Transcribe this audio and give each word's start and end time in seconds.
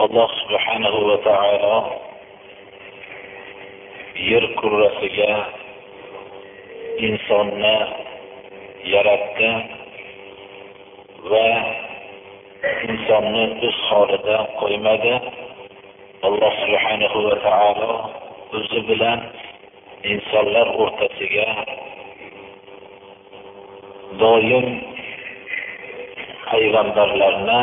Alloh 0.00 0.30
subhanahu 0.40 0.98
va 1.08 1.16
taolo 1.28 1.76
yer 4.28 4.44
kurrasiga 4.60 5.32
insonni 7.08 7.74
yaratdi 8.92 9.50
va 11.32 11.48
insonni 12.88 13.44
o'z 13.68 13.78
holida 13.90 14.38
qo'ymadi. 14.60 15.14
Alloh 16.28 16.52
subhanahu 16.64 17.18
va 17.28 17.36
taolo 17.44 17.92
o'zi 18.56 18.80
bilan 18.88 19.20
insonlar 20.14 20.66
o'rtasiga 20.80 21.48
doim 24.24 24.66
payg'ambarlarni 26.48 27.62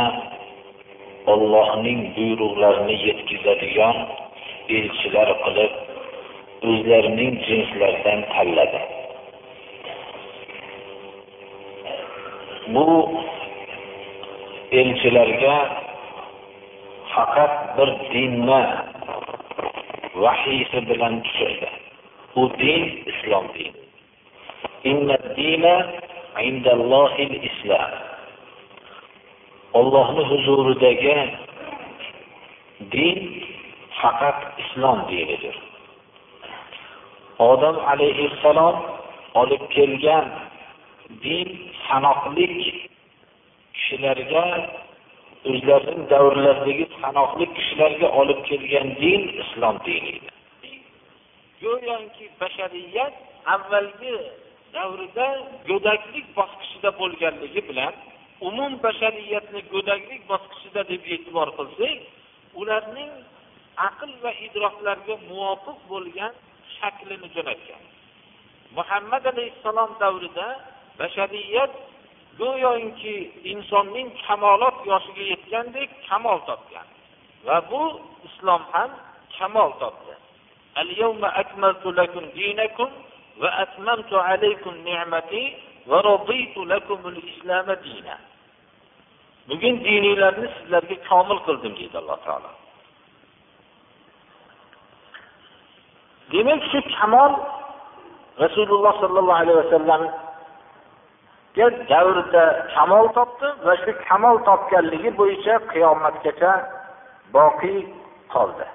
Allohning 1.33 2.01
buyruqlarini 2.15 2.95
yetkazadigan 3.07 3.97
elchilar 4.77 5.29
qilib 5.43 5.73
o'zlarining 6.69 7.33
jinslaridan 7.47 8.19
tanladi. 8.33 8.81
Bu 12.73 12.87
elchilarga 14.79 15.57
faqat 17.13 17.53
bir 17.77 17.89
dinni 18.13 18.63
vahiysi 20.23 20.79
bilan 20.89 21.13
tushirdi. 21.25 21.69
U 22.35 22.43
din 22.59 22.83
islom 23.11 23.45
dini. 23.55 23.87
Ollohni. 29.77 30.21
Allohning 30.21 30.27
huzuridagi 30.31 31.17
din 32.93 33.17
faqat 33.99 34.39
islom 34.63 34.99
dinidir. 35.09 35.55
Odam 37.49 37.77
alayhissalom 37.91 38.75
olib 39.41 39.63
kelgan 39.75 40.25
din 41.23 41.47
sanoqli 41.87 42.45
kishilarga 43.75 44.45
o'zlarini 45.49 46.03
davrlaridagi 46.11 46.85
sanoqli 47.01 47.45
kishilarga 47.55 48.07
olib 48.21 48.39
kelgan 48.49 48.87
din 49.01 49.21
islom 49.43 49.75
dini 49.85 50.09
edi. 50.17 50.29
Go'yoki 51.61 52.25
bashariyat 52.41 53.13
avvalgi 53.55 54.15
davrida 54.75 55.27
go'daklik 55.69 56.27
bosqichida 56.37 56.89
bo'lganligi 56.99 57.61
bilan 57.69 57.93
umum 58.41 58.79
bashariyatni 58.83 59.61
go'daklik 59.73 60.21
bosqichida 60.31 60.81
deb 60.91 61.03
e'tibor 61.15 61.49
qilsak, 61.57 61.99
ularning 62.59 63.11
aql 63.89 64.11
va 64.23 64.31
idroklarga 64.47 65.15
muvofiq 65.29 65.79
bo'lgan 65.91 66.33
shaklini 66.77 67.27
jo'natgan. 67.35 67.83
Muhammad 68.77 69.23
alayhissalom 69.33 69.91
davrida 70.01 70.47
bashariyat 70.99 71.73
go'yoki 72.41 73.15
insonning 73.53 74.07
kamolot 74.27 74.77
yoshiga 74.91 75.23
yetgandek 75.33 75.89
kamol 76.09 76.39
topgan 76.49 76.87
va 77.45 77.57
bu 77.69 77.83
islom 78.27 78.61
ham 78.73 78.91
kamol 79.37 79.71
topdi. 79.81 80.13
Al-yawma 80.81 81.29
akmaltu 81.41 81.89
lakum 81.99 82.25
dinakum 82.37 82.89
va 83.41 83.49
atmamtu 83.63 84.15
alaykum 84.31 84.73
ni'mati 84.87 85.43
va 85.89 85.97
raditu 86.09 86.59
lakum 86.73 86.99
al-islam 87.11 87.67
dinan. 87.85 88.21
Bugun 89.49 89.75
diniylarni 89.85 90.47
sizlarga 90.55 90.95
komil 91.09 91.39
qildim 91.47 91.73
deydi 91.79 91.97
Alloh 92.01 92.19
taolo. 92.25 92.51
Demak, 96.31 96.61
shu 96.71 96.79
kamol 96.99 97.33
Rasululloh 98.43 98.93
sollallohu 99.01 99.39
alayhi 99.43 99.59
vasallamga 99.63 101.67
davrida 101.91 102.43
kamol 102.75 103.05
topdi 103.17 103.47
va 103.65 103.73
shu 103.83 103.91
kamol 104.07 104.35
topganligi 104.49 105.09
bo'yicha 105.19 105.53
qiyomatgacha 105.71 106.51
boqiy 107.35 107.79
qoldi. 108.33 108.65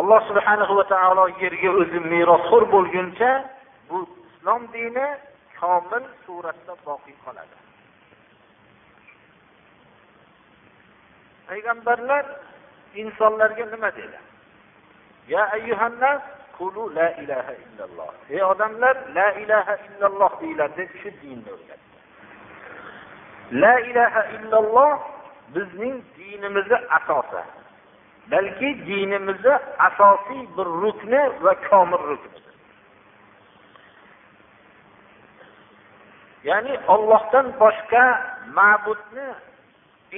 Alloh 0.00 0.20
subhanahu 0.28 0.72
va 0.78 0.84
taolo 0.94 1.24
yerga 1.42 1.70
o'zi 1.80 1.98
merosxo'r 2.12 2.64
bo'lguncha 2.74 3.30
bu 3.88 3.96
islom 4.24 4.62
dini 4.74 5.06
komil 5.60 6.04
suratda 6.24 6.72
boqiy 6.88 7.16
qoladi. 7.24 7.63
Payg'ambarlar 11.48 12.24
insonlarga 12.94 13.64
nima 13.66 13.90
dedi? 13.96 14.18
Ya 15.28 15.50
ayyuhannas 15.56 16.22
qulu 16.58 16.94
la 16.94 17.08
ilaha 17.22 17.52
illalloh. 17.64 18.12
Ey 18.30 18.42
odamlar, 18.42 18.96
la 19.14 19.28
ilaha 19.32 19.76
illalloh 19.86 20.40
deylar 20.40 20.70
deb 20.76 20.90
shu 21.02 21.10
dinni 21.22 21.50
o'rgatdi. 21.56 21.90
La 23.52 23.74
ilaha 23.80 24.22
illalloh 24.36 24.92
bizning 25.54 26.02
dinimizning 26.16 26.84
asosi. 26.98 27.42
Balki 28.30 28.70
dinimizning 28.86 29.60
asosiy 29.88 30.42
bir 30.56 30.68
rukni 30.82 31.22
va 31.44 31.54
komil 31.68 32.02
ruknidir. 32.10 32.44
Ya'ni 36.44 36.74
Allohdan 36.94 37.46
boshqa 37.60 38.04
ma'budni 38.56 39.28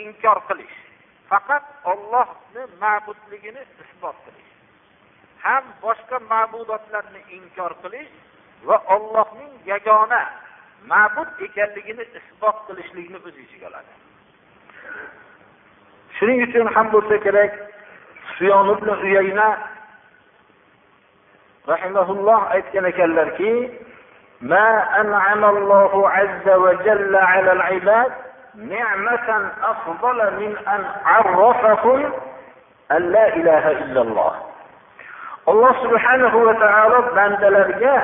inkor 0.03 0.38
qilish. 0.48 0.86
Faqat 1.31 1.64
ollohni 1.92 2.62
ma'budligini 2.81 3.62
isbot 3.82 4.16
qilish. 4.25 4.47
ham 5.47 5.64
boshqa 5.82 6.19
ma'budotlarni 6.31 7.20
inkor 7.37 7.72
qilish 7.82 8.12
va 8.69 8.76
Allohning 8.94 9.53
yagona 9.72 10.20
ma'bud 10.91 11.28
ekanligini 11.47 12.04
isbot 12.19 12.56
qilishlikni 12.66 13.19
o'z 13.26 13.37
ichiga 13.44 13.66
oladi. 13.70 13.92
Shuning 16.16 16.38
uchun 16.47 16.66
ham 16.75 16.87
bo'lsa 16.94 17.16
kerak 17.26 17.53
Sufyon 18.26 18.69
ibn 18.75 18.88
Uyayna 19.06 19.48
rahimahulloh 21.72 22.41
aytgan 22.56 22.84
ekanlarki, 22.93 23.53
"Ma 24.50 24.69
an'ama 25.00 25.48
Allohu 25.54 26.00
azza 26.22 26.54
va 26.64 26.72
jalla 26.87 27.20
'ala 27.31 27.53
al-'ibad 28.56 29.43
an 30.67 30.83
'arrafahum 31.05 32.00
la 32.89 33.27
ilaha 33.41 33.71
illalloh." 33.84 34.34
Alloh 35.47 35.72
subhanahu 35.83 36.44
va 36.47 36.55
taolo 36.59 36.99
bandalarga 37.15 37.97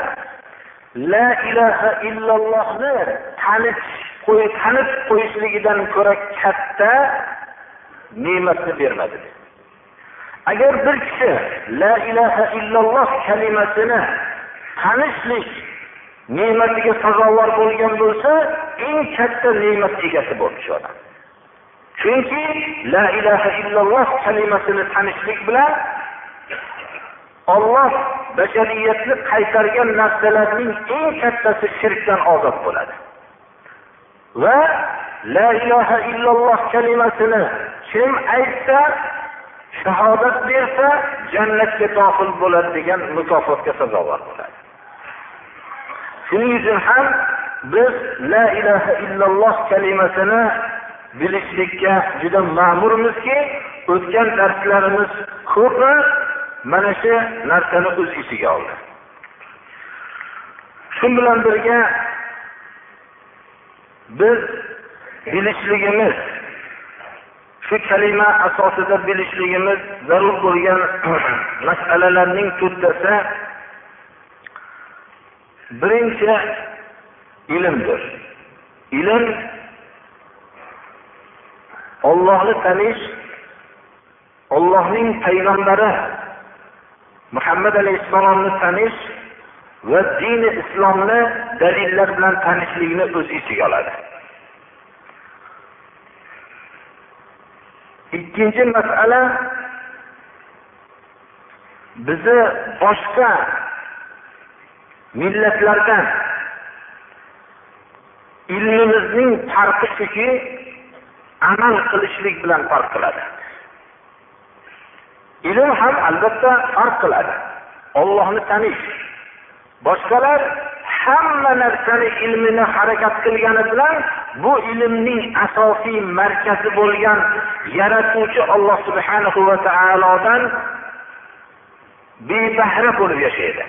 la 0.94 1.28
ilaha 1.50 1.90
illallohni 2.08 2.94
tanib 3.42 3.76
tanib 4.62 4.88
qo'yishligidan 5.08 5.86
ko'ra 5.94 6.14
katta 6.42 6.92
ne'matni 8.16 8.72
bermadi. 8.78 9.18
Agar 10.46 10.86
bir 10.86 11.00
kishi 11.00 11.32
la 11.80 11.96
ilaha 12.10 12.44
illalloh 12.58 13.08
kalimasini 13.26 14.00
tanishlik 14.82 15.48
ne'matiga 16.38 16.94
sazovor 17.04 17.50
bo'lgan 17.58 17.94
bo'lsa, 18.02 18.32
eng 18.88 19.00
katta 19.16 19.50
ne'mat 19.62 19.94
egasi 20.08 20.34
bo'ldi 20.42 20.60
shu 20.66 20.72
odam. 20.78 20.94
Chunki 22.00 22.44
la 22.94 23.04
ilaha 23.18 23.50
illalloh 23.62 24.08
kalimasini 24.24 24.84
tanishlik 24.94 25.38
bilan 25.48 25.72
olloh 27.56 27.92
bashariyatni 28.38 29.14
qaytargan 29.30 29.88
narsalarning 30.00 30.72
eng 30.98 31.08
kattasi 31.22 31.66
shirkdan 31.80 32.20
ozod 32.34 32.56
bo'ladi. 32.64 32.94
Va 34.42 34.58
la 35.36 35.48
ilaha 35.62 35.98
illalloh 36.10 36.58
kalimasini 36.72 37.42
kim 37.90 38.10
aytsa, 38.38 38.80
shahodat 39.82 40.36
bersa, 40.48 40.88
jannatga 41.34 41.88
dohil 41.98 42.30
bo'ladi 42.42 42.70
degan 42.78 43.00
mukofotga 43.16 43.72
sazovor 43.80 44.20
bo'ladi. 44.28 44.61
Shuning 46.32 46.52
uchun 46.58 46.78
ham 46.80 47.06
biz 47.72 47.94
la 48.32 48.44
ilaha 48.58 48.92
illalloh 49.04 49.56
kalimasini 49.70 50.42
bilishlikka 51.20 51.94
juda 52.22 52.40
ma'murmizki 52.58 53.38
o'tgan 53.92 54.28
darslarimiz 54.38 55.10
ko'pi 55.52 55.92
mana 56.72 56.92
shu 57.02 57.14
narsani 57.50 57.90
o'z 58.00 58.10
ichiga 58.22 58.48
oldi. 58.56 58.74
Shu 60.96 61.06
bilan 61.16 61.44
birga 61.44 61.78
biz 64.20 64.40
bilishligimiz 65.32 66.16
shu 67.66 67.76
kalima 67.88 68.28
asosida 68.48 68.96
bilishligimiz 69.06 69.80
zarur 70.08 70.36
bo'lgan 70.44 70.80
masalalarning 71.68 72.48
to'rttasi 72.60 73.14
birinchi 75.80 76.34
ilmdir. 77.48 78.00
Ilm 78.92 79.24
ollohni 82.02 82.54
tanish 82.62 83.02
ollohning 84.50 85.08
payg'ambari 85.24 85.92
muhammad 87.32 87.74
alayhissalomni 87.82 88.50
tanish 88.60 88.98
va 89.90 90.00
dini 90.20 90.50
islomni 90.62 91.20
dalillar 91.60 92.08
bilan 92.16 92.34
tanishlikni 92.44 93.04
o'z 93.18 93.28
ichiga 93.38 93.66
oladi. 93.66 93.92
Ikkinchi 98.18 98.64
masala 98.76 99.20
bizni 102.06 102.38
boshqa 102.80 103.30
millatlardan. 105.14 106.06
Ilmimizning 108.48 109.32
farqi 109.52 109.88
shuki 109.98 110.28
amal 111.40 111.76
qilishlik 111.90 112.36
bilan 112.42 112.62
farq 112.70 112.88
qiladi. 112.94 113.22
Ilm 115.50 115.70
ham 115.80 115.96
albatta 116.08 116.52
farq 116.74 116.96
qiladi. 117.02 117.34
Ollohni 118.00 118.42
tanish. 118.50 118.82
Boshqalar 119.86 120.40
hamma 121.04 121.52
narsani 121.62 122.08
ilmini 122.24 122.64
harakat 122.74 123.14
qilgani 123.24 123.62
bilan 123.70 123.96
bu 124.42 124.52
ilmning 124.72 125.22
asosiy 125.44 126.00
markazi 126.18 126.70
bo'lgan 126.78 127.18
yaratuvchi 127.78 128.40
olloh 128.54 128.78
subhanahu 128.88 129.46
va 129.48 129.56
taolodan 129.68 130.42
bebahra 132.28 132.90
bo'lib 133.00 133.20
yashaydi. 133.26 133.62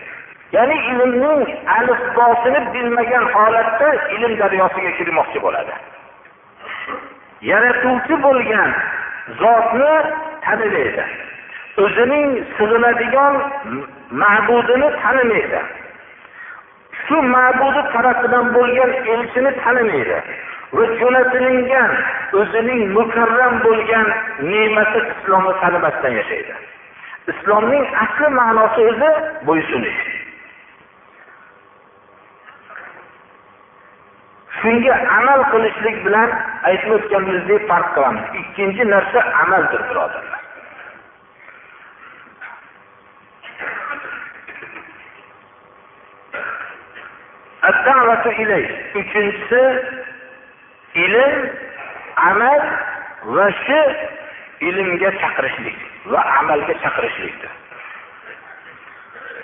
Ya'ni 0.53 0.75
ilmning 0.91 1.41
alifbosini 1.77 2.59
bilmagan 2.73 3.25
holatda 3.33 3.89
ilm 4.15 4.33
daryosiga 4.41 4.91
kirmoqchi 4.97 5.39
bo'ladi. 5.45 5.73
Yaratuvchi 7.51 8.15
bo'lgan 8.25 8.69
zotni 9.41 9.93
tanimaydi. 10.45 11.03
O'zining 11.83 12.29
sig'inadigan 12.57 13.33
ma'budini 14.21 14.89
tanimaydi. 15.03 15.59
Shu 17.03 17.17
ma'budi 17.35 17.81
tarafidan 17.93 18.45
bo'lgan 18.57 18.91
elchini 19.13 19.51
tanimaydi 19.63 20.17
va 20.77 20.83
jo'natilingan 20.99 21.91
o'zining 22.39 22.81
mukarram 22.97 23.53
bo'lgan 23.65 24.07
ne'mati 24.53 24.99
islomni 25.13 25.53
tanimasdan 25.61 26.13
yashaydi. 26.21 26.53
Islomning 27.31 27.85
asli 28.03 28.27
ma'nosi 28.39 28.81
o'zi 28.91 29.09
bo'ysunish 29.47 30.22
shunga 34.63 34.93
amal 35.19 35.43
qilishlik 35.51 35.97
bilan 36.05 36.29
aytib 36.71 36.95
o'tganimizdek 36.97 37.67
farq 37.71 37.91
qilamiz. 37.95 38.25
Ikkinchi 38.41 38.89
narsa 38.93 39.19
amaldir 39.43 39.81
birodarlar 39.89 40.43
uchinchisi 48.95 49.61
ilm 50.95 51.49
amal 52.15 52.61
va 53.35 53.47
shu 53.65 53.81
ilmga 54.69 55.11
chaqirishlik 55.21 55.77
va 56.11 56.21
amalga 56.39 56.73
chaqirishlikdir. 56.83 57.51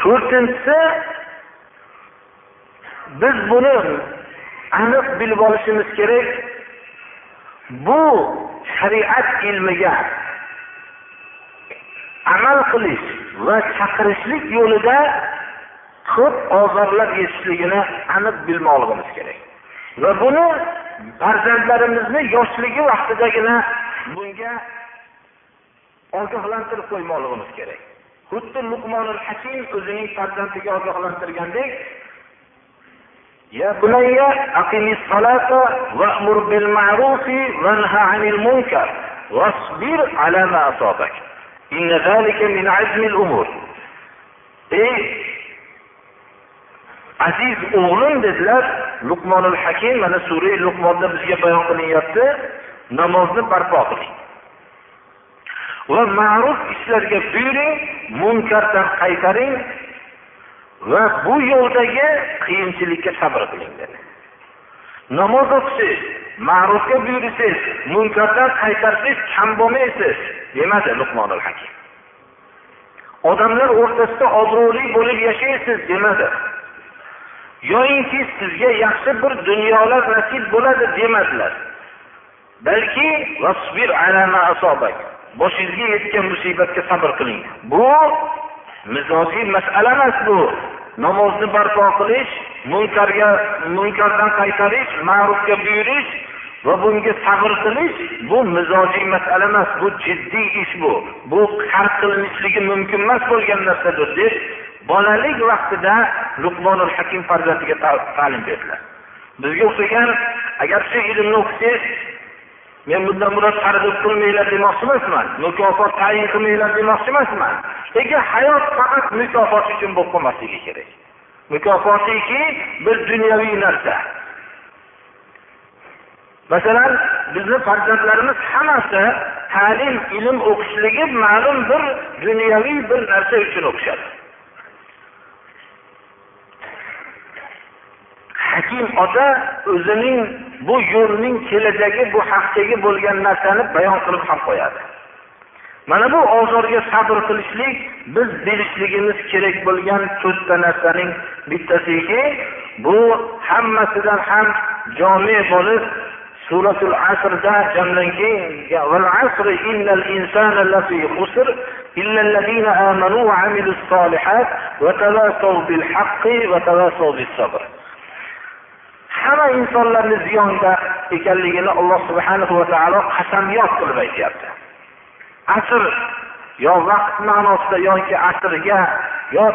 To'rtinchisi 0.04 0.80
biz 3.22 3.38
buni 3.50 3.76
aniq 4.72 5.20
bilib 5.20 5.40
olishimiz 5.40 5.90
kerak 5.96 6.28
bu 7.70 8.02
shariat 8.78 9.44
ilmiga 9.44 9.94
amal 12.26 12.64
qilish 12.72 13.06
va 13.46 13.58
chaqirishlik 13.78 14.44
yo'lida 14.58 14.98
ko'p 16.16 16.36
ozorlar 16.62 17.10
yetishligini 17.22 17.82
aniq 18.16 18.36
bilmoqligimiz 18.48 19.10
kerak. 19.18 19.40
Va 20.02 20.12
buni 20.22 20.46
farzandlarimizni 21.22 22.22
yoshligi 22.36 22.82
vaqtidagina 22.92 23.56
bunga 24.16 24.54
ogohlantirib 26.22 26.88
qo'ymoqligimiz 26.92 27.52
kerak. 27.60 27.80
Xuddi 28.32 28.60
luqmonul 28.72 29.22
hakim 29.28 29.60
o'zining 29.78 30.08
farzandiga 30.18 30.72
ogohlantirgandek 30.80 31.72
يا 33.53 33.73
بني 33.83 34.21
أقم 34.61 34.97
الصلاة 34.97 35.51
وأمر 35.95 36.39
بالمعروف 36.39 37.29
وانهى 37.63 38.01
عن 38.01 38.23
المنكر 38.29 38.89
واصبر 39.31 40.11
على 40.17 40.47
ما 40.47 40.69
أصابك 40.69 41.13
إن 41.73 41.91
ذلك 41.93 42.43
من 42.43 42.69
عزم 42.69 43.05
الأمور 43.05 43.47
ey 44.71 44.97
aziz 47.19 47.59
o'g'lim 47.79 48.23
dedilar 48.23 48.65
luqmonul 49.11 49.57
hakim 49.65 49.99
mana 50.01 50.19
sura 50.29 50.53
luqmonda 50.67 51.07
bizga 51.15 51.37
bayon 51.43 51.63
qilinyapti 51.69 52.25
namozni 53.01 53.43
barpo 53.53 53.81
qiling 53.91 54.15
va 55.95 56.03
ma'ruf 56.21 56.59
ishlarga 56.75 57.19
buyuring 57.33 57.73
munkardan 58.21 58.87
qaytaring 59.01 59.55
va 60.92 61.04
bu 61.26 61.42
yo'ldagi 61.42 62.08
qiyinchilikka 62.46 63.12
sabr 63.20 63.42
qiling 63.52 63.74
dedi 63.82 63.98
namoz 65.10 65.52
o'qisangiz 65.60 66.02
ma'rufga 66.50 66.98
buyursangiz 67.06 67.58
munkardan 67.94 68.50
qaytarsangiz 68.62 69.18
kam 69.36 69.50
bo'lmaysiz 69.60 70.18
demadi 70.56 70.92
luqmonul 71.00 71.42
hakim. 71.48 71.72
Odamlar 73.32 73.70
o'rtasida 73.82 74.28
obro'li 74.42 74.84
bo'lib 74.96 75.20
yashaysiz 75.30 75.88
demadi. 75.90 76.28
Yoyinki 77.72 78.20
sizga 78.40 78.70
yaxshi 78.86 79.12
bir 79.24 79.34
dunyolar 79.50 80.04
nasib 80.16 80.44
bo'ladi 80.54 80.86
demadilar. 80.98 81.54
Balki 82.68 83.10
boshingizga 85.40 85.88
yetgan 85.96 86.26
musibatga 86.32 86.82
sabr 86.90 87.12
qiling. 87.20 87.42
Bu 87.72 87.86
mizojiy 88.94 89.46
masala 89.56 89.92
emas 89.94 90.18
bu. 90.28 90.40
Namozni 90.98 91.48
barpo 91.54 91.84
qilish 92.00 92.34
munkarga 92.72 93.30
munkardan 93.76 94.32
qaytarish 94.40 94.92
ma'rufga 95.10 95.56
buyurish 95.66 96.10
va 96.66 96.74
bunga 96.84 97.14
sabr 97.26 97.52
qilish 97.64 97.98
bu 98.30 98.44
mizojiy 98.56 99.06
masala 99.14 99.46
emas 99.52 99.70
bu 99.82 99.88
jiddiy 100.06 100.48
ish 100.64 100.74
bu. 100.82 100.94
Bu 101.32 101.40
hal 101.74 101.88
qilinishligi 102.02 102.62
mumkin 102.70 103.00
emas 103.06 103.24
bo'lgan 103.32 103.66
narsadir 103.70 104.10
deb 104.20 104.34
bolalik 104.92 105.38
vaqtida 105.52 105.96
luqmonul 106.44 106.92
hakim 106.98 107.24
farzandiga 107.30 107.76
ta'lim 108.18 108.42
berdilar. 108.48 108.80
Bizga 109.42 109.66
o'xshagan 109.70 110.10
agar 110.64 110.82
shu 110.92 111.00
ilmni 111.12 111.36
o'qisangiz 111.42 112.09
men 112.90 113.02
bundan 113.08 113.32
murod 113.36 113.58
targ'ib 113.66 113.96
qilmanglar 114.04 114.48
demoqchi 114.54 114.86
emasman. 114.88 115.28
Mukofot 115.46 115.94
tayin 116.02 116.28
qilmanglar 116.34 116.72
demoqchi 116.78 117.10
emasman. 117.14 117.54
Lekin 117.96 118.22
hayot 118.32 118.66
faqat 118.78 119.06
mukofot 119.20 119.66
uchun 119.74 119.92
bo'lib 119.98 120.12
qolmasligi 120.14 120.60
kerak. 120.66 120.90
Mukofotiki 121.54 122.42
bir 122.86 122.98
dunyoviy 123.10 123.54
narsa. 123.66 123.96
Masalan 126.54 126.92
bizni 127.36 127.58
farzandlarimiz 127.68 128.38
hammasi 128.52 129.04
ta'lim 129.54 129.96
ilm 130.18 130.38
o'qishligi 130.52 131.06
ma'lum 131.24 131.58
bir 131.70 131.84
dunyoviy 132.26 132.80
bir 132.90 133.02
narsa 133.12 133.36
uchun 133.46 133.64
o'qishadi. 133.72 134.19
Hakim 138.52 138.86
ota 139.04 139.28
o'zining 139.74 140.20
bu 140.68 140.76
yo'lning 140.94 141.36
kelajagi 141.50 142.04
bu 142.14 142.20
haqdagi 142.32 142.76
bo'lgan 142.86 143.18
narsani 143.28 143.64
bayon 143.76 144.00
qilib 144.06 144.24
ham 144.30 144.40
qo'yadi. 144.48 144.80
Mana 145.90 146.12
bu 146.14 146.20
ozorga 146.40 146.82
sabr 146.92 147.18
qilishlik 147.28 147.78
biz 148.16 148.30
bilishligimiz 148.46 149.18
kerak 149.32 149.56
bo'lgan 149.68 150.04
to'rtta 150.22 150.56
narsaning 150.66 151.12
bittasiki 151.50 152.22
bu 152.86 152.98
hammasidan 153.50 154.20
ham 154.30 154.48
jome 155.00 155.38
bo'lib 155.52 155.84
suratul 156.50 156.96
asrda 157.12 157.56
jamlangan 157.76 158.42
val 158.92 159.08
asri 159.24 159.54
innal 159.72 160.04
insana 160.18 160.64
lafi 160.74 161.00
khusr 161.16 161.48
illa 162.02 162.20
allazina 162.28 162.72
amanu 162.90 163.20
va 163.30 163.36
amilus 163.46 163.82
solihat 163.90 164.48
va 164.82 164.92
tawasaw 165.02 165.56
bil 165.70 165.86
haqqi 165.94 166.36
va 166.52 166.60
tawasaw 166.70 167.10
bis 167.20 167.32
sabr 167.38 167.62
hamma 169.24 169.48
insonlarni 169.60 170.18
ziyonda 170.28 170.72
ekanligini 171.12 171.72
alloh 171.80 172.00
subhanahu 172.08 172.60
va 172.60 172.66
taolo 172.74 173.00
qasamyod 173.18 173.72
qilib 173.80 173.98
aytyapti. 174.06 174.48
Asr 175.58 175.84
yo 176.60 176.74
vaqt 176.90 177.20
ma'nosida 177.28 177.78
yoki 177.90 178.16
asrga 178.30 178.80
yo 179.32 179.46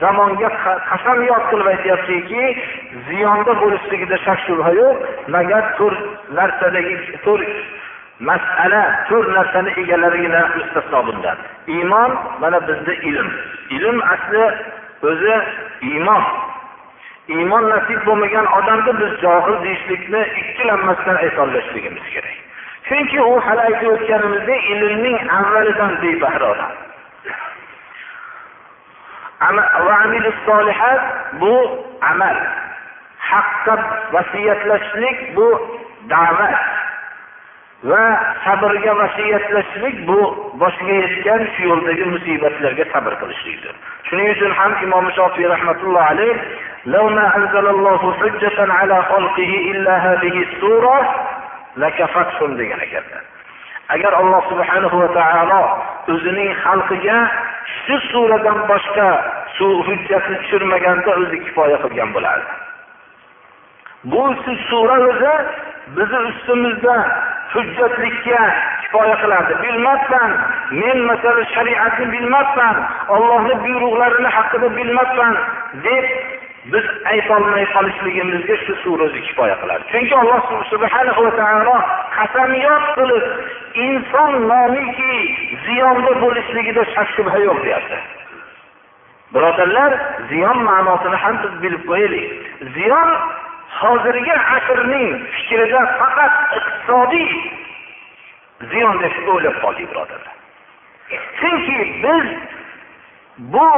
zamonga 0.00 0.48
qasamyod 0.90 1.42
qilib 1.50 1.66
aytyaptiki 1.74 2.42
ziyonda 3.08 3.52
bo'lishligida 3.62 4.18
shak 4.26 4.38
shubha 4.46 4.70
yo'q 4.80 4.96
magar 5.34 5.64
to'rt 5.78 6.00
narsadagi 6.38 6.94
to'rt 7.24 7.48
masala 8.20 8.82
to'rt 9.08 9.28
narsani 9.36 9.70
egalarigina 9.82 10.40
mustasno 10.56 11.02
bundan. 11.06 11.38
Iymon 11.76 12.10
mana 12.40 12.60
bizda 12.68 12.94
ilm. 13.10 13.28
Ilm 13.76 14.02
asli 14.14 14.44
o'zi 15.10 15.36
iymon. 15.90 16.22
Iymon 17.28 17.68
nasib 17.70 18.00
bo'lmagan 18.06 18.46
odamni 18.58 18.92
biz 19.00 19.12
johil 19.22 19.56
deyishlikni 19.64 20.22
ikkilanmasdan 20.42 21.16
aytolishligimiz 21.16 22.06
kerak. 22.14 22.36
Chunki 22.88 23.20
u 23.20 23.40
hali 23.46 23.60
aytib 23.60 23.88
o'tganimizdek 23.92 24.70
ilmning 24.70 25.18
avvalidan 25.38 25.92
bebahra 26.02 26.50
odam. 26.54 26.72
Bu 31.40 31.54
amal. 32.10 32.36
Haqqa 33.18 33.74
vasiyatlashlik 34.12 35.36
bu 35.36 35.48
da'vat. 36.10 36.73
va 37.91 38.03
sabrga 38.45 38.93
vasiyatlashlik 39.01 39.95
bu 40.07 40.19
boshiga 40.61 40.95
yetgan 41.03 41.47
shu 41.53 41.69
yo'ldagi 41.69 42.05
musibatlarga 42.15 42.85
sabr 42.93 43.13
qilishlikdir 43.21 43.73
shuning 44.09 44.27
uchun 44.35 44.51
ham 44.59 44.71
imom 44.87 45.05
shofiy 45.19 45.47
rahmatulloh 45.55 46.03
alayh 46.11 46.35
لو 46.85 47.09
ما 47.09 47.37
أنزل 47.37 47.67
الله 47.67 48.13
حجة 48.19 48.73
على 48.73 49.03
خلقه 49.03 49.51
إلا 49.71 49.97
هذه 49.97 50.35
السورة 50.47 50.99
لكفتهم 51.77 52.57
degan 52.57 52.79
ekanlar 52.79 53.23
agar 53.89 54.13
alloh 54.21 54.41
subhanahu 54.49 54.95
va 55.01 55.09
taolo 55.17 55.61
o'zining 56.13 56.51
xalqiga 56.63 57.17
shu 57.85 57.95
suradan 58.11 58.59
boshqa 58.71 59.09
shu 59.57 59.67
hujjatni 59.87 60.35
tushirmaganda 60.41 61.11
o'zi 61.21 61.37
kifoya 61.45 61.77
qilgan 61.83 62.09
bo'lardi 62.15 62.51
bu 64.11 64.23
sura 64.69 64.95
o'zi 65.09 65.33
bizni 65.97 66.19
ustimizda 66.31 66.95
hujjatlikka 67.54 68.40
kifoya 68.82 69.16
qiladi 69.22 69.52
bilmasdan 69.62 70.30
men 70.80 70.98
masalan 71.10 71.46
shariatni 71.56 72.06
bilmasdan 72.14 72.76
ollohni 73.16 73.54
buyruqlarini 73.64 74.30
haqida 74.36 74.68
bilmasdan 74.78 75.34
deb 75.86 76.04
biz 76.72 76.86
aytolmay 77.12 77.64
qolishligimizga 77.74 78.56
shu 78.64 78.74
sura 78.82 79.04
o'zi 79.08 79.20
kifoya 79.28 79.56
qiladi 79.62 79.82
chunki 79.92 80.14
alloh 80.22 80.40
subhanahu 80.72 81.20
va 81.26 81.32
taolo 81.40 81.76
qasamyod 82.16 82.84
qilib 82.96 83.24
inson 83.86 84.32
nomiki 84.52 85.14
ziyonda 85.66 86.12
bo'lishligida 86.22 86.82
shak 86.94 87.08
shubha 87.16 87.38
yo'q 87.46 87.58
deyapti. 87.64 87.98
Birodarlar 89.34 89.92
ziyon 90.30 90.58
ma'nosini 90.68 91.16
ham 91.24 91.34
biz 91.42 91.54
bilib 91.62 91.82
qo'yaylik. 91.90 92.26
Ziyon 92.76 93.08
hozirgi 93.80 94.34
asrning 94.56 95.10
fikrida 95.34 95.82
faqat 96.00 96.56
iqtisodiy 96.58 97.28
ziyon 98.70 99.02
deb 99.02 99.14
o'ylab 99.34 99.60
qoldik 99.64 99.90
birodarlar 99.90 100.34
chunki 101.40 101.78
biz 102.02 102.26
bu 103.38 103.70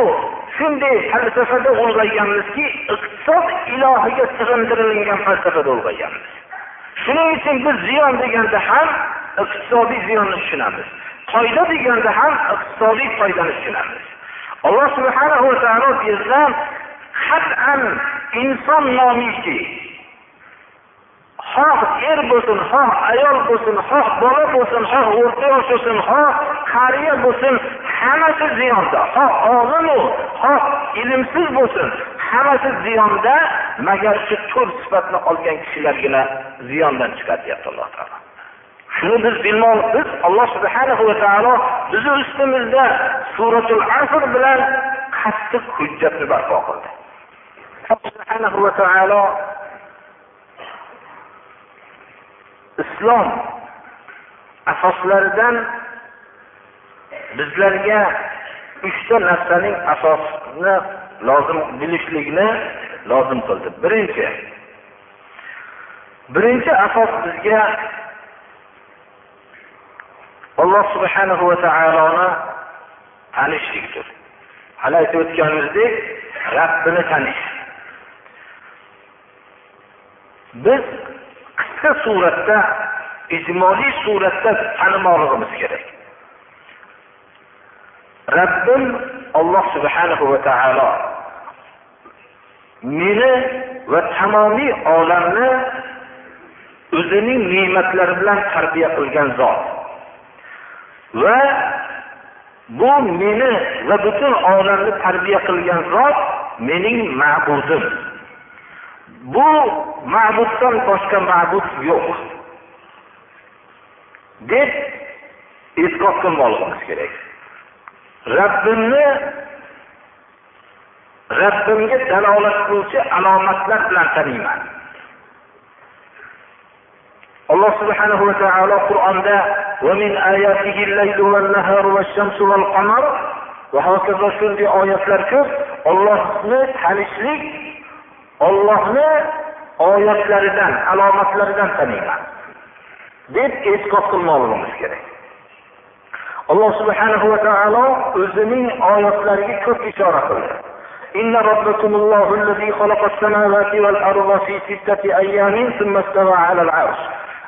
shunday 0.59 1.11
falsafada 1.11 1.71
ulg'ayganmizki 1.83 2.67
iqtisod 2.95 3.47
ilohiga 3.75 4.27
sig'indirilgan 4.39 5.19
falsafada 5.27 5.71
ulg'ayganmiz. 5.71 6.27
Shuning 7.05 7.29
uchun 7.37 7.57
biz 7.67 7.77
ziyon 7.89 8.19
deganda 8.23 8.61
ham 8.69 8.89
iqtisodiy 9.43 10.01
ziyonni 10.07 10.37
tushunamiz. 10.41 10.87
Foyda 11.33 11.69
deganda 11.73 12.11
ham 12.19 12.35
iqtisodiy 12.55 13.09
foydani 13.19 13.53
tushunamiz. 13.59 14.05
Alloh 14.63 14.89
subhanahu 14.97 15.47
va 15.53 15.61
taolo 15.65 15.91
bizdan 16.05 16.55
qat'an 17.29 17.83
inson 18.43 18.85
nomiki 18.99 19.59
xoh 21.55 21.81
er 22.11 22.21
bo'lsin 22.31 22.59
xoh 22.71 22.91
ayol 23.11 23.39
bo'lsin 23.49 23.77
xoh 23.89 24.07
bola 24.21 24.45
bo'lsin 24.55 24.83
xoh 24.93 25.07
o'rta 25.21 25.47
yosh 25.53 25.69
bo'lsin 25.73 25.99
xoh 26.09 26.29
qariya 26.73 27.15
bo'lsin 27.25 27.55
hammasi 27.99 28.47
ziyonda. 28.59 29.01
Xoh 29.15 29.33
olimu 29.55 29.99
xoh 30.43 30.63
ilmsiz 31.03 31.49
bo'lsin 31.59 31.89
hammasi 32.29 32.71
ziyonda 32.85 33.37
magar 33.89 34.17
shu 34.27 34.37
to'rt 34.53 34.75
sifatni 34.83 35.19
olgan 35.31 35.57
kishilargina 35.65 36.23
ziyondan 36.69 37.11
chiqadi 37.19 37.43
deyapti 37.47 37.69
alloh 37.73 37.89
taolo. 37.97 38.17
Shuni 38.97 39.19
biz 39.25 39.37
bilmoqmiz. 39.45 39.93
Biz 39.95 40.09
alloh 40.27 40.47
subhanahu 40.57 41.03
va 41.09 41.15
taolo 41.25 41.53
bizni 41.93 42.13
ustimizda 42.23 42.85
suratul 43.37 43.85
asr 44.01 44.23
bilan 44.35 44.61
qattiq 45.21 45.65
hujjatni 45.77 46.27
barpo 46.33 46.57
qildi. 46.69 46.89
Subhanahu 47.89 48.59
va 48.65 48.73
taolo 48.83 49.23
islom 52.83 53.29
asoslaridan 54.67 55.57
bizlarga 57.39 58.01
uchta 58.89 59.21
narsaning 59.29 59.77
asosini 59.95 60.75
lozim 61.29 61.61
bilishlikni 61.81 62.49
lozim 63.11 63.41
qildi. 63.49 63.69
Birinchi 63.83 64.27
birinchi 66.35 66.73
asos 66.87 67.11
bizga 67.25 67.63
alloh 70.63 70.85
subhanahu 70.95 71.49
va 71.51 71.57
taoloni 71.65 72.29
tanishlikdir. 73.37 74.07
Hali 74.83 74.97
aytib 75.03 75.21
o'tganimizdek 75.25 75.93
rabbini 76.57 77.03
tanish. 77.11 77.43
Biz 80.65 80.85
qisqa 81.77 81.95
suratda 82.05 82.59
ijmoliy 83.31 83.93
suratda 84.05 84.53
tanimoqligimiz 84.79 85.53
kerak. 85.61 85.85
Rabbim 88.29 88.85
alloh 89.35 89.65
subhanahu 89.75 90.25
va 90.33 90.39
taolo 90.49 90.91
meni 92.83 93.33
va 93.89 94.01
tamomiy 94.19 94.73
olamni 94.97 95.49
o'zining 96.99 97.43
ne'matlari 97.53 98.15
bilan 98.21 98.39
tarbiya 98.55 98.89
qilgan 98.97 99.29
zot 99.37 99.61
va 101.23 101.39
bu 102.69 102.93
meni 103.21 103.53
va 103.89 103.97
butun 104.05 104.33
olamni 104.55 104.93
tarbiya 105.05 105.41
qilgan 105.49 105.83
zot 105.95 106.17
mening 106.59 106.99
ma'budim 107.21 107.83
bu 109.23 109.51
ma'buddan 110.15 110.75
boshqa 110.87 111.21
ma'bud 111.21 111.67
yo'q. 111.89 112.07
Deb 114.53 114.71
e'tiqod 115.83 116.17
qilmoqligimiz 116.23 116.81
kerak. 116.89 117.13
Rabbimni 118.39 119.07
rabbimga 121.43 121.99
dalolat 122.11 122.57
qiluvchi 122.67 122.99
alomatlar 123.17 123.81
bilan 123.91 124.09
taniyman. 124.15 124.61
Alloh 127.53 127.73
subhanahu 127.81 128.25
va 128.29 128.35
taolo 128.43 128.77
qur'onda 128.91 129.37
va 133.73 133.83
hokazo 133.83 134.29
shunday 134.39 134.69
oyatlar 134.81 135.23
ko'p 135.31 135.49
ollohni 135.91 136.61
tanishlik 136.83 137.43
ollohni 138.48 139.08
oyatlaridan 139.80 140.74
alomatlaridan 140.92 141.70
taniyman 141.78 142.22
deb 143.38 143.52
e'tiqod 143.72 144.06
qilmoqligimiz 144.12 144.74
kerak 144.82 145.04
alloh 146.52 146.72
subhanahu 146.82 147.32
va 147.34 147.40
taolo 147.48 147.86
o'zining 148.24 148.68
oyatlariga 148.94 149.56
ko'p 149.66 149.82
ishora 149.94 150.22
qildi 150.30 150.54
إن 151.22 151.36
ربكم 151.36 151.96
الله 151.96 152.34
الذي 152.34 152.72
خلق 152.72 153.02
السماوات 153.14 153.76
والأرض 153.76 154.40
في 154.46 154.60
ستة 154.68 155.18
أيام 155.18 155.74
ثم 155.80 155.98
استوى 155.98 156.34
على 156.34 156.62
العرش 156.62 156.98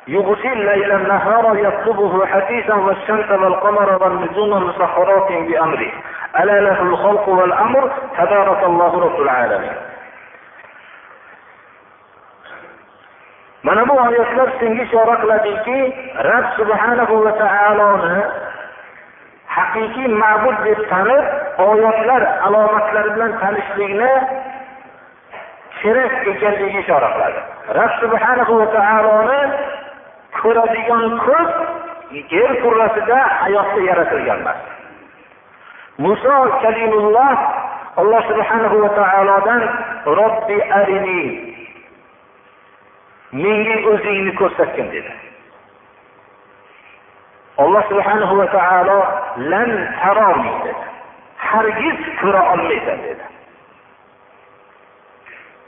يغشي 0.07 0.53
الليل 0.53 0.91
النهار 0.91 1.57
يطلبه 1.57 2.25
حثيثا 2.25 2.75
والشمس 2.75 3.29
والقمر 3.31 4.03
والنجوم 4.03 4.51
مسخرات 4.67 5.31
بأمره 5.31 5.91
ألا 6.39 6.59
له 6.59 6.81
الخلق 6.81 7.29
والأمر 7.29 7.91
تبارك 8.17 8.63
الله 8.63 8.99
رب 9.05 9.21
العالمين 9.21 9.73
mana 13.68 13.88
bu 13.88 13.94
oyatlar 14.00 14.48
senga 14.60 14.82
ishora 14.82 15.14
qiladiki 15.22 15.78
rab 16.28 16.46
subhanahu 16.58 17.14
va 17.24 17.32
taoloni 17.42 18.20
haqiqiy 19.56 20.08
ma'bud 20.22 20.56
deb 20.66 20.80
tanib 20.92 21.24
oyatlar 21.68 22.22
alomatlari 22.46 23.10
bilan 23.16 23.32
tanishlikni 23.42 24.12
kerak 25.80 26.14
ekanligiga 26.32 26.80
ishora 26.84 27.08
qiladi. 27.14 27.40
Rab 27.78 27.92
subhanahu 28.02 28.52
va 28.60 28.66
taoloni 28.78 29.40
ko'radigan 30.40 31.04
ko'z 31.26 31.50
yer 32.36 32.50
kurrasida 32.62 33.20
hayotda 33.42 33.80
yaratilgan 33.90 34.40
emas. 34.44 34.60
Muso 36.04 36.34
kalimulloh 36.64 37.36
alloh 38.00 38.22
subhanahu 38.30 38.76
va 38.84 38.90
taolodan 39.00 39.62
robbi 40.18 40.58
arini 40.80 41.22
menga 43.32 43.76
o'zingni 43.92 44.34
ko'rsatgin 44.40 44.90
dedi. 44.92 45.12
Alloh 47.58 47.82
subhanahu 47.88 48.38
va 48.38 48.46
taolo 48.56 48.98
lan 49.52 49.70
taroni 50.02 50.52
dedi. 50.64 50.84
Hargiz 51.36 51.98
ko'ra 52.20 52.42
olmaysan 52.52 52.98
dedi. 53.06 53.24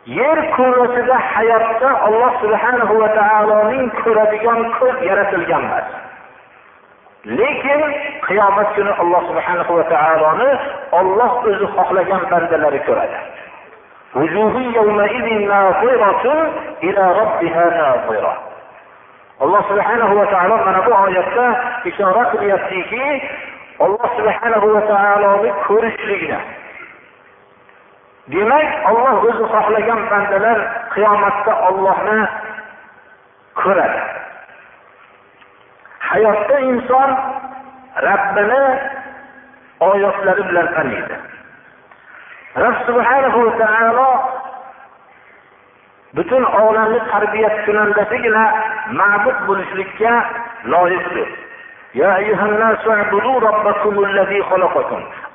Yer 0.06 0.38
kurrasida 0.56 1.16
hayotda 1.32 1.90
alloh 2.08 2.32
subhanahu 2.42 2.94
va 3.02 3.08
taoloning 3.18 3.90
ko'radigan 4.02 4.60
ko'z 4.78 4.96
yaratilgan 5.08 5.64
emas 5.68 5.88
lekin 7.24 7.80
qiyomat 8.26 8.68
kuni 8.74 8.92
alloh 9.02 9.22
subhanahu 9.28 9.76
va 9.78 9.84
taoloni 9.92 10.50
olloh 11.00 11.32
o'zi 11.48 11.66
xohlagan 11.76 12.22
bandalari 12.30 12.80
ko'radi. 12.88 13.18
Alloh 19.40 19.62
subhanahu 19.68 20.14
va 20.18 20.26
taolo 20.32 20.56
mana 20.66 20.80
bu 20.86 20.92
oyatda 21.04 21.46
ishora 21.90 22.22
qilyaptiki 22.32 23.04
alloh 23.84 24.06
subhanahu 24.16 24.66
va 24.74 24.82
taoloni 24.90 25.50
ko'rishlikni 25.66 26.38
demak 28.32 28.68
olloh 28.90 29.16
o'zi 29.28 29.44
xohlagan 29.54 30.00
bandalar 30.10 30.58
qiyomatda 30.94 31.52
ollohni 31.68 32.20
ko'radi. 33.62 34.02
Hayotda 36.10 36.56
inson 36.70 37.10
rabbini 38.08 38.62
oyatlari 39.80 40.42
bilan 40.48 40.68
taniydi. 40.74 41.16
Rob 42.56 42.74
subhanahu 42.86 43.38
va 43.46 43.52
taolo 43.62 44.10
butun 46.14 46.44
olamni 46.44 47.00
tarbiya 47.10 47.50
kunandasigina 47.64 48.44
ma'bud 49.00 49.36
bo'lishlikka 49.46 50.12
loyiqdir 50.64 51.28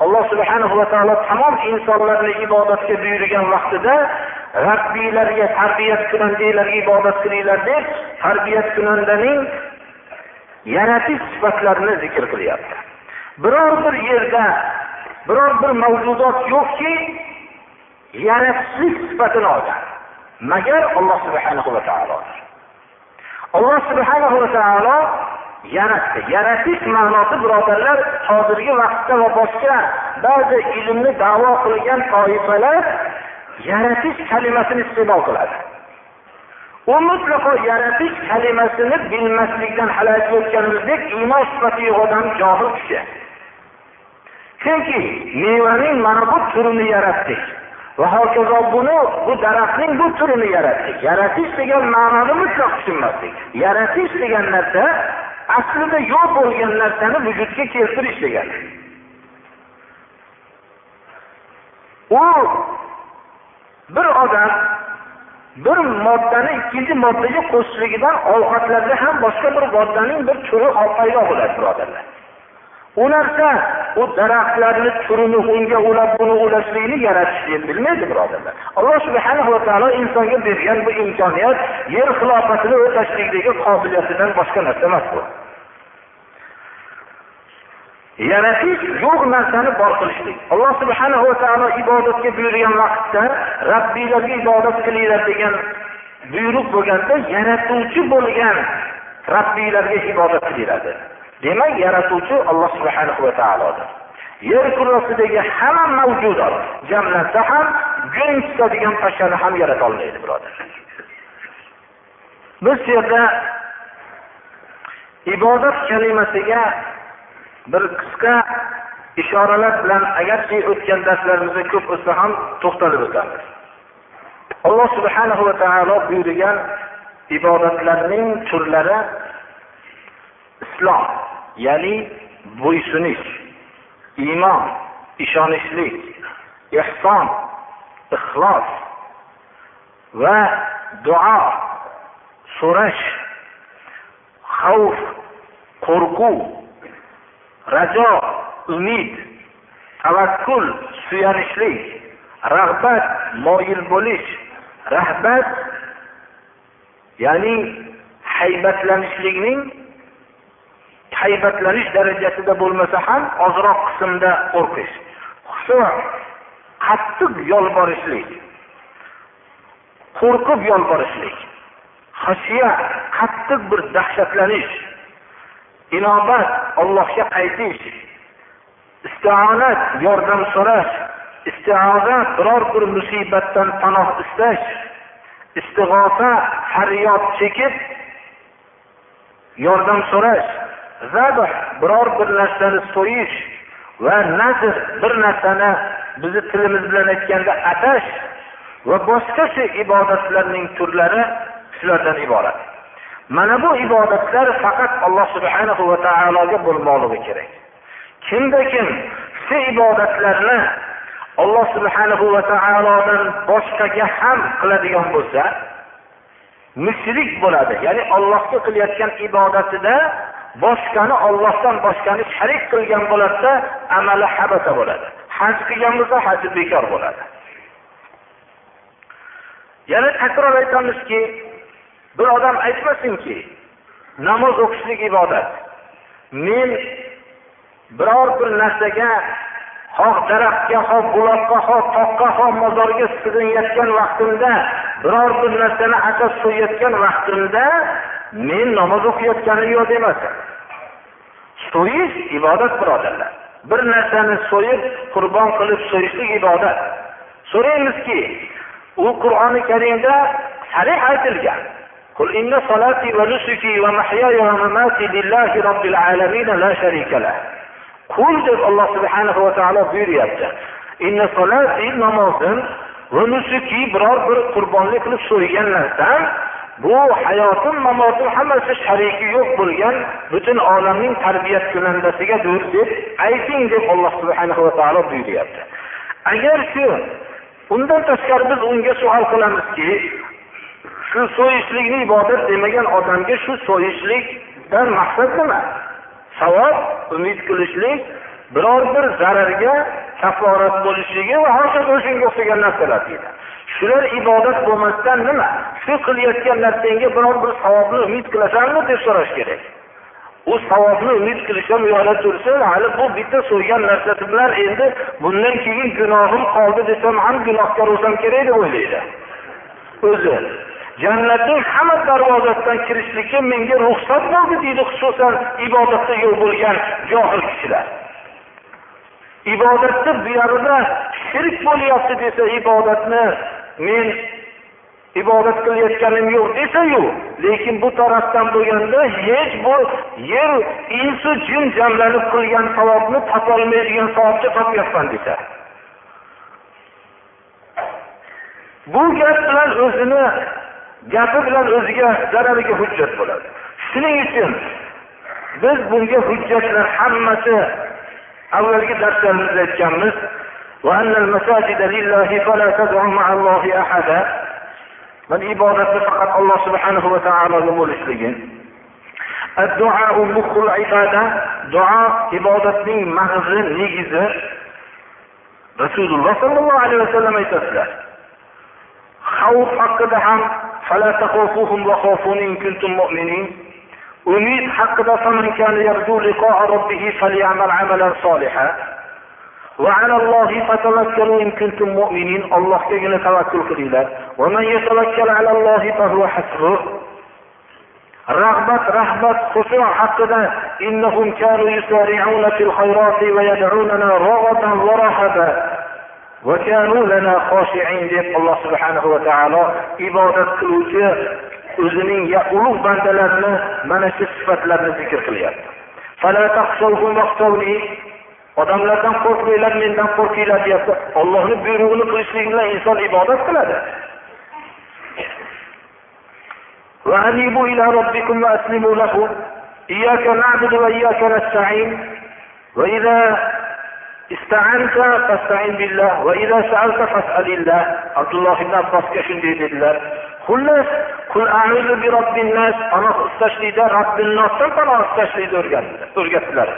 alloh 0.04 0.24
subhanahu 0.32 0.76
va 0.80 0.86
taolo 0.94 1.16
tamom 1.30 1.56
insonlarni 1.72 2.34
ibodatga 2.46 2.96
buyurgan 3.04 3.46
vaqtida 3.54 3.96
rabbiylarga 4.68 5.48
tarbiyat 5.60 6.02
kunandalarga 6.12 6.76
ibodat 6.84 7.18
qilinglar 7.24 7.60
deb 7.66 7.84
tarbiyat 8.24 8.68
kunandaning 8.76 9.40
yaratish 10.66 11.24
sifatlarini 11.34 11.96
zikr 12.04 12.24
qilyapti. 12.32 12.76
Biror 13.44 13.74
bir 13.86 13.96
yerda 14.10 14.44
biror 15.28 15.52
bir 15.62 15.72
mavjudot 15.84 16.38
yo'qki 16.54 16.94
yaratishlik 18.14 18.96
sifatini 19.10 19.48
olgan. 19.56 19.82
Magar 20.40 20.84
alloh 20.98 21.20
subhanahu 21.28 21.74
va 21.76 21.82
taolodir 21.90 22.46
alloh 23.56 23.80
subhanahu 23.90 24.42
va 24.42 24.48
taolo 24.58 24.98
yaratdi. 25.78 26.20
Yaratish 26.36 26.82
ma'nosi 26.96 27.36
birodarlar 27.44 28.00
hozirgi 28.30 28.74
vaqtda 28.82 29.20
va 29.22 29.30
boshqa 29.40 29.78
ba'zi 30.26 30.58
ilmni 30.80 31.12
davo 31.24 31.52
qilgan 31.66 32.02
toifalar 32.14 32.84
yaratish 33.70 34.20
kalimasini 34.32 34.82
iste'mol 34.86 35.22
qiladi. 35.28 35.56
U 36.94 36.96
mutlaqo 37.10 37.52
yaratish 37.70 38.16
kalimasini 38.30 38.98
bilmaslikdan 39.12 39.90
hali 39.98 40.12
aytib 40.18 40.36
o'tganimizdek 40.40 41.02
iymon 41.20 41.44
sifati 41.52 41.88
yo'q 41.90 42.02
odam 42.06 42.26
johil 42.42 42.70
kishi. 42.78 43.00
Chunki 44.66 45.02
mevaning 45.42 45.98
mana 46.06 46.24
bu 46.32 46.38
turini 46.54 46.86
yaratdik. 46.96 47.42
Va 48.00 48.08
hokazo 48.16 48.60
buni 48.74 48.98
bu 49.28 49.34
daraxtning 49.42 49.92
bu 50.00 50.08
turini 50.20 50.48
yaratdik. 50.58 51.04
Yaratish 51.04 51.52
degan 51.58 51.84
ma'noni 51.96 52.34
mutlaq 52.42 52.72
tushunmaslik 52.78 53.34
yaratish 53.64 54.14
degan 54.22 54.46
narsa 54.56 54.84
aslida 55.58 56.00
yo'q 56.14 56.30
bo'lgan 56.38 56.72
narsani 56.82 57.18
vujudga 57.28 57.66
keltirish 57.74 58.18
degani 58.24 58.58
u 62.10 62.24
bir 63.96 64.08
odam 64.24 64.52
bir 65.66 65.78
moddani 66.06 66.52
ikkinchi 66.60 66.94
moddaga 67.06 67.42
qo'shishligidan 67.52 68.16
ovqatlarda 68.34 68.96
ham 69.04 69.22
boshqa 69.26 69.50
bir 69.58 69.66
moddaning 69.76 70.22
bir 70.28 70.38
turi 70.50 70.70
paydo 70.98 71.22
bo'ladi 71.30 71.54
birodarlar. 71.58 72.04
U 72.96 73.10
narsa 73.10 73.50
u 73.96 74.04
daraxtlarni 74.18 74.92
turini 75.08 75.38
unga 75.38 75.80
ulab 75.90 76.12
buni 76.20 76.36
ulashlikni 76.46 76.98
yaratish 77.08 77.68
bilmaydi 77.68 78.06
birodarlar. 78.12 78.54
Alloh 78.76 79.00
subhanahu 79.08 79.52
va 79.54 79.60
taolo 79.68 79.90
insonga 80.02 80.38
bergan 80.46 80.86
bu 80.86 80.92
imkoniyat 81.04 81.58
yer 81.96 82.10
xilofatini 82.20 82.76
o'tashlikdagi 82.86 83.52
qobiliyatidan 83.64 84.30
boshqa 84.38 84.62
narsa 84.68 84.86
emas 84.90 85.06
bu. 85.14 85.24
Yaratish 88.32 88.84
yo'q 89.06 89.22
narsani 89.36 89.72
bor 89.80 89.92
qilishlik. 90.00 90.38
Alloh 90.54 90.72
subhana 90.82 91.18
va 91.26 91.34
taolo 91.44 91.68
ibodatga 91.82 92.30
buyurgan 92.38 92.74
vaqtda 92.82 93.24
rabbiylarga 93.72 94.36
ibodat 94.44 94.78
qilinglar 94.86 95.22
degan 95.32 95.54
buyruq 96.32 96.68
bo'lganda 96.76 97.16
yaratuvchi 97.36 98.02
bo'lgan 98.14 98.58
rabbiylarga 99.36 99.98
ibodat 100.14 100.44
qilinglar 100.50 100.82
dedi. 100.88 101.15
Demak 101.44 101.80
yaratuvchi 101.80 102.36
alloh 102.52 102.70
subhana 102.78 103.14
va 103.20 103.32
taolodir. 103.42 103.88
Yer 104.42 104.68
kurrasidagi 104.78 105.42
hamma 105.58 105.86
mavjudot 106.00 106.56
jamlansa 106.90 107.42
ham 107.50 107.66
gun 108.16 108.42
tutadigan 108.48 108.96
pashshani 109.04 109.36
ham 109.44 109.54
yarata 109.62 109.86
olmaydi 109.86 110.18
birodar. 110.24 110.54
Biz 112.66 112.78
shu 112.86 112.92
yerda 112.98 113.22
ibodat 115.34 115.78
kalimasiga 115.90 116.62
bir 117.72 117.84
qisqa 118.00 118.34
ishoralar 119.22 119.74
bilan 119.84 120.04
agarchi 120.22 120.58
o'tgan 120.72 121.02
darslarimizda 121.08 121.64
ko'p 121.74 121.86
o'tsa 121.96 122.12
ham 122.20 122.32
to'xtalib 122.64 123.02
o'tamiz. 123.08 123.44
Alloh 124.68 124.88
subhanahu 124.98 125.44
va 125.48 125.54
taolo 125.64 125.96
buyurgan 126.10 126.58
ibodatlarning 127.38 128.28
turlari 128.50 129.00
islom. 130.66 131.06
Ya'ni 131.58 131.96
bo'ysunish 132.62 133.26
iymon 134.18 134.64
ishonishlik 135.20 135.96
ehson 136.72 137.30
ixlos 138.18 138.68
va 140.24 140.38
duo 141.04 141.38
so'rash 142.60 143.04
xavf 144.58 145.00
qo'rquv 145.86 146.38
rajo 147.76 148.12
umid 148.78 149.12
tavakkul 150.04 150.66
suyanishlik 151.10 151.80
rag'bat 152.56 153.06
moyil 153.48 153.82
bo'lish 153.90 154.28
rahbat 154.92 155.48
ya'ni 157.20 157.56
haybatlanishlikning 158.38 159.85
haybatlanish 161.22 161.90
darajasida 161.98 162.54
bo'lmasa 162.62 162.98
ham 163.08 163.24
ozroq 163.48 163.80
qismda 163.88 164.32
qo'rqish. 164.56 164.96
Qattiq 166.86 167.34
yolborishlik 167.52 168.30
qo'rqib 170.20 170.62
yolborishlik 170.72 171.38
hashiya 172.24 172.72
qattiq 173.18 173.62
bir 173.72 173.82
dahshatlanish 173.96 174.74
inobat 175.98 176.50
ollohga 176.84 177.26
qaytish 177.36 177.84
isti'onat 179.10 179.82
yordam 180.06 180.42
so'rash 180.54 180.94
istiozat 181.52 182.28
biror 182.38 182.64
bir 182.74 182.84
musibatdan 182.96 183.70
panoh 183.82 184.10
istash 184.24 184.66
istig'osa 185.62 186.30
faryod 186.74 187.26
chekib 187.40 187.74
yordam 189.68 190.02
so'rash. 190.12 190.50
Zabh 191.14 191.82
biror 191.82 192.08
bir 192.20 192.30
narsani 192.40 192.80
so'yish 192.94 193.36
va 194.00 194.18
nazr 194.42 194.76
bir 195.02 195.14
narsani 195.22 195.72
bizni 196.22 196.42
tilimiz 196.52 196.84
bilan 196.92 197.08
aytganda 197.08 197.52
atash 197.72 198.08
va 198.86 198.98
boshqa 199.10 199.46
shu 199.56 199.64
ibodatlarning 199.84 200.66
turlari 200.78 201.24
shulardan 201.78 202.18
iborat. 202.26 202.58
Mana 203.30 203.62
bu 203.64 203.78
ibodatlar 203.86 204.48
faqat 204.64 204.92
alloh 205.06 205.28
subhanahu 205.36 205.84
va 205.92 205.98
taologa 206.08 206.58
bo'lmoqligi 206.68 207.20
kerak. 207.28 207.50
Kimda 208.28 208.60
kim 208.72 208.88
shu 209.48 209.56
ibodatlarni 209.72 210.60
alloh 211.44 211.66
subhanahu 211.76 212.26
va 212.34 212.42
taolodan 212.54 213.22
boshqaga 213.50 214.06
ham 214.20 214.40
qiladigan 214.62 215.08
bo'lsa 215.16 215.44
mushrik 216.86 217.32
bo'ladi. 217.44 217.74
Ya'ni 217.86 218.04
ollohga 218.16 218.58
qilayotgan 218.66 219.12
ibodatida 219.28 219.96
boshqani 220.64 221.16
ollohdan 221.28 221.76
boshqani 221.86 222.24
sharik 222.36 222.62
qilgan 222.72 223.04
bo'ladida 223.12 223.54
amali 223.98 224.28
habata 224.36 224.72
bo'ladi. 224.80 225.08
Haj 225.38 225.58
qilgan 225.70 225.94
bo'lsa 226.00 226.18
haji 226.28 226.48
bekor 226.58 226.84
bo'ladi. 226.94 227.24
Yana 229.94 230.10
takror 230.22 230.54
aytamizki 230.62 231.22
bir 232.18 232.28
odam 232.38 232.58
aytmasinki 232.68 233.38
namoz 234.28 234.56
o'qishlik 234.66 235.02
ibodat. 235.10 235.48
Men 236.46 236.70
biror 237.98 238.30
bir 238.40 238.50
narsaga 238.62 239.12
xoh 239.98 240.18
daraxtga 240.30 240.80
xoh 240.90 241.06
buloqqa 241.16 241.58
xoh 241.68 241.84
toqqa 241.96 242.28
xoh 242.38 242.52
mozorga 242.62 243.08
sig'inayotgan 243.22 243.90
vaqtimda 244.00 244.54
biror 245.04 245.32
bir 245.42 245.52
narsani 245.62 245.98
asos 246.10 246.34
so'yayotgan 246.44 246.94
vaqtimda 247.04 247.66
men 248.35 248.75
namoz 248.81 249.05
o'qiyotganim 249.13 249.71
yo'q 249.77 249.89
demasin 249.95 250.35
so'yish 251.73 252.17
ibodat 252.39 252.73
birodarlar 252.81 253.33
bir 253.71 253.81
narsani 253.93 254.37
so'yib 254.51 254.81
qurbon 255.15 255.51
qilib 255.59 255.81
so'yishlik 255.91 256.31
ibodat 256.39 256.79
so'raymizki 257.53 258.21
u 258.97 259.09
qur'oni 259.25 259.61
karimda 259.73 260.15
sarih 260.73 261.11
aytilgan 261.11 261.63
قل 262.21 262.37
إن 262.37 262.53
صلاتي 262.69 263.11
ونسكي 263.19 263.81
ومحياي 263.81 264.37
ومماتي 264.37 265.07
لله 265.07 265.53
رب 265.71 265.85
العالمين 265.93 266.49
لا 266.63 266.75
شريك 266.83 267.13
له 267.25 267.35
qul 268.17 268.35
deb 268.47 268.61
alloh 268.69 268.87
subhanahu 268.97 269.41
va 269.47 269.53
taolo 269.59 269.83
buyuryapti 269.93 270.47
namozim 272.03 272.59
va 273.15 273.23
nusuki 273.33 273.81
biror 273.95 274.19
bir 274.29 274.39
qurbonlik 274.55 275.03
qilib 275.05 275.23
so'ygan 275.31 275.69
narsam 275.77 276.21
bu 276.84 276.96
hayotim 277.26 277.76
mamotim 277.82 278.28
hammasi 278.28 278.76
shariki 278.86 279.26
yo'q 279.36 279.48
bo'lgan 279.60 279.96
butun 280.32 280.58
olamning 280.58 281.14
tarbiyat 281.26 281.66
kunandasigadir 281.74 282.62
deb 282.74 282.90
ayting 283.28 283.72
deb 283.72 283.84
alloh 283.94 284.14
subhanahu 284.22 284.66
va 284.66 284.72
taolo 284.80 285.02
buyuryapti. 285.12 285.62
Agar 286.32 286.60
shu 286.74 286.86
undan 287.76 288.02
tashqari 288.10 288.46
biz 288.52 288.62
unga 288.72 288.94
savol 289.02 289.26
qilamizki 289.32 289.90
shu 291.10 291.22
so'yishlikni 291.38 291.98
ibodat 292.08 292.42
demagan 292.50 292.88
odamga 292.98 293.36
shu 293.46 293.54
so'yishlikdan 293.68 294.88
maqsad 295.00 295.32
nima? 295.40 295.60
Savob 296.40 296.76
umid 297.16 297.40
qilishlik 297.48 298.02
biror 298.56 298.84
bir 298.96 299.06
zararga 299.22 299.76
kaforat 300.22 300.76
bo'lishligi 300.86 301.36
va 301.44 301.50
hokazo 301.58 301.96
shunga 302.06 302.26
o'xshagan 302.30 302.60
narsalar 302.66 303.02
deydi. 303.10 303.28
Shular 303.78 304.04
ibodat 304.20 304.58
bo'lmasdan 304.68 305.20
nima? 305.28 305.48
Shu 305.86 305.94
qilayotgan 306.08 306.62
narsangga 306.66 307.10
biror 307.16 307.36
bir 307.44 307.52
savobni 307.64 308.00
umid 308.08 308.26
qilasanmi 308.34 308.82
deb 308.90 309.00
so'rash 309.06 309.34
kerak. 309.38 309.62
U 310.52 310.60
savobni 310.70 311.12
umid 311.20 311.40
qilish 311.48 311.70
ham 311.74 311.84
yo'la 311.94 312.14
tursin 312.24 312.62
hali 312.70 312.88
bu 312.98 313.06
bitta 313.16 313.42
so'ygan 313.50 313.82
narsasi 313.90 314.24
bilan 314.32 314.52
endi 314.64 314.86
bundan 315.22 315.56
keyin 315.66 315.90
gunohim 316.00 316.44
qoldi 316.56 316.88
desam 316.92 317.18
ham 317.26 317.44
gunohkor 317.48 317.88
bo'lsam 317.92 318.16
kerak 318.24 318.48
deb 318.48 318.56
o'ylaydi. 318.62 319.00
O'zi 320.10 320.38
jannatning 321.04 321.62
hamma 321.74 321.98
darvozasidan 322.08 322.80
kirishlikka 322.88 323.42
menga 323.52 323.76
ruxsat 323.86 324.24
bo'ldi 324.34 324.56
deydi 324.66 324.84
xususan 324.92 325.34
ibodatda 325.68 326.16
yo'q 326.24 326.36
bo'lgan 326.44 326.78
johil 327.12 327.42
kishilar. 327.50 327.86
Ibodatni 329.56 330.12
buyog'ida 330.26 330.78
shirk 331.28 331.56
bo'lyapti 331.68 332.14
desa 332.24 332.44
ibodatni 332.60 333.26
men 333.80 334.16
ibodat 335.16 335.58
qilayotganim 335.66 336.30
yo'q 336.30 336.56
desayu 336.56 337.04
lekin 337.44 337.82
bu 337.82 337.90
tarafdan 337.96 338.54
bo'lganda 338.54 339.04
hech 339.04 339.54
bu 339.66 339.76
yer 340.34 340.52
insu 341.02 341.36
jin 341.48 341.72
jamlanib 341.78 342.26
qilgan 342.34 342.68
savobni 342.76 343.20
topolmaydigan 343.32 344.10
savobga 344.16 344.50
topyapman 344.58 345.12
desa. 345.14 345.36
Bu 348.94 349.04
gap 349.20 349.38
bilan 349.48 349.70
o'zini 349.86 350.24
gapi 351.14 351.40
bilan 351.48 351.68
o'ziga 351.78 352.10
zarariga 352.32 352.74
hujjat 352.82 353.12
bo'ladi. 353.20 353.48
Shuning 353.88 354.16
uchun 354.26 354.52
biz 355.62 355.80
bunga 355.92 356.20
hujjatlar 356.30 356.88
hammasi 356.98 357.56
avvalgi 358.52 358.96
darslarimizda 359.02 359.60
aytganmiz. 359.66 360.16
وأن 360.86 361.16
المساجد 361.16 361.82
لله 361.82 362.40
فلا 362.40 362.72
تدعو 362.72 363.08
مع 363.08 363.34
الله 363.34 363.82
أحدا. 363.82 364.42
من 365.30 365.52
إبادة 365.52 366.00
فقط 366.00 366.40
الله 366.40 366.66
سبحانه 366.66 367.06
وتعالى 367.14 367.58
لمولك 367.58 368.38
الدعاء 369.60 370.24
مخ 370.24 370.58
العبادة. 370.58 371.22
دعاء 371.72 372.30
إبادة 372.34 372.84
من 372.86 373.16
مغز 373.16 373.50
نيجز 373.50 374.14
رسول 375.82 376.14
الله 376.14 376.36
صلى 376.42 376.60
الله 376.60 376.80
عليه 376.80 376.98
وسلم 376.98 377.38
يتفلح 377.38 377.88
خوف 379.24 379.80
حق 379.80 380.04
دعم 380.04 380.42
فلا 380.90 381.12
تخوفوهم 381.12 381.88
وخوفوني 381.88 382.46
إن 382.46 382.56
كنتم 382.56 382.92
مؤمنين. 382.92 383.58
أميت 384.28 384.70
حق 384.70 385.02
فمن 385.02 385.52
كان 385.52 385.82
يرجو 385.82 386.20
لقاء 386.20 386.72
ربه 386.72 387.14
فليعمل 387.20 387.72
عملا 387.72 388.14
صالحا. 388.24 388.95
وعلى 389.81 390.17
الله 390.17 390.65
فتوكلوا 390.69 391.43
إن 391.43 391.51
كنتم 391.51 391.89
مؤمنين 391.89 392.53
الله 392.53 392.81
كجن 392.91 393.25
توكل 393.25 393.75
قليلا 393.75 394.09
ومن 394.39 394.65
يتوكل 394.65 395.31
على 395.31 395.51
الله 395.51 395.93
فهو 395.99 396.27
حسبه 396.27 396.79
رغبة 398.31 398.81
رهبة 398.91 399.39
خشوع 399.55 399.87
حقنا 399.95 400.53
إنهم 400.83 401.31
كانوا 401.33 401.71
يسارعون 401.71 402.51
في 402.51 402.63
الخيرات 402.63 403.23
ويدعوننا 403.23 404.05
رغبا 404.17 404.75
ورهبا 404.83 405.81
deb 408.11 408.27
alloh 408.39 408.57
subhanahu 408.65 409.09
va 409.13 409.19
taolo 409.29 409.63
ibodat 410.09 410.49
qiluvchi 410.61 411.05
o'zining 411.85 412.33
ulug' 412.57 412.81
bandalarini 412.87 413.53
mana 413.91 414.09
shu 414.17 414.25
sifatlarni 414.39 414.91
zikr 414.97 415.21
qilyapti 415.29 415.69
odamlardan 418.63 419.15
qo'rqmanglar 419.25 419.75
mendan 419.83 420.09
qo'rqinglar 420.19 420.61
deyapti 420.67 420.93
ollohni 421.21 421.57
buyrug'ini 421.65 422.05
qilishlik 422.13 422.47
bilan 422.53 422.71
inson 422.77 422.99
ibodat 423.09 423.41
qiladi 423.49 423.77
وأنيبوا 427.11 427.67
إلى 427.67 427.85
ربكم 427.99 428.43
وأسلموا 428.43 428.95
له 428.95 429.15
إياك 429.91 430.27
نعبد 430.27 430.73
وإياك 430.75 431.23
نستعين 431.23 431.91
وإذا 432.77 433.19
استعنت 434.33 434.95
فاستعin 435.29 435.75
billah 435.79 436.25
va 436.25 436.35
idza 436.39 436.59
sa'alta 436.71 437.07
fas'alillah 437.15 437.81
Abdulloh 438.15 438.57
ibn 438.63 438.75
Abbosga 438.83 439.23
shunday 439.27 439.55
dedilar 439.59 439.97
xullas 440.47 440.87
qul 441.33 441.47
a'udhu 441.63 441.95
bi 442.03 442.09
robbin 442.15 442.49
nas 442.55 442.77
panoh 442.93 443.17
istashlikda 443.27 443.85
robbin 443.97 444.31
nosdan 444.39 444.71
panoh 444.79 444.99
istashlikni 445.07 445.57
o'rgatdilar 445.63 446.09
o'rgatdilar 446.23 446.69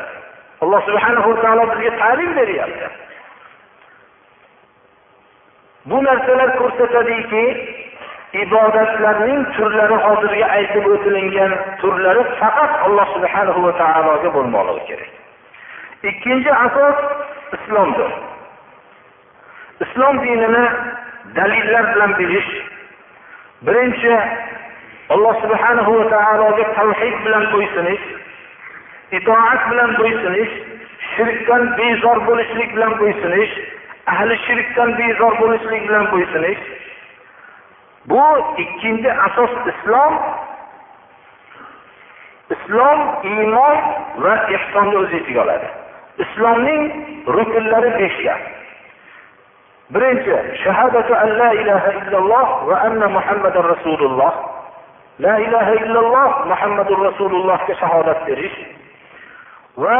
Alloh 0.61 0.81
subhanahu 0.87 1.33
va 1.33 1.41
taolo 1.41 1.63
bizga 1.71 1.91
ta'lim 2.01 2.31
beryapti. 2.39 2.87
Bu 5.89 5.97
narsalar 6.03 6.49
ko'rsatadiki 6.59 7.43
ibodatlarning 8.43 9.45
turlari 9.57 9.97
hozirgi 10.05 10.45
aytib 10.57 10.85
o'tilingan 10.93 11.53
turlari 11.81 12.23
faqat 12.39 12.71
alloh 12.87 13.07
subhanahu 13.15 13.59
va 13.67 13.73
taologa 13.83 14.33
bo'lmoqligi 14.37 14.83
kerak. 14.89 15.11
Ikkinchi 16.09 16.51
asos 16.65 16.97
islomdir. 17.57 18.11
Islom 19.85 20.15
dinini 20.25 20.65
dalillar 21.35 21.83
bilan 21.93 22.11
bilish 22.19 22.51
birinchi 23.65 24.13
alloh 25.09 25.33
subhanahu 25.43 25.91
va 25.99 26.05
taologa 26.15 26.65
tavhid 26.77 27.15
bilan 27.25 27.43
bo'ysunish 27.53 28.05
itoat 29.11 29.61
bilan 29.71 29.95
bo'ysunish 29.99 30.53
shirkdan 31.15 31.77
bezor 31.77 32.17
bo'lishlik 32.27 32.75
bilan 32.75 32.97
bo'ysunish 32.99 33.53
ahli 34.13 34.35
shirkdan 34.47 34.97
bezor 34.97 35.39
bo'lishlik 35.41 35.87
bilan 35.89 36.11
bo'ysunish 36.11 36.61
bu 38.09 38.23
ikkinchi 38.57 39.11
asos 39.13 39.51
islom. 39.71 40.13
Islom 42.55 42.99
iymon 43.23 43.77
va 44.23 44.35
ehsonni 44.55 44.95
o'z 44.97 45.13
ichiga 45.19 45.41
oladi. 45.43 45.67
Islomning 46.23 46.83
rukunlari 47.27 47.91
beshta 47.99 48.35
birinchi 49.93 50.37
shahadatu 50.63 51.13
an 51.23 51.29
la 51.39 51.49
ilaha 51.61 51.91
illalloh 51.99 52.47
va 52.69 52.77
anna 52.87 53.07
muhammadan 53.17 53.63
rasululloh. 53.73 54.33
La 55.19 55.35
ilaha 55.39 55.73
illalloh 55.81 56.31
muhammadur 56.51 56.99
rasulullohga 57.09 57.73
shahodat 57.81 58.19
berish. 58.27 58.57
Va 59.77 59.97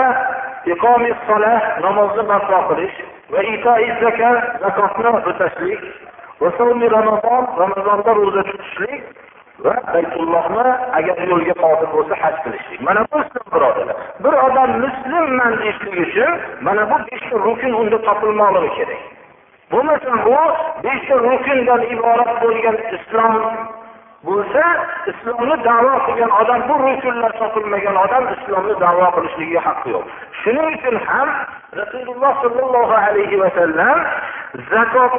iqomi 0.66 1.12
solah 1.28 1.62
namozni 1.86 2.24
barpo 2.32 2.58
qilish 2.70 2.98
va 3.30 3.44
itoi 3.54 3.92
zaka 4.02 4.32
zakotni 4.62 5.10
o'tashlik 5.18 5.82
va 6.42 6.50
ramazon 6.58 7.44
ramazonda 7.62 8.12
ro'za 8.14 8.44
tutishlik 8.44 9.04
va 9.64 9.74
baytullohni 9.94 10.66
agar 11.00 11.18
yo'lga 11.30 11.54
qodir 11.62 11.90
bo'lsa 11.94 12.16
haj 12.24 12.36
qilishlik. 12.44 12.82
Mana 12.88 13.02
bu 13.12 13.22
islom 13.24 13.48
birodarlar 13.54 13.98
bir 14.24 14.34
odam 14.48 14.72
muslimman 14.84 15.54
deyishlik 15.62 15.98
uchun 16.06 16.32
mana 16.68 16.84
bu 16.92 16.98
beshta 17.10 17.36
rukn 17.46 17.72
unda 17.82 17.98
topilmoqligi 18.08 18.70
kerak. 18.78 19.02
Bo'lmasa 19.72 20.12
bu 20.26 20.38
beshta 20.86 21.16
rukundan 21.28 21.82
iborat 21.94 22.32
bo'lgan 22.44 22.78
islom 22.98 23.34
bo'lsa 24.26 24.64
islomni 25.12 25.56
davo 25.64 25.94
qilgan 26.06 26.32
odam 26.42 26.62
bu 26.70 26.76
rukunlar 26.84 27.32
topilmagan 27.40 27.96
odam 28.06 28.24
islomni 28.36 28.76
davo 28.84 29.08
qilishligiga 29.16 29.62
haqqi 29.68 29.90
yo'q. 29.96 30.06
Shuning 30.42 30.68
uchun 30.78 30.96
ham 31.08 31.30
rasululloh 31.80 32.34
sollallohu 32.44 32.96
alayhi 33.08 33.40
vasallam 33.44 33.98
zakot 34.72 35.14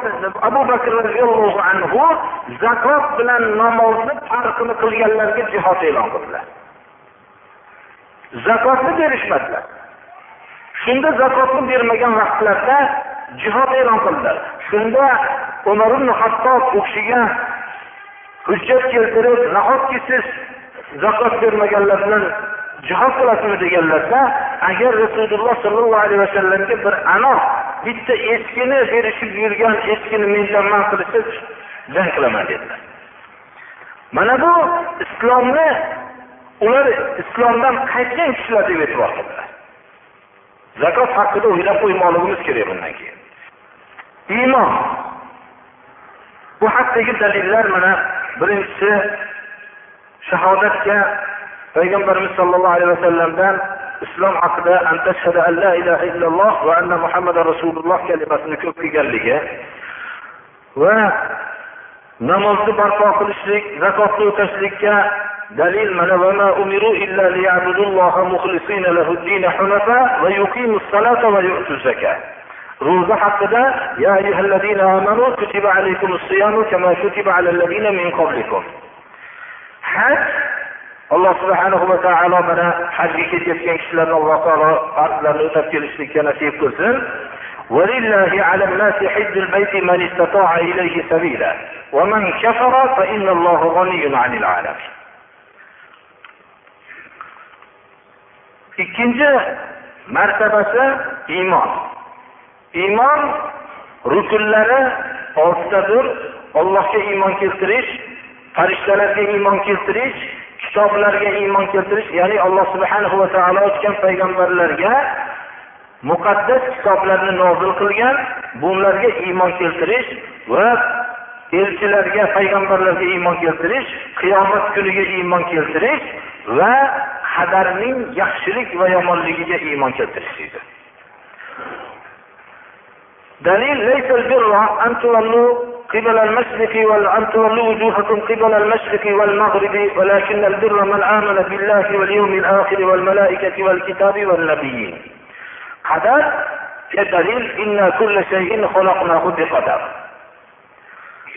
abu 0.49 0.61
bakr 0.71 0.91
roziyallohu 1.01 1.59
anhu 1.71 2.03
zakot 2.63 3.05
bilan 3.19 3.43
namozni 3.61 4.15
farqini 4.31 4.75
qilganlarga 4.83 5.43
jihod 5.53 5.81
e'lon 5.89 6.09
qildilar. 6.15 6.45
Zakotni 8.49 8.93
berishmadilar. 9.01 9.65
Shunda 10.83 11.11
zakotni 11.23 11.63
bermagan 11.71 12.13
vaqtlarda 12.21 12.79
jihod 13.43 13.71
e'lon 13.81 13.99
qildilar. 14.07 14.37
Shunda 14.71 15.07
umar 15.71 15.91
ibn 15.99 16.09
hattob 16.21 16.63
u 16.75 16.83
kishiga 16.83 17.23
hujjat 18.49 18.85
keltirib 18.93 19.41
nahotki 19.57 19.99
siz 20.09 20.25
zakot 21.03 21.35
bermaganlar 21.43 21.99
bilan 22.07 22.25
jihod 22.89 23.13
qilasizmi 23.19 23.57
deganlarda 23.61 24.21
agar 24.71 24.93
rasululloh 25.05 25.55
sollallohu 25.63 26.01
alayhi 26.05 26.21
vasallamga 26.25 26.77
bir 26.85 26.95
anoq 27.15 27.41
bitta 27.85 28.15
echkini 28.35 28.79
berishib 28.93 29.33
yurgan 29.43 29.75
echkini 29.95 30.27
mendan 30.35 30.67
man 30.73 30.83
qilishsa 30.91 31.21
jang 31.95 32.09
qilaman 32.15 32.45
dedilar. 32.51 32.81
Mana 34.13 34.35
bu 34.43 34.53
islomni 35.05 35.69
ular 36.67 36.87
islomdan 37.23 37.75
qaytgan 37.93 38.31
kishilar 38.39 38.65
deb 38.69 38.81
e'tibor 38.85 39.11
qildilar. 39.17 39.49
Zakot 40.83 41.11
haqida 41.19 41.49
o'ylab 41.55 41.79
qo'ymoqligimiz 41.83 42.41
kerak 42.47 42.67
bundan 42.71 42.93
keyin. 42.99 43.19
Iymon. 44.37 44.73
Bu 46.61 46.67
haqdagi 46.77 47.13
dalillar 47.21 47.65
mana 47.75 47.93
birinchisi 48.41 48.93
shahodatga 50.31 50.99
payg'ambarimiz 51.75 52.33
sollallohu 52.37 52.75
alayhi 52.77 52.93
vasallamdan 52.97 53.61
islom 54.07 54.35
haqida 54.43 54.75
antashhada 54.93 55.45
an 55.49 55.55
la 55.63 55.73
ilaha 55.81 56.05
illalloh 56.11 56.53
va 56.67 56.77
anna 56.81 56.97
muhammada 57.05 57.45
rasululloh 57.51 57.99
kalimasini 58.09 58.57
ko'p 58.63 58.77
kelganligi 58.83 59.39
va 60.83 60.97
namozni 62.31 62.73
barpo 62.81 63.07
qilishlik 63.21 63.65
zakotni 63.85 64.25
o'tashlikka 64.31 64.95
dalil 65.61 65.95
mana 66.01 66.17
vama 66.25 66.49
umiru 66.63 66.91
illa 67.05 67.31
liya'budulloha 67.37 68.25
mukhlisina 68.35 68.93
lahu 68.99 69.17
ad-din 69.19 69.45
hunafa 69.59 69.99
va 70.23 70.29
yuqimus 70.39 70.85
salata 70.93 71.31
va 71.37 71.41
yu'tuz 71.51 71.83
zakata 71.83 72.38
ro'za 72.82 73.16
haqida 73.24 73.62
ya 74.04 74.14
ayyuhallazina 74.14 74.84
amanu 74.98 75.36
kutiba 75.40 75.74
alaykumus 75.74 76.22
siyamu 76.28 76.66
kama 76.72 76.96
kutiba 76.96 77.36
alal 77.36 77.58
ladina 77.62 77.92
min 77.92 78.12
qablikum 78.12 78.64
haj 79.82 80.20
alloh 81.16 81.34
subhanahu 81.42 81.86
va 81.92 81.98
taolo 82.06 82.42
mana 82.50 82.68
hajga 82.98 83.24
ketayotgan 83.32 83.78
kishilarni 83.78 84.16
alloh 84.20 84.38
taolo 84.48 84.72
farzlarini 84.98 85.46
o'tab 85.50 85.72
kelishlikka 85.76 86.24
nasib 86.30 86.54
qilsin 86.64 86.98
ولله 87.70 88.44
على 88.44 88.66
الناس 88.66 88.94
حج 88.94 89.38
البيت 89.38 89.76
من 89.76 90.02
استطاع 90.08 90.56
إليه 90.58 91.04
سبيلا 91.10 91.52
ومن 91.94 92.32
كفر 92.32 92.96
فإن 92.98 93.30
الله 93.30 93.62
غني 93.78 94.16
عن 94.16 94.34
العالمين 94.38 94.92
ikkinchi 98.78 99.32
martabasi 100.08 100.86
iymon 101.30 101.70
Iymon 102.75 103.21
rukunlari 104.05 104.81
oltitadir 105.37 106.05
ollohga 106.55 106.99
iymon 106.99 107.35
keltirish 107.41 107.91
farishtalarga 108.57 109.23
iymon 109.33 109.59
keltirish 109.67 110.19
kitoblarga 110.59 111.31
iymon 111.41 111.67
keltirish 111.73 112.11
ya'ni 112.21 112.39
alloh 112.47 112.67
subhanahu 112.75 113.19
va 113.23 113.29
taolo 113.35 113.61
o'tgan 113.71 113.95
payg'ambarlarga 114.05 114.95
muqaddas 116.11 116.63
kitoblarni 116.77 117.33
nozil 117.43 117.73
qilgan 117.81 118.17
bularga 118.63 119.11
iymon 119.27 119.53
keltirish 119.61 120.09
va 120.49 120.69
elchilarga 121.61 122.25
payg'ambarlarga 122.37 123.07
iymon 123.17 123.37
keltirish 123.45 123.93
qiyomat 124.21 124.73
kuniga 124.75 125.05
iymon 125.19 125.45
keltirish 125.53 126.09
va 126.59 126.73
qadarning 127.37 127.99
yaxshilik 128.21 128.75
va 128.81 128.89
yomonligiga 128.97 129.57
iymon 129.71 129.93
keltirish 130.01 130.35
deydi 130.39 130.61
دليل 133.41 133.79
ليس 133.87 134.11
البر 134.11 134.57
أن 134.87 135.01
تولوا 135.01 135.59
قبل 135.95 136.19
المشرق 136.19 136.89
وأن 136.91 137.31
تولوا 137.33 137.69
وجوهكم 137.69 138.21
قبل 138.21 138.55
المشرق 138.55 139.05
والمغرب 139.07 139.91
ولكن 139.97 140.45
البر 140.45 140.85
من 140.85 141.03
آمن 141.03 141.43
بالله 141.43 141.99
واليوم 141.99 142.33
الآخر 142.35 142.85
والملائكة 142.85 143.63
والكتاب 143.63 144.27
والنبيين. 144.27 145.03
قدر 145.91 146.33
كدليل 146.93 147.51
إن 147.63 147.93
كل 147.99 148.25
شيء 148.31 148.67
خلقناه 148.67 149.25
بقدر. 149.39 149.81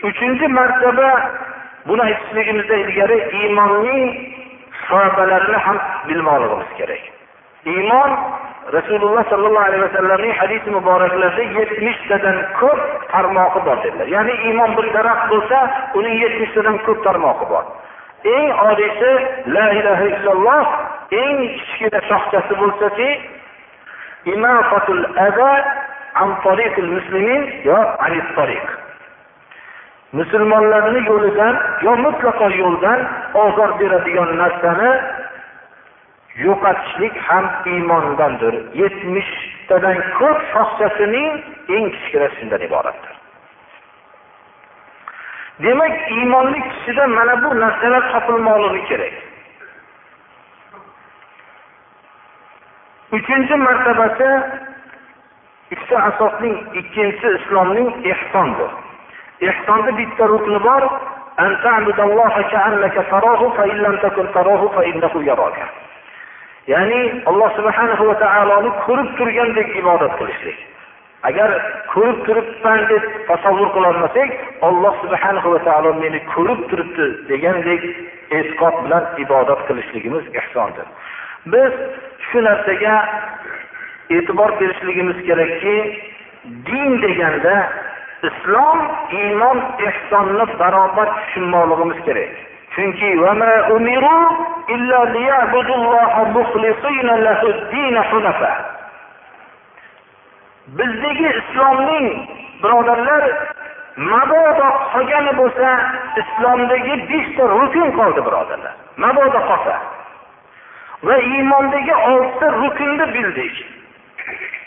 uchinchi 0.02 0.48
martaba 0.48 1.10
buni 1.86 2.02
aytishligimizdan 2.02 2.78
ilgari 2.84 3.18
iymonning 3.38 4.02
sho'balarini 4.88 5.58
ham 5.66 5.78
bilmoqligimiz 6.08 6.70
kerak 6.78 7.02
iymon 7.72 8.10
rasululloh 8.76 9.24
sollallohu 9.30 9.66
alayhi 9.68 9.82
vasallamning 9.88 10.32
hadisi 10.40 10.70
muboraklarida 10.70 11.42
yetmishtadan 11.58 12.36
ko'p 12.60 12.80
tarmoqi 13.12 13.60
bor 13.66 13.76
dedilar. 13.84 14.06
Ya'ni 14.06 14.34
iymon 14.46 14.70
bir 14.76 14.86
daraxt 14.94 15.24
bo'lsa 15.32 15.58
uning 15.98 16.14
yetmishtadan 16.24 16.76
ko'p 16.86 17.04
tarmoqi 17.04 17.44
bor. 17.52 17.64
Eng 18.34 18.48
oliysi 18.68 19.10
la 19.56 19.66
ilaha 19.78 20.04
illalloh 20.14 20.64
eng 21.22 21.38
kichkina 21.56 22.00
shoxchasi 22.10 22.54
bo'lsaki 22.62 23.08
musulmonlarni 30.18 31.00
yo'lidan 31.10 31.54
yo 31.86 31.92
mutlaqo 32.04 32.46
yo'ldan 32.60 33.00
ozor 33.44 33.70
beradigan 33.80 34.30
narsani 34.40 34.90
yo'qotishlik 36.36 37.16
ham 37.28 37.46
iymondandir. 37.66 38.54
Yetmishtadan 38.74 39.98
ko'p 40.18 40.38
shoxchasining 40.52 41.28
eng 41.68 41.90
kichkinasi 41.94 42.36
shundan 42.40 42.62
iboratdir. 42.68 43.14
Demak 45.62 46.10
iymonli 46.10 46.60
kishida 46.68 47.06
mana 47.06 47.34
bu 47.42 47.60
narsalar 47.60 48.02
topilmoqligi 48.12 48.82
kerak. 48.88 49.14
Uchinchi 53.12 53.54
martabasi 53.66 54.28
ikkita 55.70 55.98
asosning 56.08 56.56
ikkinchisi 56.80 57.28
islomning 57.38 57.88
ehsondir. 58.12 58.70
Ehsonni 59.48 59.92
bitta 59.98 60.24
rukni 60.28 60.58
bor. 60.64 60.82
Ya'ni 66.66 67.22
alloh 67.26 67.50
subhanahu 67.58 68.06
va 68.10 68.14
taoloni 68.24 68.70
ko'rib 68.86 69.08
turgandek 69.18 69.68
ibodat 69.80 70.12
qilishlik. 70.18 70.58
Agar 71.28 71.50
ko'rib 71.92 72.18
turibman 72.26 72.80
deb 72.90 73.04
tasavvur 73.28 73.68
qilolmasak 73.76 74.30
olloh 74.68 74.94
subhanahu 75.02 75.54
va 75.54 75.60
taolo 75.68 75.94
meni 76.02 76.20
ko'rib 76.34 76.60
turibdi 76.70 77.06
degandek 77.30 77.82
e'tiqod 78.38 78.74
bilan 78.84 79.04
ibodat 79.24 79.60
qilishligimiz 79.68 80.24
ehsondir. 80.40 80.86
Biz 81.52 81.72
shu 82.28 82.44
narsaga 82.48 82.94
e'tibor 84.16 84.50
berishligimiz 84.60 85.18
kerakki 85.28 85.76
din 86.68 86.90
deganda 87.02 87.56
islom 88.28 88.78
iymon 89.20 89.58
ehsonni 89.88 90.46
barobar 90.60 91.08
tushunmoqligimiz 91.18 92.00
kerak. 92.06 92.51
Chunki 92.74 93.08
bizdagi 100.78 101.28
islomning 101.40 102.06
birodarlar 102.62 103.24
mabodo 103.96 104.68
qolgani 104.92 105.32
bo'lsa 105.40 105.68
islomdagi 106.22 106.94
beshta 107.10 107.48
rukun 107.54 107.90
qoldi 107.98 108.20
birodarlar. 108.28 108.74
Mabodo 108.96 109.40
qolsa. 109.50 109.76
Va 111.06 111.16
iymondagi 111.18 111.94
oltita 111.94 112.52
rukunni 112.52 113.06
bildik. 113.14 113.54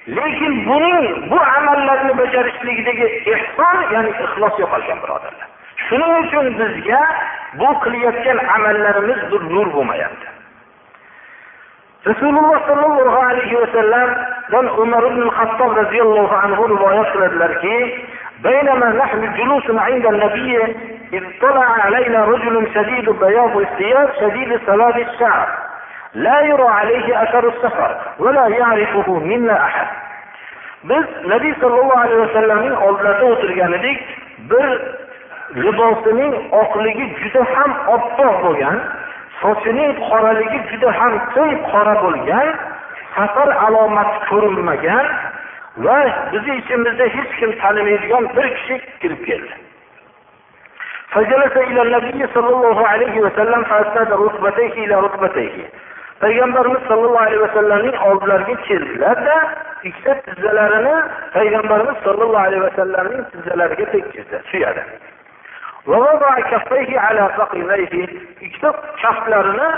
Lekin 0.08 0.54
buning 0.68 1.30
bu 1.32 1.40
amallarni 1.58 2.14
bajarishlikdagi 2.18 3.08
ehson 3.34 3.78
ya'ni 3.94 4.10
ixlos 4.26 4.60
yo'qolgan 4.64 5.00
birodarlar. 5.04 5.48
shuning 5.89 6.13
uchun 6.23 6.47
bizga 6.59 7.03
bu 7.61 7.69
qilayotgan 7.85 8.39
amallarimiz 8.57 9.21
bir 9.33 9.43
nur 9.55 9.67
bo'lmayapti 9.75 10.27
rasululloh 12.11 12.59
sollallohu 12.69 13.19
alayhi 13.31 13.57
vasallamdan 13.63 14.67
umar 14.83 15.03
ibn 15.11 15.29
hattob 15.39 15.71
roziyallohu 15.83 16.35
anhu 16.45 16.63
rivoyat 16.75 17.09
qiladilarki 17.13 17.77
بينما 18.49 18.89
نحن 19.03 19.35
جلوس 19.39 19.67
عند 19.71 20.07
النبي 20.07 20.77
اطلع 21.19 21.67
علينا 21.85 22.25
رجل 22.25 22.55
شديد 22.75 23.11
بياض 23.11 23.57
الثياب 23.57 24.09
شديد 24.21 24.61
سواد 24.67 24.99
الشعر 24.99 25.49
لا 26.15 26.41
يرى 26.41 26.69
عليه 26.69 27.23
اثر 27.23 27.49
السفر 27.49 27.97
ولا 28.19 28.47
يعرفه 28.49 29.09
منا 29.31 29.65
احد 29.65 29.87
biz 30.85 31.05
nabiy 31.27 31.55
sollallohu 31.61 31.99
alayhi 31.99 32.21
vasallamning 32.21 32.77
oldilarida 32.83 33.25
o'tirgan 33.33 33.73
edik 33.73 33.99
bir 34.51 34.69
libosining 35.65 36.35
oqligi 36.63 37.07
juda 37.23 37.43
ham 37.55 37.71
oppoq 37.97 38.37
bo'lgan 38.45 38.79
sochining 39.41 39.93
qoraligi 40.09 40.61
juda 40.71 40.93
ham 40.99 41.19
tim 41.35 41.51
qora 41.73 41.95
bo'lgan 42.05 42.49
safar 43.17 43.49
alomati 43.67 44.19
ko'rinmagan 44.31 45.07
va 45.87 45.99
bizni 46.33 46.57
ichimizda 46.63 47.05
hech 47.17 47.33
kim 47.41 47.51
tanimaydigan 47.63 48.25
bir 48.37 48.47
kishi 48.57 48.81
kirib 49.01 49.27
keldi 49.31 49.57
فجلس 51.15 51.57
إلى 51.57 51.83
النبي 51.83 52.21
صلى 52.35 52.51
الله 52.57 52.79
عليه 52.89 53.21
وسلم 53.21 53.61
فأسند 53.65 54.11
ركبتيه 54.13 54.73
إلى 54.85 54.95
ركبتيه 54.95 55.57
payg'ambarimiz 56.21 56.83
sollallohu 56.89 57.19
alayhi 57.19 57.41
vasallamning 57.41 57.97
oldilariga 58.09 58.57
keldilarda 58.69 59.37
ikkita 59.89 60.15
tizzalarini 60.27 60.97
payg'ambarimiz 61.37 61.97
sollallohu 62.05 62.43
alayhi 62.47 62.63
vasallamning 62.69 63.23
tizzalariga 63.33 63.87
tekkizdi 63.95 64.43
suyadi 64.51 64.83
ikkita 68.47 68.71
kaftlarini 69.03 69.69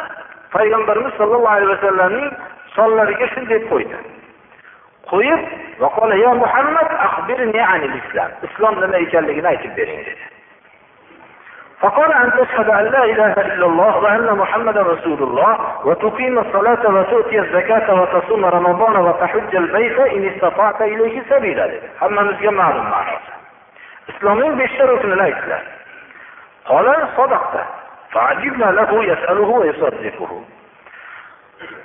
payg'ambarimiz 0.52 1.12
sollallohu 1.18 1.54
alayhi 1.54 1.70
vasallamning 1.74 2.30
sonlariga 2.76 3.26
shunday 3.34 3.60
qo'ydi 3.70 3.96
qo'yib 5.12 5.40
muhammad 6.42 6.88
islom 8.48 8.74
nima 8.82 8.96
ekanligini 9.06 9.48
aytib 9.54 9.74
bering 9.76 10.00
dedi 10.06 10.32
فقال 11.82 12.12
أن 12.12 12.32
تشهد 12.32 12.68
أن 12.70 12.84
لا 12.84 13.04
إله 13.04 13.32
إلا 13.32 13.66
الله 13.66 13.96
وأن 13.96 14.36
محمدا 14.38 14.82
رسول 14.82 15.22
الله 15.22 15.58
وتقيم 15.84 16.38
الصلاة 16.38 16.94
وتؤتي 16.94 17.38
الزكاة 17.40 18.00
وتصوم 18.00 18.44
رمضان 18.44 18.96
وتحج 18.96 19.56
البيت 19.56 19.98
إن 19.98 20.28
استطعت 20.28 20.82
إليه 20.82 21.22
سبيلا 21.30 21.70
hammamizga 22.00 22.50
ma'lum 22.50 22.86
ma'nosi 22.94 23.32
islomning 24.10 24.54
beshta 24.60 24.86
rukunini 24.90 25.22
aytdilar 25.26 25.62
قال 26.66 27.08
صدقت 27.16 27.54
فعجبنا 28.12 28.64
له 28.64 29.04
يسأله 29.04 29.48
ويصدقه 29.60 30.32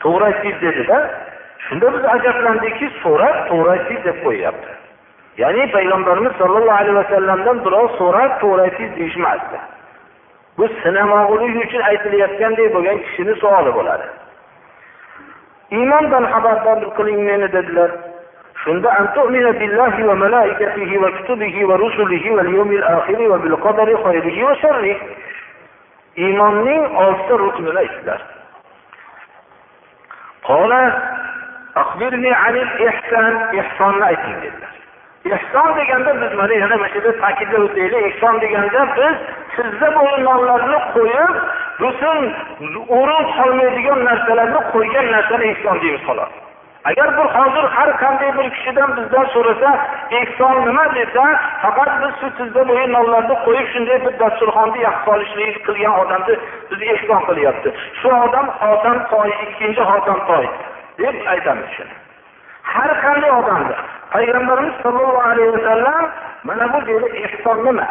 to'g'ri 0.03 0.23
aytdingiz 0.29 0.61
dedida 0.61 0.97
shunda 1.65 1.87
biz 1.93 2.03
ajablandikki 2.15 2.87
so'rab 3.03 3.37
to'g'ri 3.49 3.69
aytdingiz 3.75 4.03
deb 4.07 4.17
qo'yyapti 4.25 4.71
ya'ni 5.41 5.63
payg'ambarimiz 5.75 6.33
sollallohu 6.41 6.77
alayhi 6.81 6.95
vasallamdan 7.01 7.57
birov 7.65 7.87
so'rab 7.99 8.31
to'g'ri 8.41 8.61
aytdingiz 8.67 8.93
deyishmasdi 8.99 9.57
bu 10.57 10.65
sinamog'lik 10.83 11.55
uchun 11.65 11.81
aytilayotgandek 11.91 12.67
bo'lgan 12.75 12.97
kishini 13.05 13.33
savoli 13.41 13.71
bo'ladi 13.77 14.07
iymondan 15.77 16.25
xabardor 16.33 16.89
qiling 16.97 17.19
meni 17.29 17.47
dedilar 17.55 17.91
Shunda 18.64 18.90
billahi 19.60 20.02
va 20.08 20.14
malaikatihi 20.14 20.96
va 20.98 21.10
kutubihi 21.10 21.64
va 21.64 21.76
rusulihi 21.76 22.30
va 22.36 22.42
yawmil 22.42 22.84
akhir 22.84 23.28
va 23.30 23.38
bil 23.38 23.56
qadari 23.64 23.94
khayrihi 24.04 24.42
va 24.44 24.54
sharrihi 24.62 25.00
iymonning 26.16 26.82
oltita 27.04 27.38
ruknini 27.38 27.78
aytdilar. 27.78 28.20
Qola 30.46 30.82
akhbirni 31.74 32.32
anil 32.46 32.70
ihson 32.88 33.34
ihsonni 33.60 34.04
ayting 34.04 34.36
dedilar. 34.42 34.72
Ehson 35.24 35.76
deganda 35.76 36.12
biz 36.20 36.32
mana 36.38 36.54
yana 36.54 36.76
mana 36.76 36.88
shu 36.88 36.98
yerda 36.98 37.12
ta'kidlab 37.22 37.62
o'taylik. 37.66 38.02
Ehson 38.08 38.40
deganda 38.40 38.80
biz 38.96 39.16
sizda 39.56 39.88
bo'lgan 39.96 40.22
nonlarni 40.28 40.78
qo'yib 40.94 41.32
butun 41.82 42.18
o'rin 42.98 43.22
qolmaydigan 43.36 44.00
narsalarni 44.08 44.60
qo'ygan 44.74 45.06
narsani 45.14 45.44
ehson 45.52 45.76
deymiz 45.82 46.02
xolos. 46.08 46.32
Agar 46.84 47.08
bir 47.18 47.26
hozir 47.36 47.64
har 47.76 47.90
qanday 48.02 48.30
bir 48.38 48.50
kishidan 48.54 48.90
bizdan 48.96 49.26
so'rasa 49.34 49.70
ehson 50.20 50.56
nima 50.66 50.84
desa 50.94 51.24
faqat 51.62 51.90
biz 52.02 52.12
shu 52.20 52.28
sizda 52.38 52.62
bo'yi 52.70 52.86
nonlarni 52.96 53.36
qo'yib 53.46 53.66
shunday 53.74 53.98
bir 54.04 54.14
dasturxonni 54.22 54.78
yaxshi 54.86 55.04
solishlik 55.08 55.56
qilgan 55.66 55.94
odamni 56.02 56.34
biz 56.70 56.80
ehson 56.94 57.20
qilyapti. 57.28 57.68
Shu 58.00 58.08
odam 58.24 58.46
xotam 58.62 58.98
toy 59.12 59.30
ikkinchi 59.44 59.82
xotam 59.90 60.18
toy 60.30 60.46
deb 61.00 61.16
aytamiz 61.34 61.70
shuni. 61.76 61.94
Har 62.72 62.90
qanday 63.04 63.32
odamni 63.40 63.76
payg'ambarimiz 64.14 64.74
sollallohu 64.82 65.22
alayhi 65.30 65.52
vasallam 65.56 66.04
mana 66.48 66.72
bu 66.72 66.86
deydi 66.86 67.06
ehson 67.26 67.64
nima? 67.66 67.86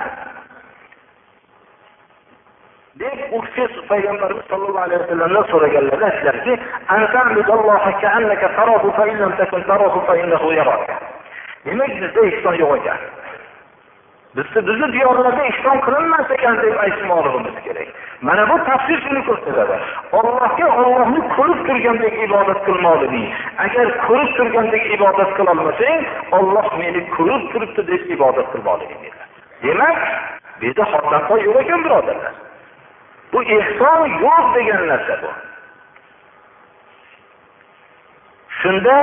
Deb 3.01 3.19
u 3.35 3.41
kishi 3.45 3.65
payg'ambarimiz 3.91 4.45
sollallohu 4.51 4.83
alayhi 4.87 5.01
vasallamdan 5.03 5.45
so'raganlarida 5.51 6.05
aytdilarki 6.11 6.53
demak 11.65 11.91
bizda 12.01 12.21
ehson 12.29 12.55
yo'q 12.63 12.73
ekan. 12.79 12.99
Bizni 14.35 14.67
bizni 14.67 14.87
diyorlarda 14.93 15.43
ehson 15.51 15.77
qilinmas 15.85 16.31
ekan 16.35 16.55
deb 16.63 16.75
aytmoqligimiz 16.85 17.55
kerak. 17.65 17.87
Mana 18.27 18.43
bu 18.49 18.55
tafsir 18.69 18.97
shuni 19.05 19.21
ko'rsatadi. 19.25 19.77
Ollohga 20.19 20.67
ollohni 20.81 21.21
ko'rib 21.35 21.59
turgandek 21.67 22.13
ibodat 22.27 22.59
qilmoqliging 22.67 23.27
agar 23.65 23.87
ko'rib 24.07 24.31
turgandek 24.37 24.83
ibodat 24.95 25.31
qilolmasang 25.37 26.05
olloh 26.37 26.67
meni 26.81 27.01
ko'rib 27.17 27.43
turibdi 27.51 27.87
deb 27.91 28.01
ibodat 28.15 28.47
qilmoqliging 28.53 29.01
demak 29.63 29.99
bu 30.59 30.65
yerda 30.65 30.85
yo'q 31.47 31.57
ekan 31.65 31.83
birodarlar. 31.85 32.33
Bu 33.33 33.43
ehson 33.43 34.05
yo'q 34.23 34.45
degan 34.55 34.87
narsa 34.87 35.15
bu. 35.21 35.29
Shunda 38.61 38.97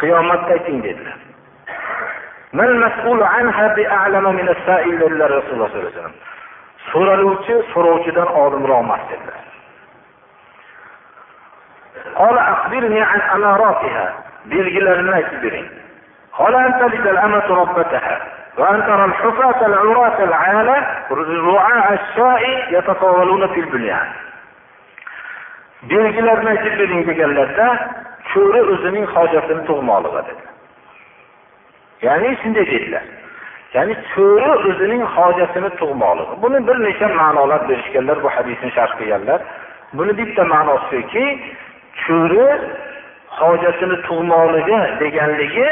qiyomatni 0.00 0.52
ayting 0.56 0.78
dedilar. 0.84 1.18
Dedilar 5.00 5.30
rasululloh 5.38 5.68
sollallohu 5.70 5.86
alayhi 5.86 5.96
vasallam. 5.96 6.16
So'raluvchi 6.90 7.54
so'rovchidan 7.72 8.28
olimroq 8.42 8.80
emas 8.84 9.02
dedilar. 9.10 9.40
Belgilarini 14.50 15.12
aytib 15.14 15.42
bering. 15.42 15.66
وأن 18.59 18.85
ترى 18.87 19.05
الحفاة 19.05 19.65
العراة 19.65 20.23
العالة 20.23 20.77
رعاء 21.51 21.93
الشاء 21.93 22.41
يتطاولون 22.71 23.47
في 23.47 23.59
البنيان 23.59 24.07
belgilarni 25.89 26.49
aytib 26.49 26.73
bering 26.79 27.01
deganlarda 27.09 27.67
cho'ri 28.31 28.61
o'zining 28.73 29.05
hojatini 29.15 29.61
tug'moqligi 29.69 30.21
dedi 30.27 30.43
ya'ni 32.05 32.29
shunday 32.41 32.65
dedilar 32.71 33.05
ya'ni 33.75 33.93
cho'ri 34.13 34.51
o'zining 34.69 35.03
hojatini 35.15 35.69
tug'moqligi 35.81 36.33
buni 36.43 36.59
bir 36.67 36.77
necha 36.87 37.07
ma'nolar 37.19 37.61
berishganlar 37.69 38.17
bu 38.23 38.29
hadisni 38.35 38.69
sharh 38.77 38.93
qilganlar 38.99 39.39
buni 39.97 40.13
bitta 40.19 40.43
ma'nosi 40.53 40.85
shuki 40.91 41.25
cho'ri 42.03 42.47
hojatini 43.39 43.97
tug'moqligi 44.07 44.79
deganligi 45.01 45.67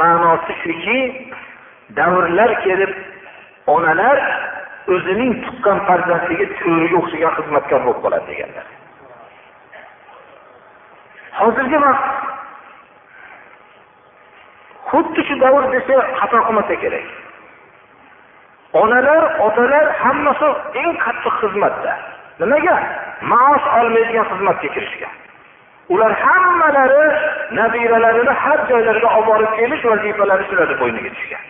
ma'nosi 0.00 0.52
shuki 0.62 0.98
davrlar 1.97 2.51
kelib 2.65 2.93
onalar 3.75 4.17
o'zining 4.93 5.33
tuqqan 5.45 5.79
farzandiga 5.87 6.45
cho'riga 6.59 6.97
o'xshagan 7.01 7.33
xizmatkor 7.37 7.79
bo'lib 7.85 7.99
qoladi 8.05 8.25
deganlar. 8.31 8.65
Hozirgi 11.39 11.79
vaqt 11.85 12.05
xuddi 14.89 15.21
shu 15.27 15.35
davr 15.43 15.63
desa 15.75 15.95
xato 16.19 16.37
qilmasa 16.47 16.75
kerak. 16.83 17.07
Onalar 18.81 19.23
otalar 19.47 19.85
hammasi 20.03 20.49
eng 20.81 20.91
qattiq 21.05 21.35
xizmatda. 21.41 21.93
Nimaga? 22.41 22.75
Maosh 23.31 23.65
olmaydigan 23.79 24.25
xizmatga 24.31 24.69
kirishgan. 24.75 25.13
Ular 25.93 26.11
hammalari 26.25 27.03
nabiralarini 27.59 28.33
har 28.43 28.59
joylarga 28.69 29.09
olib 29.17 29.27
borib 29.29 29.51
kelish 29.59 29.83
vazifalari 29.91 30.43
shularni 30.49 30.75
bo'yniga 30.81 31.09
tushgan. 31.17 31.43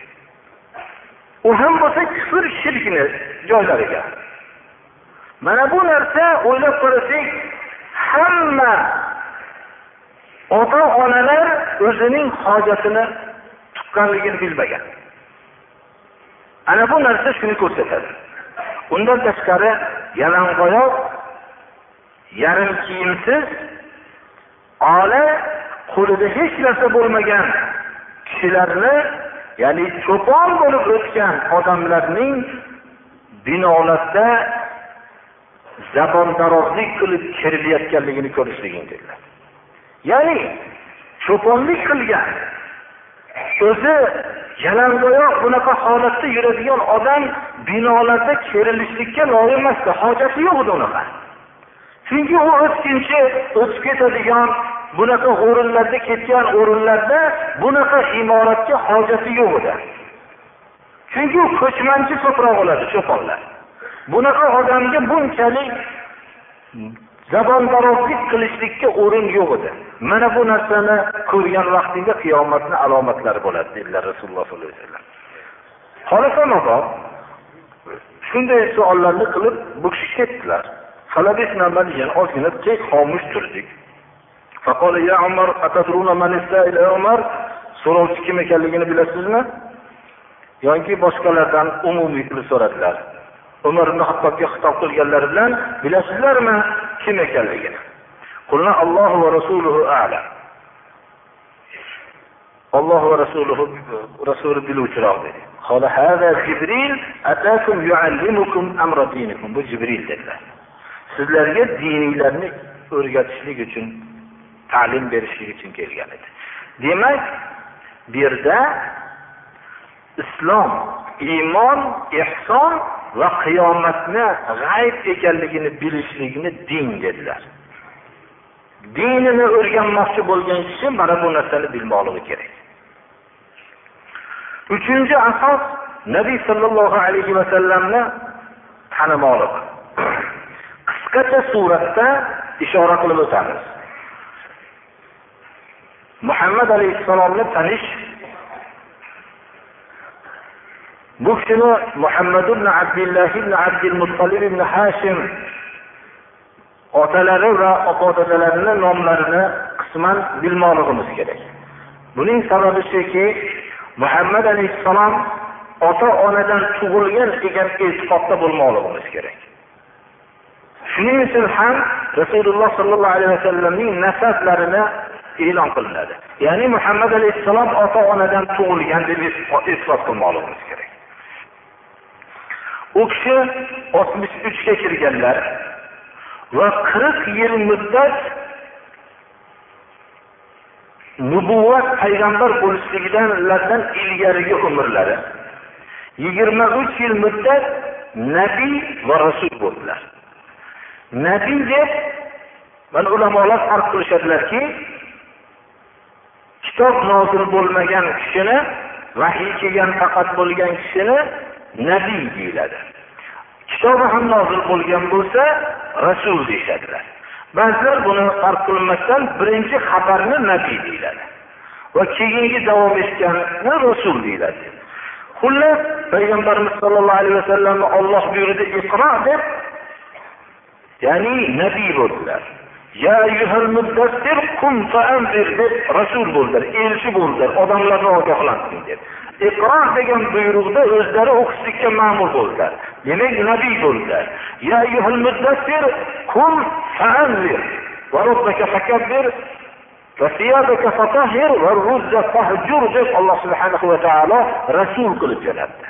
U 1.44 1.58
ham 1.60 1.80
bo'lsa 1.80 2.02
kufr 2.14 2.44
shirkni 2.62 3.02
joylariga 3.48 4.02
mana 5.40 5.70
bu 5.70 5.78
narsa 5.90 6.24
o'ylab 6.48 6.76
qarasak 6.82 7.26
hamma 8.10 8.74
ota 10.50 10.82
onalar 11.02 11.46
o'zining 11.88 12.28
hojatini 12.44 13.04
tuqqanligini 13.74 14.40
bilmagan. 14.40 14.82
Ana 16.66 16.90
bu 16.90 17.02
narsa 17.02 17.32
shuni 17.38 17.54
ko'rsatadi. 17.62 18.10
Undan 18.90 19.18
tashqari 19.26 19.72
yalangoyoq 20.22 20.94
yarim 22.42 22.72
kiyimsiz 22.86 23.44
ola 24.80 25.24
qo'lida 25.94 26.28
hech 26.36 26.54
narsa 26.66 26.86
bo'lmagan 26.96 27.46
kishilarni 28.28 28.96
ya'ni 29.62 29.84
cho'pon 30.06 30.50
bo'lib 30.60 30.84
o'tgan 30.96 31.34
odamlarning 31.58 32.36
binolarda 33.46 34.28
zabondarozlik 35.94 36.90
qilib 37.00 37.24
kirilayotganligini 37.40 38.30
ko'rishliging 38.36 38.86
dedilar. 38.92 39.18
Ya'ni 40.10 40.38
cho'ponlik 41.26 41.80
qilgan 41.88 42.28
o'zi 43.68 43.96
yalangoyoq 44.66 45.34
bunaqa 45.44 45.72
holatda 45.84 46.26
yuradigan 46.36 46.80
odam 46.96 47.22
binolarda 47.68 48.34
kerilishlikka 48.50 49.24
loyiq 49.34 49.58
emasdi 49.58 49.90
hojati 50.02 50.40
yo'q 50.46 50.58
edi 50.62 50.72
unaqa. 50.78 51.02
Chunki 52.08 52.36
u 52.46 52.50
o'tkinchi 52.64 53.20
o'tib 53.60 53.80
ketadigan 53.86 54.48
bunaqa 54.98 55.30
o'rinlarda 55.46 55.98
ketgan 56.08 56.44
o'rinlarda 56.58 57.20
bunaqa 57.62 57.98
imoratga 58.20 58.76
hojati 58.88 59.30
yo'q 59.40 59.52
edi. 59.60 59.72
Chunki 61.12 61.38
u 61.46 61.48
ko'chmanchi 61.60 62.14
ko'proq 62.24 62.54
bo'ladi 62.60 62.84
cho'ponlar. 62.94 63.40
Bunaqa 64.12 64.46
odamga 64.58 65.00
bunchalik 65.10 65.72
zabonbarozlik 67.32 68.20
qilishlikka 68.30 68.88
o'rin 69.02 69.26
yo'q 69.38 69.50
edi. 69.58 69.70
Mana 70.10 70.28
bu 70.36 70.42
narsani 70.52 70.96
ko'rgan 71.30 71.66
vaqtingda 71.76 72.14
qiyomatni 72.22 72.76
alomatlari 72.84 73.40
bo'ladi 73.46 73.70
dedilar 73.76 74.02
rasululloh 74.10 74.44
sollallohu 74.50 74.72
alayhi 74.72 74.84
vasallam. 74.84 75.04
Xolason 76.10 76.50
opa 76.58 76.76
shunday 78.30 78.62
savollarni 78.76 79.26
qilib 79.34 79.56
bu 79.82 79.88
kishi 79.94 80.08
ketdilar. 80.18 80.64
Ozgina 82.20 82.50
tek 82.66 82.78
xomush 82.90 83.26
turdik. 83.32 83.66
So'rovchi 87.82 88.20
kim 88.26 88.38
ekanligini 88.38 88.86
bilasizmi? 88.90 89.40
Yoki 90.62 90.94
boshqalardan 91.04 91.68
umumiy 91.90 92.24
qilib 92.28 92.46
so'radilar. 92.52 92.96
Umar 93.68 93.88
ibn 93.92 94.00
hattobga 94.08 94.46
xitob 94.54 94.74
qilganlari 94.82 95.26
bilan 95.32 95.50
bilasizlarmi 95.84 96.56
kim 97.04 97.20
ekanligini? 97.26 97.80
Allohu 98.52 99.16
va 99.24 99.28
rasuluhu 99.38 99.80
alam. 100.02 100.24
Alloh 102.78 103.02
va 103.10 103.16
rasuluhu 103.24 103.64
rasuli 104.26 104.60
biluvchiroq 104.68 105.18
dedi. 105.24 105.40
Bu 109.54 109.62
jibril 109.70 110.08
dedilar. 110.08 110.38
Sizlarga 111.16 111.64
diniylarni 111.80 112.48
o'rgatishlik 112.92 113.58
uchun 113.66 113.86
ta'lim 114.72 115.10
berishlik 115.10 115.48
uchun 115.56 115.72
kelgan 115.72 116.08
edi. 116.16 116.28
Demak 116.82 117.22
bu 118.08 118.18
yerda 118.18 118.58
islom 120.22 120.72
iymon 121.20 121.78
ehson 122.12 122.72
va 123.14 123.28
qiyomatni 123.44 124.26
g'ayb 124.62 124.96
ekanligini 125.14 125.70
bilishlikni 125.80 126.50
din 126.68 127.02
dedilar. 127.02 127.42
Dinini 128.96 129.46
o'rganmoqchi 129.58 130.22
bo'lgan 130.30 130.60
kishi 130.68 130.88
mana 130.98 131.14
bu 131.22 131.28
narsani 131.36 131.68
bilmoqligi 131.74 132.22
kerak. 132.28 132.50
Uchinchi 134.76 135.16
asos 135.30 135.62
nabiy 136.16 136.38
sollallohu 136.48 136.96
alayhi 137.06 137.32
vasallamni 137.40 138.02
tanimoqligi. 138.94 139.60
Qisqacha 140.88 141.40
suratda 141.52 142.06
ishora 142.64 142.96
qilib 143.02 143.18
o'tamiz. 143.24 143.73
Muhammad 146.28 146.70
alayhissalomni 146.76 147.44
tanish 147.54 147.86
bu 151.20 151.32
kishini 151.38 151.72
muhammad 152.04 152.48
ibn 152.54 152.66
abdulloh 152.66 153.30
ibn 153.40 153.52
abdul 153.66 153.96
muttolib 154.02 154.42
ibn 154.42 154.60
hashim 154.74 155.18
otalari 157.02 157.50
va 157.60 157.70
opa 157.92 158.08
dadalarini 158.18 158.72
nomlarini 158.84 159.42
qisman 159.80 160.18
bilmoqligimiz 160.42 161.08
kerak 161.16 161.40
buning 162.16 162.40
sababi 162.50 162.82
shuki 162.92 163.26
muhammad 164.02 164.44
alayhissalom 164.54 165.14
ota 165.90 166.08
onadan 166.26 166.62
tug'ilgan 166.78 167.30
degan 167.44 167.68
e'tiqodda 167.86 168.34
bo'lmoqligimiz 168.42 169.06
kerak 169.14 169.38
shuning 170.92 171.18
uchun 171.26 171.46
ham 171.56 171.76
rasululloh 172.20 172.68
sollallohu 172.78 173.14
alayhi 173.16 173.32
vasallamning 173.36 173.90
nasablarini 174.06 174.82
e'lon 175.38 175.68
qilinadi. 175.76 176.14
Ya'ni 176.40 176.68
muhammad 176.68 177.12
alayhissalom 177.18 177.68
ota 177.84 178.00
onadan 178.12 178.44
tug'ilgan 178.56 179.02
deb 179.10 179.20
e'tiqod 179.28 180.00
qilmoqligimiz 180.06 180.62
kerak. 180.68 180.90
U 183.00 183.02
kishi 183.12 183.36
oltmish 183.98 184.34
uchga 184.48 184.74
kirganlar 184.82 185.36
va 186.58 186.68
qirq 186.90 187.20
yil 187.38 187.54
muddat 187.70 188.16
nubuvat 191.32 191.86
payg'ambar 192.02 192.50
bo'lishligidanlardan 192.62 193.82
ilgarigi 194.02 194.54
umrlari 194.68 195.16
yigirma 196.24 196.66
uch 196.80 197.00
yil 197.00 197.14
muddat 197.24 197.64
nabiy 198.36 198.74
va 199.08 199.16
rasul 199.26 199.54
bo'ldilar. 199.62 200.00
Nabiy 201.26 201.60
deb 201.72 201.90
mana 202.94 203.08
ulamolar 203.16 203.60
farq 203.68 203.86
qilishadilarki 203.92 204.60
kitob 206.64 206.96
nozil 207.10 207.44
bo'lmagan 207.54 208.06
kishini 208.20 208.58
vahiy 209.20 209.50
kelgan 209.60 209.90
faqat 210.00 210.28
bo'lgan 210.38 210.72
kishini 210.82 211.18
nabiy 211.90 212.24
deyiladi. 212.36 212.78
Kitobi 213.70 214.04
ham 214.12 214.24
nozil 214.34 214.60
bo'lgan 214.70 215.04
bo'lsa 215.12 215.42
rasul 216.06 216.38
deyishadilar. 216.48 217.04
Ba'zilar 217.56 217.98
buni 218.06 218.24
farq 218.42 218.60
qilmasdan 218.68 219.22
birinchi 219.38 219.76
xabarni 219.90 220.38
nabiy 220.50 220.78
deyiladi 220.86 221.24
va 221.96 222.04
keyingi 222.18 222.60
davom 222.66 222.94
etganni 223.04 223.74
rasul 223.88 224.16
deyiladi. 224.26 224.66
Xullas 225.40 225.80
payg'ambarimiz 226.12 226.74
sollallohu 226.82 227.18
alayhi 227.20 227.36
vasallamni 227.42 227.86
olloh 227.98 228.24
buyurdi 228.34 228.64
iqro 228.80 229.12
deb 229.28 229.40
ya'ni 231.06 231.34
nabiy 231.62 231.90
bo'ldilar. 231.98 232.42
Ya 232.94 233.26
yuhal 233.26 233.68
muddassir 233.74 234.38
qum 234.60 234.76
fa'anzir 234.92 235.48
deb 235.58 235.72
rasul 235.98 236.28
bo'ldilar 236.34 236.62
elchi 236.82 237.10
bo'ldilar 237.16 237.50
odamlarni 237.62 238.10
ogohlantir 238.18 238.80
deb. 238.88 239.00
Iqro 239.48 239.78
degan 239.96 240.22
buyruqda 240.34 240.82
o'zlari 240.96 241.32
o'qishlikka 241.40 241.90
ma'mur 242.00 242.28
bo'ldilar. 242.36 242.72
Demak, 243.06 243.34
nabiy 243.50 243.74
bo'ldilar. 243.82 244.24
Ya 244.70 244.80
yuhal 244.94 245.18
muddassir 245.26 245.82
qum 246.34 246.54
fa'anzir 246.98 247.60
va 248.12 248.20
robbaka 248.30 248.66
fakabbir 248.74 249.26
va 250.20 250.28
siyabaka 250.38 250.90
fatahhir 250.98 251.50
va 251.64 251.70
ruzza 251.86 252.22
fahjur 252.34 252.82
Alloh 253.18 253.36
subhanahu 253.44 253.86
va 253.92 253.98
taolo 254.06 254.38
rasul 254.78 255.10
qilib 255.20 255.40
jo'natdi. 255.46 255.86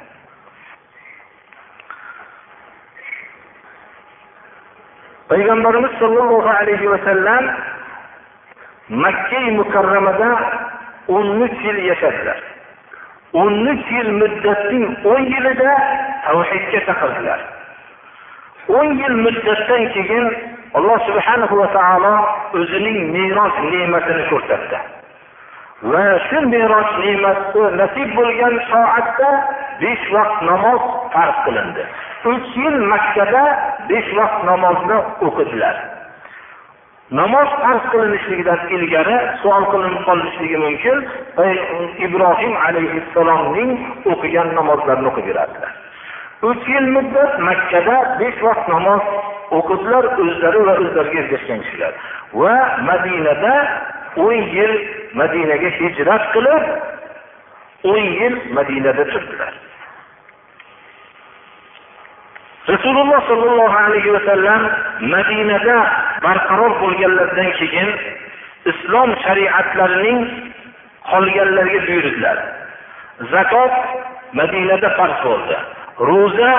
Payg'ambarimiz 5.28 5.92
sollallohu 5.98 6.48
alayhi 6.48 6.90
vasallam 6.90 7.44
makka 8.88 9.40
mukarramada 9.58 10.30
o'n 11.08 11.28
uch 11.44 11.58
yil 11.64 11.78
yashadilar. 11.90 12.38
o'n 13.32 13.54
uch 13.72 13.86
yil 13.96 14.10
muddatning 14.20 14.86
o'n 15.12 15.22
yilida 15.32 15.72
tavhidga 16.24 16.80
chaqirdilar. 16.88 17.40
o'n 18.68 18.88
yil 19.00 19.16
muddatdan 19.24 19.82
keyin 19.94 20.26
alloh 20.78 20.98
subhanahu 21.08 21.54
va 21.60 21.68
taolo 21.78 22.14
o'zining 22.60 22.98
meros 23.16 23.56
ne'matini 23.72 24.24
ko'rsatdi. 24.32 24.78
Va 25.92 26.06
shu 26.28 26.38
meros 26.54 26.90
ne'mati 27.04 27.62
nasib 27.80 28.08
bo'lgan 28.18 28.54
soatda 28.70 29.30
besh 29.80 30.04
vaqt 30.14 30.38
namoz 30.50 30.82
farz 31.14 31.36
qilindi. 31.44 31.84
Uch 32.32 32.56
yil 32.56 32.76
makkada 32.92 33.44
besh 33.88 34.10
vaqt 34.18 34.44
namozni 34.50 34.98
o'qidilar. 35.26 35.76
Namoz 37.20 37.48
farz 37.62 37.84
qilinishligidan 37.92 38.60
ilgari 38.76 39.16
savol 39.42 39.64
qilinib 39.72 39.98
qolishligi 40.08 40.58
mumkin. 40.66 40.96
Ibrohim 42.06 42.54
alayhissalomning 42.66 43.70
o'qigan 44.12 44.48
namozlarini 44.58 45.08
o'qib 45.10 45.26
yurardilar. 45.30 45.72
Uch 46.50 46.64
yil 46.74 46.86
muddat 46.96 47.32
makkada 47.48 47.96
besh 48.20 48.40
vaqt 48.46 48.66
namoz 48.74 49.04
o'qidilar 49.58 50.04
o'zlari 50.22 50.60
va 50.68 50.74
o'zlariga 50.84 51.18
ergashgan 51.24 51.60
kishilar. 51.64 51.92
Va 52.40 52.56
madinada 52.88 53.54
o'n 54.26 54.40
yil 54.56 54.74
madinaga 55.20 55.70
hijrat 55.78 56.24
qilib 56.34 56.64
o'n 57.92 58.04
yil 58.20 58.34
madinada 58.56 59.04
turdilar. 59.12 59.52
Rasululloh 62.72 63.20
sollallohu 63.28 63.76
alayhi 63.86 64.12
vasallam 64.16 64.62
madinada 65.14 65.76
barqaror 66.24 66.72
bo'lganlaridan 66.82 67.50
keyin 67.60 67.88
islom 68.70 69.10
shariatlarining 69.24 70.18
qolganlariga 71.10 71.80
buyurdilar. 71.86 72.36
Zakot 73.32 73.72
madinada 74.40 74.88
farz 74.98 75.16
bo'ldi. 75.26 75.56
Ro'za 76.08 76.52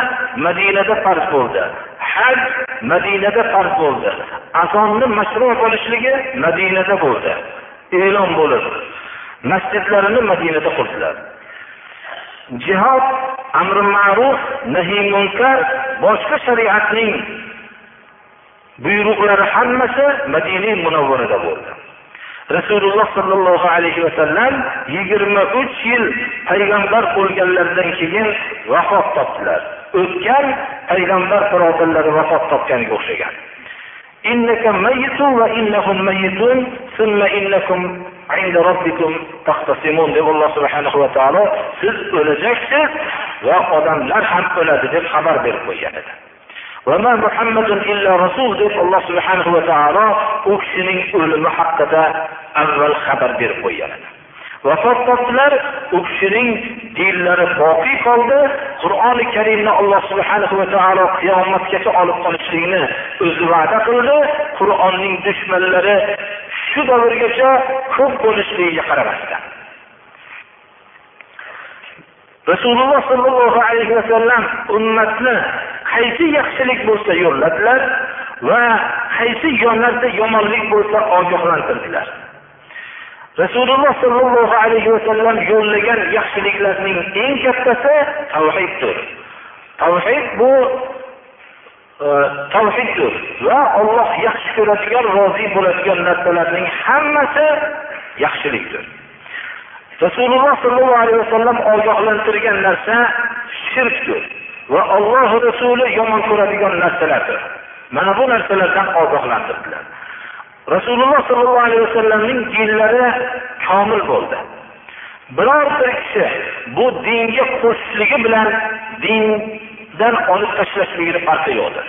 madinada 0.45 0.95
farz 1.05 1.25
bo'ldi. 1.33 1.63
Haj 2.13 2.39
madinada 2.91 3.43
farz 3.53 3.71
bo'ldi. 3.81 4.11
Azonni 4.63 5.07
mashru 5.19 5.47
bo'lishligi 5.61 6.13
madinada 6.45 6.95
bo'ldi. 7.05 7.33
E'lon 8.01 8.29
bo'lib 8.39 8.65
masjidlarini 9.51 10.21
madinada 10.31 10.69
qurdilar. 10.77 11.15
Jihod 12.53 13.05
amri 13.53 13.81
ma'ruf 13.81 14.39
nahiy 14.75 15.09
munkar 15.09 15.57
boshqa 16.01 16.37
shariatning 16.45 17.13
buyruqlari 18.83 19.45
hammasi 19.55 20.05
madina 20.33 20.71
munavvarada 20.85 21.37
bo'ldi. 21.45 21.71
Rasululloh 22.57 23.07
sollallohu 23.17 23.67
alayhi 23.75 24.03
vasallam 24.05 24.53
yigirma 24.95 25.43
uch 25.61 25.77
yil 25.89 26.05
payg'ambar 26.49 27.03
bo'lganlaridan 27.17 27.89
keyin 27.99 28.27
vafot 28.69 29.07
topdilar. 29.17 29.61
O'tgan 30.01 30.45
payg'ambar 30.89 31.41
birodarlari 31.51 32.11
vafot 32.19 32.43
topganiga 32.51 32.93
o'xshagan. 32.97 33.33
Innaka 34.31 34.69
mayyitun 34.85 35.31
va 35.41 35.47
innahum 35.59 35.97
mayyitun 36.09 36.57
summa 36.97 37.27
innakum 37.39 37.81
inda 38.42 38.60
robbikum 38.68 39.12
taxtasimun 39.48 40.14
deb 40.16 40.26
alloh 40.32 40.50
subhanahu 40.56 40.98
va 41.02 41.08
taolo 41.18 41.42
siz 41.80 41.96
o'lajaksiz 42.18 42.90
va 43.46 43.56
odamlar 43.78 44.24
ham 44.32 44.44
o'ladi 44.60 44.86
deb 44.94 45.04
xabar 45.12 45.36
berib 45.44 45.62
qo'ygan 45.68 45.94
edi 46.02 46.12
وما 46.86 47.12
محمد 47.24 47.70
إلا 47.92 48.12
رسول 48.26 48.50
deb 48.62 48.72
alloh 48.82 49.00
subhanahu 49.10 49.50
va 49.56 49.62
taolo 49.72 50.06
u 50.52 50.58
kishining 50.62 51.00
o'limi 51.20 51.50
haqida 51.58 52.04
avval 52.62 52.96
xabar 53.04 53.30
berib 53.40 53.58
qo'ygan 53.64 53.90
edi 53.96 54.08
vafot 54.64 54.98
topdilar 55.08 55.52
u 55.96 55.98
kishining 56.08 56.48
dinlari 56.96 57.46
boqiy 57.60 57.96
qoldi 58.06 58.40
qur'oni 58.82 59.24
karimni 59.34 59.72
alloh 59.80 60.00
subhanahu 60.10 60.54
va 60.60 60.66
taolo 60.74 61.04
qiyomatgacha 61.20 61.90
olib 62.02 62.18
qolishlikni 62.24 62.82
o'zi 63.26 63.44
va'da 63.52 63.78
qildi 63.88 64.16
qur'onning 64.58 65.14
dushmanlari 65.26 65.96
shu 66.75 66.83
davrgacha 66.91 67.51
ko'p 67.95 68.13
bo'lishligiga 68.23 68.83
qaramasdan. 68.89 69.43
Rasululloh 72.51 73.01
sollallohu 73.09 73.59
alayhi 73.69 73.95
vasallam 73.99 74.43
ummatni 74.77 75.35
qaysi 75.93 76.25
yaxshilik 76.37 76.79
bo'lsa 76.89 77.13
yo'lladilar 77.23 77.79
va 78.49 78.63
qaysi 79.17 79.49
yo'llarda 79.63 80.07
yomonlik 80.21 80.63
bo'lsa 80.73 80.99
ogohlantirdilar. 81.19 82.07
Rasululloh 83.43 83.93
sollallohu 84.03 84.55
alayhi 84.65 84.91
vasallam 84.95 85.37
yo'llagan 85.51 85.99
yaxshiliklarning 86.17 86.99
eng 87.23 87.33
kattasi 87.45 87.95
tavhiddir. 88.33 88.97
Tavhid 89.81 90.25
bu 90.39 90.51
Э, 91.95 92.05
tavhiddir 92.51 93.13
va 93.47 93.59
olloh 93.79 94.09
yaxshi 94.19 94.49
ko'radigan 94.57 95.05
rozi 95.15 95.45
bo'ladigan 95.55 95.99
narsalarning 96.07 96.65
hammasi 96.83 97.45
yaxshilikdir. 98.23 98.83
Rasululloh 100.01 100.53
sollallohu 100.63 100.97
alayhi 101.03 101.19
vasallam 101.23 101.57
ogohlantirgan 101.73 102.57
narsa 102.67 102.97
shirkdir 103.69 104.23
va 104.73 104.81
olloh 104.97 105.29
rasuli 105.47 105.85
yomon 105.99 106.21
ko'radigan 106.29 106.73
narsalardir. 106.83 107.39
Mana 107.91 108.17
bu 108.17 108.29
narsalardan 108.33 108.87
ogohlantirdilar. 109.03 109.83
Rasululloh 110.75 111.21
sollallohu 111.29 111.63
alayhi 111.67 111.83
vasallamning 111.87 112.41
dinlari 112.57 113.05
komil 113.67 114.01
bo'ldi. 114.11 114.37
Biror 115.37 115.67
bir 115.79 115.91
kishi 116.01 116.27
bu 116.75 116.85
dinga 117.05 117.45
qo'shishligi 117.61 118.17
bilan 118.25 118.49
din 119.03 119.25
dindan 119.99 120.15
olib 120.33 120.51
tashlashligini 120.57 121.19
farqi 121.27 121.51
yo'qdir. 121.59 121.85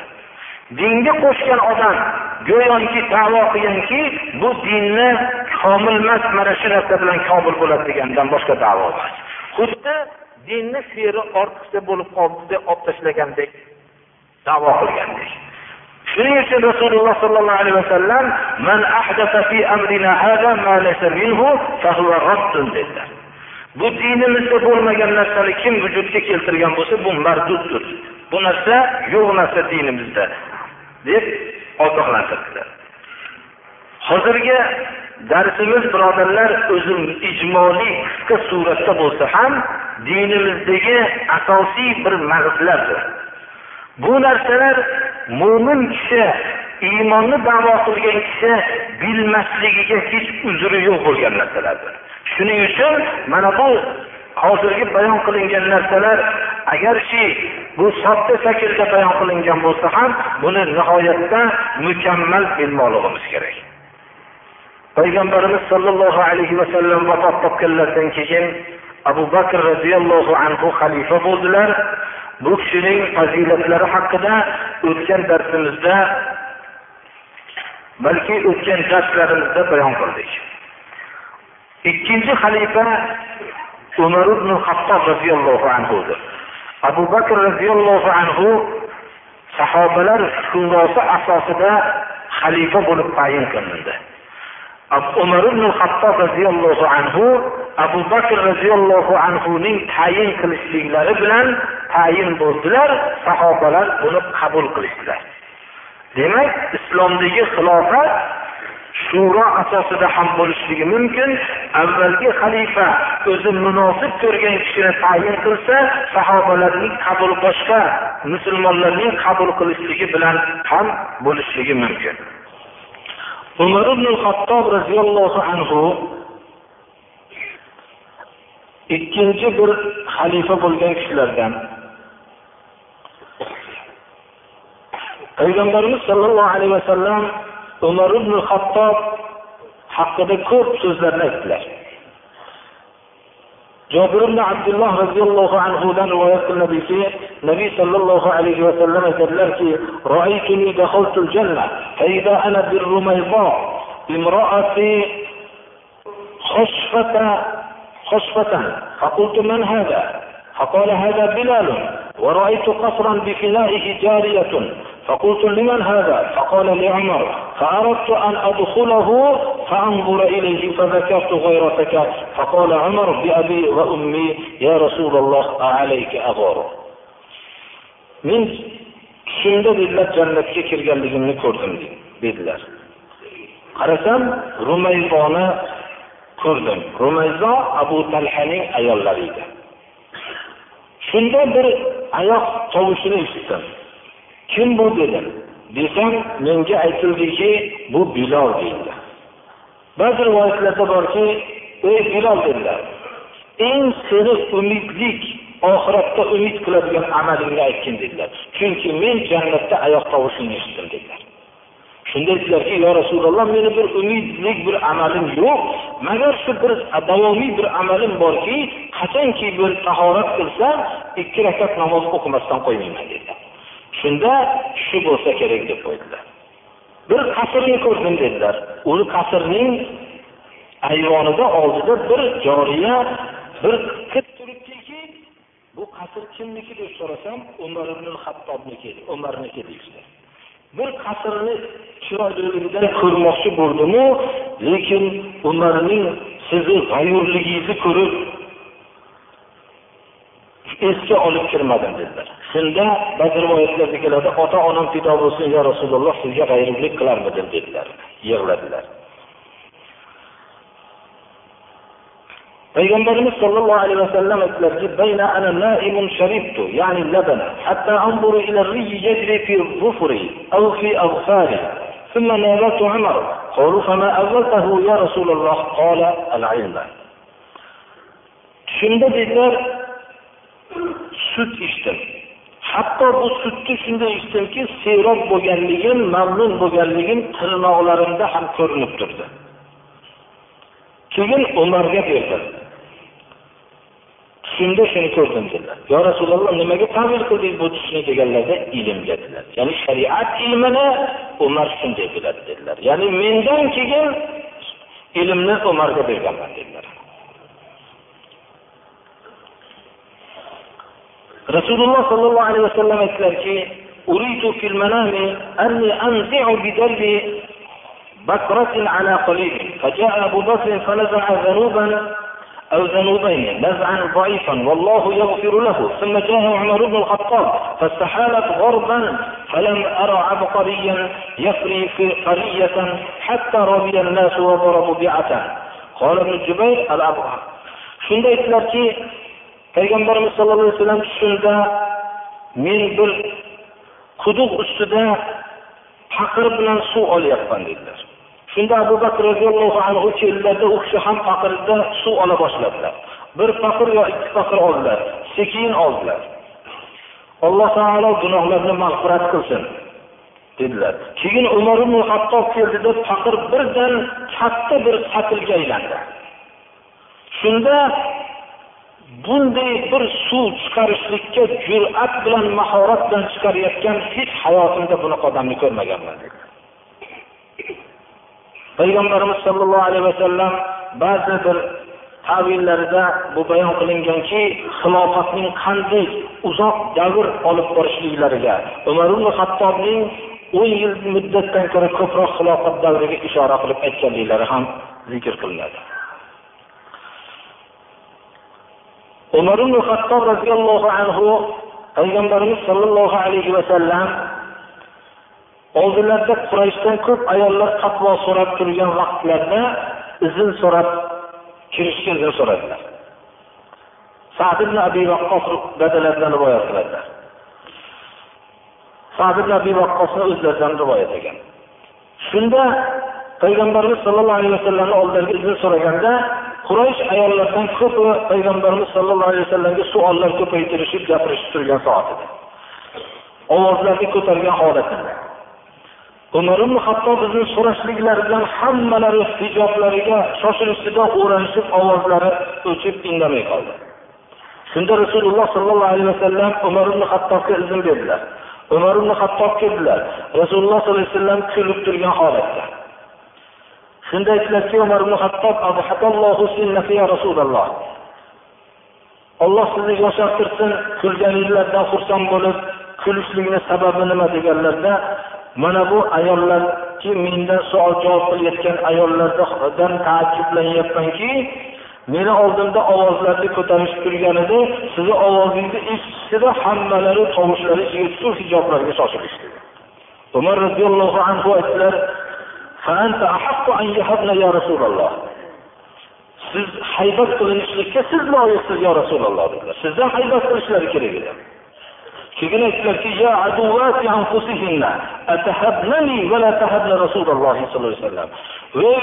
Dinga 0.78 1.12
qo'shgan 1.22 1.61
odam 1.70 1.96
go'yoki 2.48 3.00
davo 3.14 3.40
qilganki 3.52 4.02
bu 4.40 4.50
dinni 4.66 5.09
komilmas 5.62 6.22
mana 6.38 6.52
shu 6.61 6.68
narsa 6.74 6.94
bilan 7.02 7.18
komil 7.28 7.54
bo'ladi 7.61 7.84
degandan 7.88 8.26
boshqa 8.34 8.54
davo 8.64 8.84
emas. 8.92 9.14
Xuddi 9.57 9.96
dinni 10.48 10.80
feri 10.92 11.22
ortiqcha 11.40 11.80
bo'lib 11.88 12.09
qoldi 12.16 12.42
deb 12.52 12.62
olib 12.70 12.82
tashlagandek 12.86 13.50
davo 14.48 14.70
qilgandek. 14.80 15.30
Shuning 16.12 16.36
uchun 16.44 16.61
rasululloh 16.70 17.14
sollallohu 17.22 17.61
alayhi 17.62 17.78
vasallam 17.82 18.24
man 18.68 18.80
fi 19.50 19.59
amrina 19.76 20.11
dedilar. 22.76 23.09
Bu 23.81 23.87
dinimizda 24.03 24.59
bo'lmagan 24.66 25.14
narsani 25.18 25.53
kim 25.62 25.74
vujudga 25.85 26.20
keltirgan 26.29 26.72
bo'lsa 26.79 26.95
bu 27.05 27.12
marduddir 27.27 27.85
bu 28.33 28.39
narsa 28.47 28.77
yo'q 29.14 29.29
narsa 29.41 29.61
dinimizda 29.70 30.24
deb 31.07 31.24
ogohlantirdi 31.87 32.62
hozirgi 34.09 34.59
darsimiz 35.31 35.85
birodarlar 35.93 36.51
o'zim 36.74 37.03
ijmoliy 37.31 37.95
qisqa 38.07 38.37
suratda 38.49 38.93
bo'lsa 39.03 39.24
ham 39.35 39.53
dinimizdagi 40.09 40.99
asosiy 41.39 41.91
bir 42.05 42.14
mag'zlardir 42.33 43.01
bu 43.99 44.22
narsalar 44.22 44.77
mo'min 45.41 45.81
kishi 45.95 46.24
iymonni 46.89 47.39
davo 47.49 47.74
qilgan 47.87 48.18
kishi 48.29 48.53
bilmasligiga 49.01 49.99
hech 50.11 50.29
uzri 50.51 50.79
yo'q 50.89 50.99
bo'lgan 51.07 51.35
narsalardir. 51.41 51.95
Shuning 52.35 52.61
uchun 52.68 52.95
mana 53.33 53.51
bu 53.59 53.68
hozirgi 54.43 54.85
bayon 54.95 55.18
qilingan 55.27 55.64
narsalar 55.72 56.18
agarchi 56.74 57.24
bu 57.79 57.87
sodda 58.03 58.35
shaklda 58.45 58.85
bayon 58.93 59.12
qilingan 59.20 59.59
bo'lsa 59.66 59.87
ham 59.97 60.11
buni 60.43 60.62
nihoyatda 60.77 61.41
mukammal 61.87 62.45
bilmoqligimiz 62.59 63.24
kerak. 63.33 63.57
Payg'ambarimiz 64.97 65.62
sollallohu 65.72 66.20
alayhi 66.31 66.59
vasallam 66.61 67.03
vafot 67.11 67.37
topganlaridan 67.45 68.09
keyin 68.16 68.45
abu 69.11 69.22
bakr 69.35 69.59
roziyallohu 69.70 70.33
anhu 70.47 70.66
xalifa 70.81 71.16
bo'ldilar. 71.27 71.70
Bu 72.45 72.53
kishining 72.61 73.01
fazilatlari 73.16 73.87
haqida 73.95 74.35
o'tgan 74.89 75.22
darsimizda 75.31 75.97
balki 78.05 78.37
o'tgan 78.51 78.81
darslarimizda 78.93 79.62
bayon 79.72 79.95
qildik. 80.01 80.31
Ikkinchi 81.91 82.34
xalifa 82.43 82.84
umar 83.99 84.26
ibn 84.34 84.51
hattob 84.66 85.03
roziyallohu 85.12 85.66
anhudir. 85.76 86.18
Abu 86.82 87.03
bakr 87.12 87.37
roziyallohu 87.49 88.09
anhu 88.20 88.49
sahobalar 89.57 90.20
hukmrosi 90.37 91.01
asosida 91.16 91.70
xalifa 92.41 92.80
bo'lib 92.89 93.09
tayin 93.18 93.45
qilindi. 93.53 93.95
Umar 95.22 95.43
ibn 95.53 95.64
hattob 95.78 96.14
roziyallohu 96.24 96.84
anhu 96.99 97.24
abu 97.84 98.01
bakr 98.12 98.37
roziyallohu 98.51 99.12
anhuning 99.28 99.78
tayin 99.97 100.30
qilishliklari 100.41 101.14
bilan 101.22 101.47
tayin 101.95 102.30
bo'ldilar 102.41 102.91
sahobalar 103.24 103.87
buni 104.03 104.20
qabul 104.41 104.66
qilishdilar. 104.76 105.20
Demak 106.16 106.51
islomdagi 106.78 107.43
xilofat 107.55 108.11
shuro 109.05 109.44
asosida 109.61 110.09
ham 110.16 110.28
bo'lishligi 110.38 110.84
mumkin. 110.94 111.30
Avvalgi 111.82 112.30
xalifa 112.40 112.86
o'zi 113.32 113.51
munosib 113.64 114.12
ko'rgan 114.22 114.57
kishini 114.62 114.92
tayin 115.03 115.36
qilsa 115.44 115.76
sahobalarning 116.14 116.94
qabul 117.07 117.32
boshqa 117.44 117.80
musulmonlarning 118.32 119.12
qabul 119.24 119.51
qilishligi 119.59 120.07
bilan 120.14 120.36
ham 120.70 120.86
bo'lishligi 121.26 121.74
mumkin. 121.82 122.16
Umar 123.64 123.86
ibn 123.94 124.07
hattob 124.24 124.64
roziyallohu 124.76 125.40
anhu 125.53 125.80
ikkinchi 128.97 129.49
bir 129.59 129.70
xalifa 130.16 130.55
bo'lgan 130.64 130.92
kishilardan. 130.99 131.53
Payg'ambarimiz 135.38 136.01
sollallohu 136.09 136.51
alayhi 136.57 136.72
vasallam 136.78 137.22
umar 137.83 138.11
ibn 138.20 138.33
hattob 138.49 138.97
haqida 139.97 140.37
ko'p 140.51 140.68
so'zlarni 140.83 141.22
aytdilar 141.29 141.62
jobir 143.95 144.22
ibn 144.29 144.39
abdulloh 144.39 144.93
roziyallohu 145.03 145.57
anhudan 145.66 146.09
rivoyat 146.14 146.43
qilinadiki 146.49 147.01
nabiy 147.49 147.70
sollallohu 147.79 148.29
alayhi 148.39 148.62
vasallam 148.68 149.05
aytadilarki 149.11 149.70
خشفة 156.57 157.39
خشفة 158.07 158.53
فقلت 159.01 159.39
من 159.39 159.64
هذا 159.64 160.22
فقال 160.59 160.91
هذا 160.91 161.27
بلال 161.27 161.68
ورأيت 162.18 162.66
قصرا 162.68 163.14
بفنائه 163.14 164.01
جارية 164.03 164.70
فقلت 165.07 165.45
لمن 165.45 165.82
هذا 165.82 166.32
فقال 166.36 166.82
لعمر 166.82 167.36
فأردت 167.59 168.09
أن 168.09 168.36
أدخله 168.36 169.39
فأنظر 169.69 170.24
إليه 170.24 170.78
فذكرت 170.78 171.32
غيرتك 171.34 172.13
فقال 172.38 172.74
عمر 172.74 173.11
بأبي 173.11 173.69
وأمي 173.69 174.36
يا 174.61 174.78
رسول 174.78 175.17
الله 175.17 175.61
أعليك 175.61 176.15
أغار 176.15 176.65
من 178.24 178.57
shunda 179.43 179.72
dedilar 179.78 180.07
jannatga 180.17 180.61
kirganligimni 180.69 181.34
ko'rdim 181.43 181.74
dedilar 182.24 182.61
qarasam 183.80 184.22
rumayzoni 184.67 185.45
ko'rdim 186.43 186.80
rumayzo 187.01 187.51
abu 187.82 187.97
talhaning 188.13 188.63
ayollari 188.80 189.24
edi 189.30 189.43
shunda 191.09 191.41
bir 191.53 191.67
oyoq 192.19 192.45
tovushini 192.74 193.17
eshitdim 193.26 193.63
kim 194.49 194.78
bu 194.78 194.97
dedim 194.97 195.26
desam 195.76 196.14
menga 196.40 196.76
aytildiki 196.78 197.51
bu 197.92 198.14
bilol 198.14 198.55
deyildi 198.61 198.92
ba'zi 199.99 200.24
rivoyatlarda 200.24 200.88
borki 200.88 201.26
ey 201.82 202.05
bilol 202.14 202.38
dedilar. 202.44 202.80
Eng 203.59 203.94
seni 204.09 204.34
umidlik 204.59 205.22
oxiratda 205.62 206.22
umid 206.34 206.57
qiladigan 206.64 207.07
amalingni 207.20 207.62
aytgin 207.68 207.97
dedilar. 208.03 208.30
Chunki 208.57 208.92
men 209.03 209.16
jannatda 209.30 209.76
oyoq 209.86 210.05
tovushingni 210.12 210.55
eshitdim 210.61 210.86
dedilar. 210.94 211.20
Shunda 212.11 212.30
aytdilarki 212.34 212.74
yo 212.84 212.90
rasululloh 213.01 213.47
meni 213.55 213.70
bir 213.76 213.86
umidlik 214.01 214.59
bir 214.66 214.76
amalim 214.90 215.26
yo'q. 215.42 215.61
Magar 216.09 216.34
shu 216.44 216.53
bir 216.62 216.72
davomiy 217.09 217.51
bir 217.59 217.66
amalim 217.80 218.12
borki 218.22 218.59
qachonki 218.99 219.49
bir 219.59 219.70
tahorat 219.86 220.28
qilsam 220.38 220.76
ikki 221.22 221.40
rakat 221.49 221.72
namoz 221.82 222.05
o'qimasdan 222.16 222.59
qo'ymayman 222.66 223.07
dedilar. 223.12 223.36
Shunda 224.01 224.32
shu 224.86 224.99
bo'lsa 225.07 225.30
kerak 225.40 225.62
deb 225.70 225.80
qo'ydilar. 225.86 226.22
Bir 227.11 227.20
qasrni 227.36 227.76
ko'rdim 227.86 228.14
dedilar. 228.22 228.57
U 228.90 228.92
qasrning 229.14 229.72
ayvonida 230.90 231.47
oldida 231.61 231.94
bir 232.09 232.22
joriya 232.47 232.97
bir 233.62 233.76
qiz 234.12 234.26
turibdiki 234.38 235.01
bu 235.76 235.84
qasr 235.97 236.22
kimniki? 236.36 236.72
deb 236.80 236.92
so'rasam 236.99 237.38
umar 237.66 237.86
ibn 237.94 238.07
hattobniki 238.24 238.90
umarniki 239.14 239.61
deyishdi. 239.68 240.01
Bir 240.78 240.88
qasrni 241.05 241.55
chiroyliligidan 242.05 242.86
ko'rmoqchi 243.01 243.51
bo'ldimu 243.61 244.05
lekin 244.72 245.05
umarning 245.51 246.05
sizni 246.49 246.78
g'ayurligingizni 246.90 247.76
ko'rib 247.84 248.12
esga 250.88 251.16
olib 251.26 251.44
kirmadim 251.53 251.92
dedilar. 251.99 252.28
Shunda 252.57 252.86
ba'zi 253.18 253.38
rivoyatlarda 253.44 253.98
keladi 254.04 254.28
ota 254.44 254.59
onam 254.70 254.86
fido 254.92 255.12
bo'lsin 255.22 255.46
yo 255.57 255.61
rasululloh 255.70 256.14
sizga 256.22 256.44
g'ayurlik 256.50 256.92
qilarmidim 257.00 257.46
dedilar 257.54 257.86
yig'ladilar 258.28 258.84
payg'ambarimiz 262.76 263.34
sollallohu 263.42 263.80
alayhi 263.84 264.00
vasallam 264.07 264.38
aytdilarki 264.46 264.86
ثم 272.16 272.32
نادت 272.32 272.82
عمر 272.82 273.16
قالوا 273.57 273.82
فما 273.82 274.09
أولته 274.22 274.66
يا 274.90 274.96
رسول 275.04 275.28
الله 275.30 275.59
قال 275.80 276.00
العلم 276.36 276.76
shunda 278.80 279.09
dedilar 279.12 279.54
sut 281.32 281.52
ichdim 281.68 282.15
hatto 282.72 283.06
bu 283.20 283.28
sutni 283.42 283.74
shunday 283.84 284.12
ichdimki 284.18 284.62
serob 284.82 285.20
bo'lganligim 285.30 285.98
mamnun 286.14 286.52
bo'lganligim 286.60 287.20
tirnoqlarimda 287.36 288.26
ham 288.34 288.44
ko'rinib 288.56 288.92
turdi. 288.98 289.26
Keyin 291.14 291.42
umarga 291.62 292.02
berdim. 292.10 292.42
Tushimda 294.44 294.84
shuni 294.92 295.08
ko'rdim 295.16 295.46
dedilar. 295.52 295.78
Yo 295.92 295.98
rasululloh 296.08 296.52
nimaga 296.60 296.86
tavil 296.96 297.22
qildingiz 297.28 297.58
bu 297.62 297.68
tushni? 297.74 298.00
deganlarda 298.08 298.56
ilmga 298.78 299.14
dedilar. 299.20 299.44
Ya'ni 299.58 299.74
shariat 299.84 300.30
ilmini 300.46 300.86
umar 301.46 301.68
shunday 301.78 302.08
biladi 302.14 302.40
dedilar. 302.48 302.76
Ya'ni 302.88 303.06
mendan 303.20 303.62
keyin 303.76 304.06
ilmni 305.20 305.54
umarga 305.70 306.02
berganman 306.08 306.50
dedilar. 306.58 306.84
Rasululloh 311.49 312.09
sollallohu 312.09 312.47
alayhi 312.49 312.66
vasallam 312.68 312.99
aytdilarki 312.99 313.86
أريد 314.09 314.51
في 314.51 314.66
المنام 314.66 315.36
أني 315.61 316.03
أنزع 316.03 316.55
بدلي 316.55 317.42
بكرة 318.28 318.88
على 318.88 319.14
قليل 319.14 319.70
فجاء 319.82 320.24
أبو 320.24 320.40
بكر 320.40 320.78
فنزع 320.78 321.32
ذنوبا 321.47 322.14
أو 322.72 322.84
ذنوبين 322.84 323.59
نزعا 323.59 324.11
ضعيفا 324.14 324.68
والله 324.68 325.14
يغفر 325.14 325.61
له 325.61 325.90
ثم 326.01 326.18
جاء 326.18 326.57
عمر 326.57 326.86
بن 326.86 326.97
الخطاب 326.97 327.53
فاستحالت 327.80 328.47
غربا 328.59 329.18
فلم 329.53 329.82
أرى 329.86 330.18
عبقريا 330.30 331.09
يفري 331.38 331.88
في 331.97 332.12
قرية 332.12 332.94
حتى 333.20 333.59
رضي 333.59 334.01
الناس 334.01 334.38
وضربوا 334.38 334.94
بيعة 334.94 335.57
قال 336.01 336.18
ابن 336.18 336.30
الجبير 336.30 336.94
الأبرع 336.94 337.38
shunda 338.09 338.28
aytdilarki 338.28 338.84
payg'ambarimiz 339.77 340.33
sallallohu 340.37 340.66
alayhi 340.66 340.79
vasallam 340.79 341.01
tushimda 341.09 341.55
men 342.64 342.81
bir 342.99 343.11
quduq 344.22 344.51
ustida 344.62 345.05
paqir 346.16 346.47
bilan 346.59 346.79
suv 346.93 347.05
olyapman 347.16 347.62
dedilar. 347.68 347.99
Shunda 348.53 348.74
abu 348.85 348.95
bakr 349.05 349.22
roziyallohu 349.31 349.79
anhu 349.89 350.09
keldilarda 350.20 350.66
u 350.74 350.79
kishi 350.83 350.99
ham 351.07 351.16
paqirda 351.29 351.77
suv 352.03 352.14
ola 352.22 352.35
boshladilar. 352.43 352.95
Bir 353.39 353.51
paqir 353.64 353.89
yo 353.99 354.03
ikki 354.12 354.29
paqir 354.39 354.59
oldilar 354.66 354.99
sekin 355.37 355.72
oldilar. 355.85 356.20
Alloh 357.47 357.68
taolo 357.79 358.11
gunohlarni 358.22 358.74
mag'firat 358.85 359.24
qilsin 359.33 359.62
dedilar. 360.59 360.95
Keyin 361.20 361.47
umar 361.59 361.79
ibn 361.85 361.97
hattob 362.11 362.47
keldida 362.55 362.91
paqir 363.09 363.35
birdan 363.53 363.93
katta 364.37 364.77
bir 364.87 364.97
qatlga 365.12 365.55
aylandi. 365.61 365.99
Shunda 367.39 367.77
bunday 369.24 369.74
bir 369.92 370.02
suv 370.28 370.46
chiqarishlikka 370.62 371.42
jur'at 371.68 372.14
bilan 372.24 372.46
mahorat 372.58 373.02
bilan 373.08 373.24
chiqarayotgan 373.32 373.96
hech 374.14 374.32
hayotimda 374.44 374.96
bunaqa 375.04 375.24
odamni 375.30 375.56
ko'rmaganman. 375.62 376.16
Dedi 376.22 376.46
payg'ambarimiz 378.78 379.38
sollallohu 379.46 379.86
alayhi 379.88 380.04
vasallam 380.10 380.52
ba'zi 381.04 381.36
bir 381.44 381.56
tavillarida 382.28 383.04
bu 383.34 383.42
bayon 383.50 383.72
qilinganki 383.80 384.42
xilofatning 384.80 385.48
qanday 385.64 386.04
uzoq 386.48 386.76
davr 386.98 387.26
olib 387.50 387.68
borishliklariga 387.76 388.56
umar 388.90 389.08
ibn 389.14 389.26
hattobning 389.38 390.00
o'n 390.60 390.70
yil 390.80 390.94
muddatdan 391.14 391.66
ko'ra 391.72 391.88
ko'proq 391.98 392.30
xilofat 392.38 392.76
davriga 392.84 393.16
ishora 393.28 393.56
qilib 393.62 393.78
aytganliklari 393.86 394.46
ham 394.52 394.64
zikr 395.12 395.34
qilinadi. 395.42 395.78
Umar 399.33 399.59
ibn 399.59 399.74
hattob 399.89 400.22
roziyallohu 400.33 400.89
anhu 401.01 401.27
payg'ambarimiz 401.97 402.61
sollallohu 402.68 403.16
alayhi 403.24 403.55
vasallam 403.59 404.09
oldilarida 405.83 406.35
qurayshdan 406.51 406.97
ko'p 407.07 407.20
ayollar 407.35 407.70
fatvo 407.83 408.11
so'rab 408.27 408.51
turgan 408.59 408.91
vaqtlarda 409.01 409.62
izn 410.29 410.49
so'rab 410.61 410.89
kirishga 411.74 412.12
izn 412.18 412.31
so'radilar. 412.39 412.81
Sad 414.39 414.61
ibn 414.66 414.77
abi 414.87 415.03
vaqqos 415.12 415.47
dadalaridan 415.81 416.33
rivoyat 416.37 416.64
qiladilar. 416.68 417.05
Sad 419.18 419.37
ibn 419.43 419.51
abi 419.59 419.72
vaqqosni 419.81 420.22
o'zlaridan 420.31 420.72
rivoyat 420.83 421.11
qilgan. 421.14 421.37
Shunda 422.29 422.62
payg'ambarimiz 423.43 424.01
sollallohu 424.07 424.39
alayhi 424.41 424.55
vasallamni 424.59 424.97
oldilariga 425.01 425.39
izn 425.43 425.55
so'raganda 425.64 426.12
quraysh 426.68 427.00
ayollaridan 427.14 427.68
ko'pi 427.78 428.04
payg'ambarimiz 428.30 428.88
sollallohu 428.96 429.30
alayhi 429.30 429.46
vasallamga 429.46 429.84
savollar 429.92 430.30
ko'paytirishib 430.40 431.02
gapirishib 431.10 431.48
turgan 431.54 431.80
soat 431.86 432.06
edi. 432.14 432.26
Ovozlarni 433.56 434.06
ko'targan 434.14 434.54
holatida 434.60 435.14
umar 436.38 436.58
ibn 436.60 436.76
hattob 436.86 437.18
bizni 437.22 437.42
so'rashliklari 437.54 438.22
bilan 438.26 438.44
hammalari 438.58 439.22
hijoblariga 439.40 440.18
shoshilishida 440.40 441.04
o'ranishib 441.20 441.66
ovozlari 441.78 442.30
o'chib 442.70 442.96
indamay 443.10 443.42
qoldi. 443.50 443.72
Shunda 444.72 444.94
rasululloh 445.04 445.46
sollallohu 445.54 445.90
alayhi 445.92 446.08
vasallam 446.12 446.52
umar 446.68 446.86
ibn 446.92 447.02
hattobga 447.12 447.54
izn 447.62 447.80
berdilar. 447.86 448.20
Umar 448.76 448.94
ibn 449.00 449.10
hattob 449.20 449.52
keldilar. 449.60 450.00
Rasululloh 450.40 450.78
sollallohu 450.84 451.00
alayhi 451.00 451.12
vasallam 451.14 451.40
kulib 451.54 451.78
turgan 451.86 452.12
holatda. 452.20 452.62
Shunda 454.11 454.32
aytdilarki 454.32 454.76
umar 454.80 455.00
ibn 455.00 455.14
hattob 455.22 455.57
rasululloh 457.14 457.66
olloh 459.44 459.66
sizni 459.74 459.94
yoshartirsin 460.04 460.70
kulganinglardan 461.00 461.84
xursand 461.92 462.26
bo'lib 462.32 462.57
kulishlikni 463.02 463.61
sababi 463.68 464.02
nima 464.11 464.26
deganlarda 464.34 464.92
mana 465.62 465.82
bu 465.90 465.98
ayollarki 466.18 467.11
mendan 467.24 467.61
savol 467.70 467.94
javob 468.04 468.24
qilayotgan 468.30 468.76
ayollardan 468.90 469.92
taajjublanyapmanki 470.07 471.30
meni 472.14 472.32
oldimda 472.42 472.80
ovozlarni 472.94 473.48
ko'tarishib 473.57 474.00
turgan 474.04 474.36
edi 474.44 474.59
sizni 474.94 475.14
ovozingizni 475.26 475.80
eshitishdi 475.94 476.48
hammalari 476.62 477.24
tovushlari 477.36 477.84
ichiga 477.92 478.30
hijoblarga 478.40 478.92
shoshilishdi. 478.98 479.46
Umar 480.38 480.57
roziyallohu 480.66 481.18
anhu 481.30 481.48
aytdilar 481.59 481.94
siz 486.53 486.68
haybat 486.97 487.30
qilinishlikka 487.39 488.01
siz 488.11 488.22
loyiqsiz 488.34 488.78
yo 488.87 488.93
rasululloh 489.01 489.47
dedilar 489.53 489.76
sizdan 489.82 490.09
haybat 490.16 490.43
qilishlari 490.49 490.89
kerak 490.95 491.14
edi 491.20 491.30
keyin 492.39 492.62
aytdilarki 492.68 493.11
ya 493.22 493.32
atahabnani 496.53 496.97
rasululloh 497.05 497.55
sollallohu 497.72 497.93
alayhi 497.93 498.03
vasallam 498.03 498.28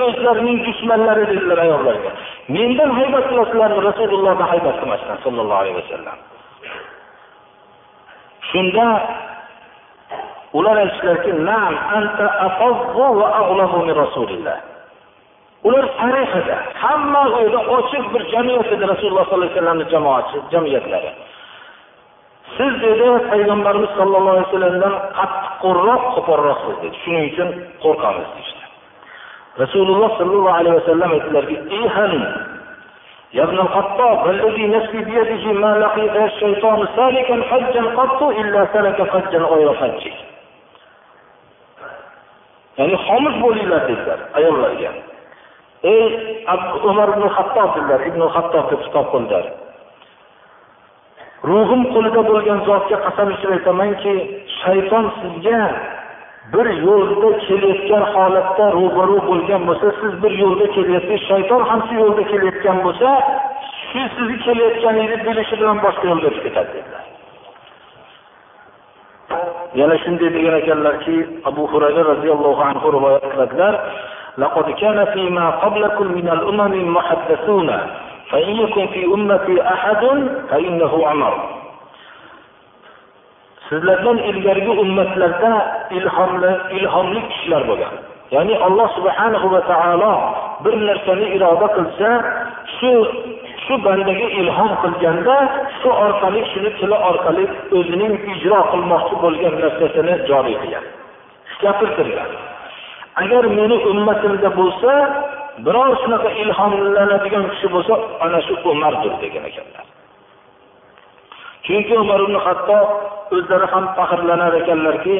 o'zlarining 0.07 0.57
dushmanlari 0.67 1.23
dedilar 1.31 1.59
ayollarga 1.65 2.11
mendan 2.55 2.89
haybat 2.99 3.23
qilasizlarmi 3.31 3.81
rasulullohdan 3.89 4.47
haybat 4.53 4.75
qilmasdan 4.81 5.17
sollallohu 5.25 5.61
alayhi 5.63 5.77
vasallam 5.81 6.17
shunda 8.51 8.85
ular 10.52 10.76
aytishdilarki 10.76 11.32
nam 11.32 11.74
anta 11.98 12.26
afazzu 12.48 13.06
va 13.20 13.28
ag'labu 13.40 13.78
min 13.86 13.94
rasulillah 14.04 14.56
ular 15.64 15.84
sarih 16.00 16.30
edi 16.40 16.54
hamma 16.82 17.22
uyda 17.38 17.58
ochiq 17.76 18.04
bir 18.12 18.22
jamiyat 18.34 18.68
edi 18.74 18.84
rasululloh 18.94 19.24
sollallohu 19.28 19.44
alayhi 19.44 19.54
vasallamni 19.54 19.86
jamoati 19.94 20.36
jamiyatlari 20.52 21.10
siz 22.56 22.72
dedi 22.82 23.08
payg'ambarimiz 23.30 23.90
sollallohu 23.98 24.34
alayhi 24.34 24.48
vasallamdan 24.48 24.94
qattiqqo'rroq 25.18 26.02
qo'polroqsiz 26.16 26.76
dedi 26.82 26.96
shuning 27.04 27.24
uchun 27.32 27.48
qo'rqamiz 27.84 28.28
deyishdi 28.34 28.64
rasululloh 29.62 30.10
sollallohu 30.18 30.56
alayhi 30.60 30.76
vasallam 30.80 31.10
aytdilarki 31.16 31.56
ihan 31.80 32.14
يا 33.32 33.42
ابن 33.44 33.58
الخطاب 33.58 34.26
والذي 34.26 34.66
نفسي 34.66 34.98
بيده 34.98 35.52
ما 35.52 35.72
لقيت 35.78 36.16
الشيطان 36.16 36.88
سالكا 36.96 37.36
فجا 37.50 37.82
قط 37.96 38.22
إلا 38.22 38.60
سلك 38.72 39.02
فجا 39.02 39.38
غير 39.38 39.72
فجه 39.72 40.12
ya'ni 42.77 42.97
xomush 43.05 43.37
bo'linglar 43.43 43.81
dedilar 43.89 44.19
ayollarga. 44.39 44.91
Ey 45.93 46.03
umar 46.89 47.09
ibn 47.13 47.23
hattob 47.35 47.69
dedilar 47.75 48.01
ibn 48.09 48.21
deb 48.71 48.81
xitob 48.85 49.07
qildilar. 49.13 49.45
Ruhim 51.49 51.81
qo'lida 51.93 52.21
bo'lgan 52.31 52.59
zotga 52.67 52.97
qasam 53.05 53.27
ichib 53.35 53.51
aytamanki 53.55 54.13
shayton 54.59 55.05
sizga 55.19 55.61
bir 56.53 56.67
yo'lda 56.85 57.29
kelayotgan 57.45 58.03
holatda 58.13 58.65
ro'baru 58.77 59.17
bo'lgan 59.29 59.61
bo'lsa 59.69 59.87
siz 59.99 60.13
bir 60.23 60.33
yo'lda 60.43 60.65
kelyapsiz 60.75 61.19
shayton 61.29 61.61
ham 61.69 61.79
shu 61.87 61.93
yo'lda 62.03 62.23
kelayotgan 62.31 62.77
bo'lsa 62.85 63.09
shu 63.89 64.01
sizni 64.15 64.37
kelayotganingizni 64.45 65.19
bilishi 65.27 65.55
bilan 65.61 65.77
boshqa 65.85 66.05
yo'lga 66.11 66.27
o'tib 66.31 66.43
ketadi 66.47 66.71
dedilar. 66.75 67.03
yana 69.74 69.98
shunday 70.04 70.30
degan 70.30 70.54
ekanlarki 70.60 71.16
abu 71.44 71.66
hurayra 71.72 72.02
roziyallohu 72.12 72.60
anhu 72.70 72.86
rivoyat 72.96 73.24
qiladilar 73.32 73.74
لقد 74.38 74.70
كان 74.70 75.04
فيما 75.04 75.50
قبلكم 75.50 76.06
من 76.06 76.28
الأمم 76.28 76.94
محدثون 76.94 77.68
فإن 78.30 78.50
يكن 78.56 78.86
في 78.86 79.04
أمتي 79.04 79.62
أحد 79.62 80.02
فإنه 80.50 80.92
عمر 81.06 81.34
sizlardan 83.68 84.18
ilgarigi 84.18 84.70
ummatlarda 84.70 85.52
ilhomli 85.90 86.52
ilhomli 86.78 87.20
kishilar 87.28 87.62
bo'lgan 87.68 87.92
ya'ni 88.34 88.54
alloh 88.66 88.88
subhanahu 88.96 89.46
va 89.54 89.60
taolo 89.70 90.12
bir 90.64 90.74
narsani 90.88 91.26
iroda 91.36 91.68
qilsa 91.76 92.10
shu 92.80 92.92
shu 93.65 93.75
bandaga 93.85 94.27
ilhom 94.41 94.71
qilganda 94.83 95.37
shu 95.79 95.89
orqali 96.05 96.41
shuni 96.51 96.71
tili 96.79 96.97
orqali 97.09 97.45
o'zining 97.77 98.13
ijro 98.33 98.59
qilmoqchi 98.71 99.15
bo'lgan 99.23 99.53
narsasini 99.63 100.13
joriy 100.29 100.57
qilgan. 100.61 100.85
Gapirtirgan. 101.63 102.31
Agar 103.21 103.43
meni 103.59 103.77
ummatimda 103.91 104.49
bo'lsa 104.59 104.91
biror 105.65 105.91
shunaqa 106.03 106.29
ilhomlanadigan 106.43 107.45
kishi 107.51 107.67
bo'lsa 107.75 107.93
ana 108.25 108.39
shu 108.47 108.53
umardir 108.71 109.13
degan 109.23 109.43
ekanlar. 109.51 109.85
Chunki 111.65 111.93
umar 112.03 112.19
ibn 112.25 112.35
hattob 112.45 112.87
o'zlari 113.35 113.67
ham 113.73 113.85
faxrlanar 113.97 114.53
ekanlarki 114.61 115.15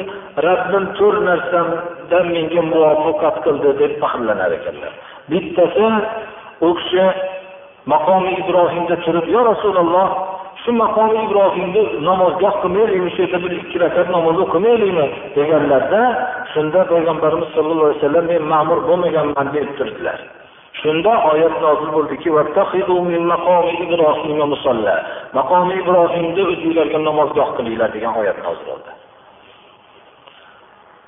rabbim 0.46 0.84
to'rt 0.98 1.20
narsadan 1.28 2.26
menga 2.34 2.62
muvaffaqat 2.72 3.36
qildi 3.44 3.70
deb 3.80 3.92
faxrlanar 4.02 4.50
ekanlar. 4.58 4.92
Bittasi 5.30 5.86
u 6.66 6.68
kishi 6.78 7.06
maqomi 7.92 8.30
ibrohimda 8.42 8.96
turib 9.04 9.26
yo 9.34 9.40
rasululloh 9.52 10.08
shu 10.62 10.72
maqomi 10.72 11.18
ibrohimda 11.26 11.82
namozgoh 12.08 12.54
qilmaylikmi? 12.62 13.10
Shu 13.14 13.20
yerda 13.22 13.38
bir 13.44 13.52
ikki 13.60 13.76
rakat 13.84 14.08
namoz 14.16 14.36
o'qimaylikmi? 14.44 15.06
deganlarda 15.36 16.02
shunda 16.52 16.80
payg'ambarimiz 16.92 17.48
sollallohu 17.56 17.88
alayhi 17.88 18.00
vasallam 18.00 18.24
men 18.32 18.42
ma'mur 18.52 18.78
bo'lmaganman 18.88 19.46
deb 19.54 19.68
turdilar. 19.78 20.18
Shunda 20.80 21.12
oyat 21.30 21.54
nozil 21.64 21.90
bo'ldiki 21.96 22.28
maqomi 25.38 25.72
ibrohimni 25.82 26.42
o'zinglarga 26.52 26.98
namozgoh 27.08 27.48
qilinglar 27.56 27.88
degan 27.96 28.12
oyat 28.20 28.38
nozil 28.46 28.64
bo'ldi. 28.70 28.90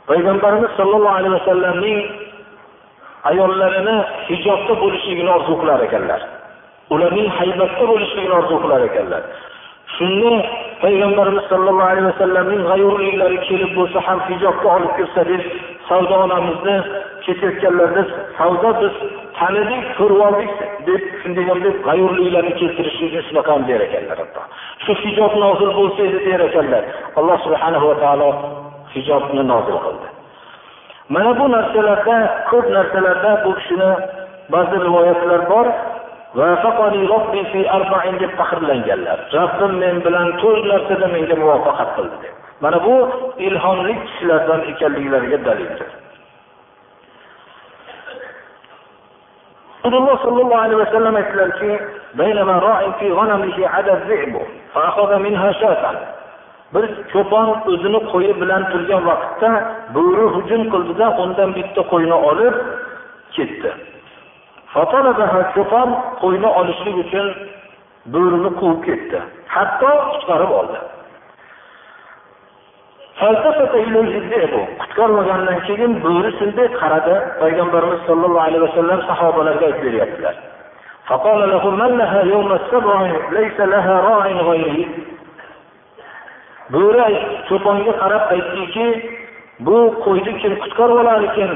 Payg'ambarimiz 0.09 0.71
sollallohu 0.79 1.17
alayhi 1.21 1.35
vasallamning 1.39 1.99
ayollarini 3.31 3.97
hijobda 4.29 4.75
bo'lishligini 4.83 5.31
orzu 5.37 5.55
qilar 5.61 5.81
ekanlar. 5.89 6.21
Ularning 6.95 7.29
haybatda 7.39 7.85
bo'lishligini 7.91 8.35
orzu 8.41 8.57
qilar 8.63 8.81
ekanlar. 8.89 9.23
Shunda 9.97 10.33
payg'ambarimiz 10.83 11.45
sollallohu 11.53 11.91
alayhi 11.93 12.09
vasallamning 12.13 12.63
g'ayurliklari 12.71 13.39
kelib 13.49 13.71
bo'lsa 13.79 13.99
ham 14.07 14.19
hijobga 14.29 14.69
olib 14.77 14.93
kirsa 14.99 15.23
deb 15.31 15.43
savdo 15.89 16.15
onamizni 16.25 16.77
ketayotganlarida 17.25 18.03
savdo 18.39 18.71
biz 18.81 18.95
tanidik 19.39 19.85
ko'rib 19.99 20.21
oldik 20.27 20.51
deb 20.89 21.03
shundaygam 21.23 21.59
deb 21.67 21.77
g'ayurliklarni 21.87 22.53
keltirishlikni 22.61 23.23
shunaqa 23.29 23.51
ham 23.55 23.65
der 23.71 23.81
ekanlar 23.87 24.19
hatto. 24.23 24.43
Shu 24.85 24.93
hijob 25.05 25.33
nozil 25.45 25.71
bo'lsa 25.79 26.01
edi 26.09 26.21
der 26.29 26.41
ekanlar. 26.49 26.85
Alloh 27.19 27.39
subhanahu 27.47 27.87
va 27.91 27.97
taolo 28.05 28.29
hijobni 28.95 29.43
nozil 29.53 29.79
qildi. 29.87 30.09
Mana 31.15 31.31
bu 31.39 31.45
narsalarda 31.57 32.17
ko'p 32.51 32.67
narsalarda 32.77 33.31
bu 33.45 33.51
kishini 33.59 33.91
ba'zi 34.55 34.77
rivoyatlar 34.87 35.43
bor. 35.53 35.67
Deb 38.23 38.33
faxrlanganlar. 38.41 39.19
Robbim 39.35 39.73
men 39.83 39.97
bilan 40.07 40.29
to'rt 40.41 40.65
narsada 40.73 41.07
menga 41.15 41.37
muvaffaqat 41.43 41.91
qildi 41.97 42.17
deb. 42.25 42.35
Mana 42.63 42.79
bu 42.87 42.95
ilhomli 43.47 43.95
kishilardan 44.05 44.61
ekanliklariga 44.73 45.39
dalildir. 45.49 45.91
Rasululloh 49.85 50.19
sollallohu 50.27 50.63
alayhi 50.67 50.81
vasallam 50.85 51.15
aytdilarki 51.21 51.73
bir 56.75 56.85
cho'pon 57.13 57.49
o'zini 57.71 58.01
qo'yi 58.13 58.33
bilan 58.41 58.63
turgan 58.73 59.03
vaqtda 59.11 59.51
bo'ri 59.97 60.27
hujum 60.35 60.63
qildida 60.73 61.07
undan 61.23 61.51
bitta 61.59 61.83
qo'yni 61.93 62.17
olib 62.31 62.55
ketdi. 63.37 63.71
Cho'pon 65.55 65.89
qo'yni 66.23 66.49
olishlik 66.61 66.97
uchun 67.05 67.27
bo'rini 68.15 68.51
quvib 68.61 68.81
ketdi. 68.87 69.19
Hatto 69.55 69.91
qutqarib 70.13 70.51
oldi. 70.61 70.79
Qutqarmagandan 74.81 75.59
keyin 75.67 75.93
bo'ri 76.05 76.31
shunday 76.39 76.69
qaradi. 76.81 77.15
Payg'ambarimiz 77.41 78.01
sollallohu 78.09 78.47
alayhi 78.49 78.65
vasallam 78.67 79.01
sahobalarga 79.11 79.65
aytib 79.69 79.85
beryaptilar. 79.87 80.35
Bo'ri 86.75 87.01
cho'ponga 87.49 87.93
qarab 88.03 88.25
aytdiki 88.35 88.87
bu 89.67 89.79
qo'yni 90.05 90.33
kim 90.41 90.53
qutqarib 90.63 90.97
olar 91.03 91.21
ekan? 91.29 91.53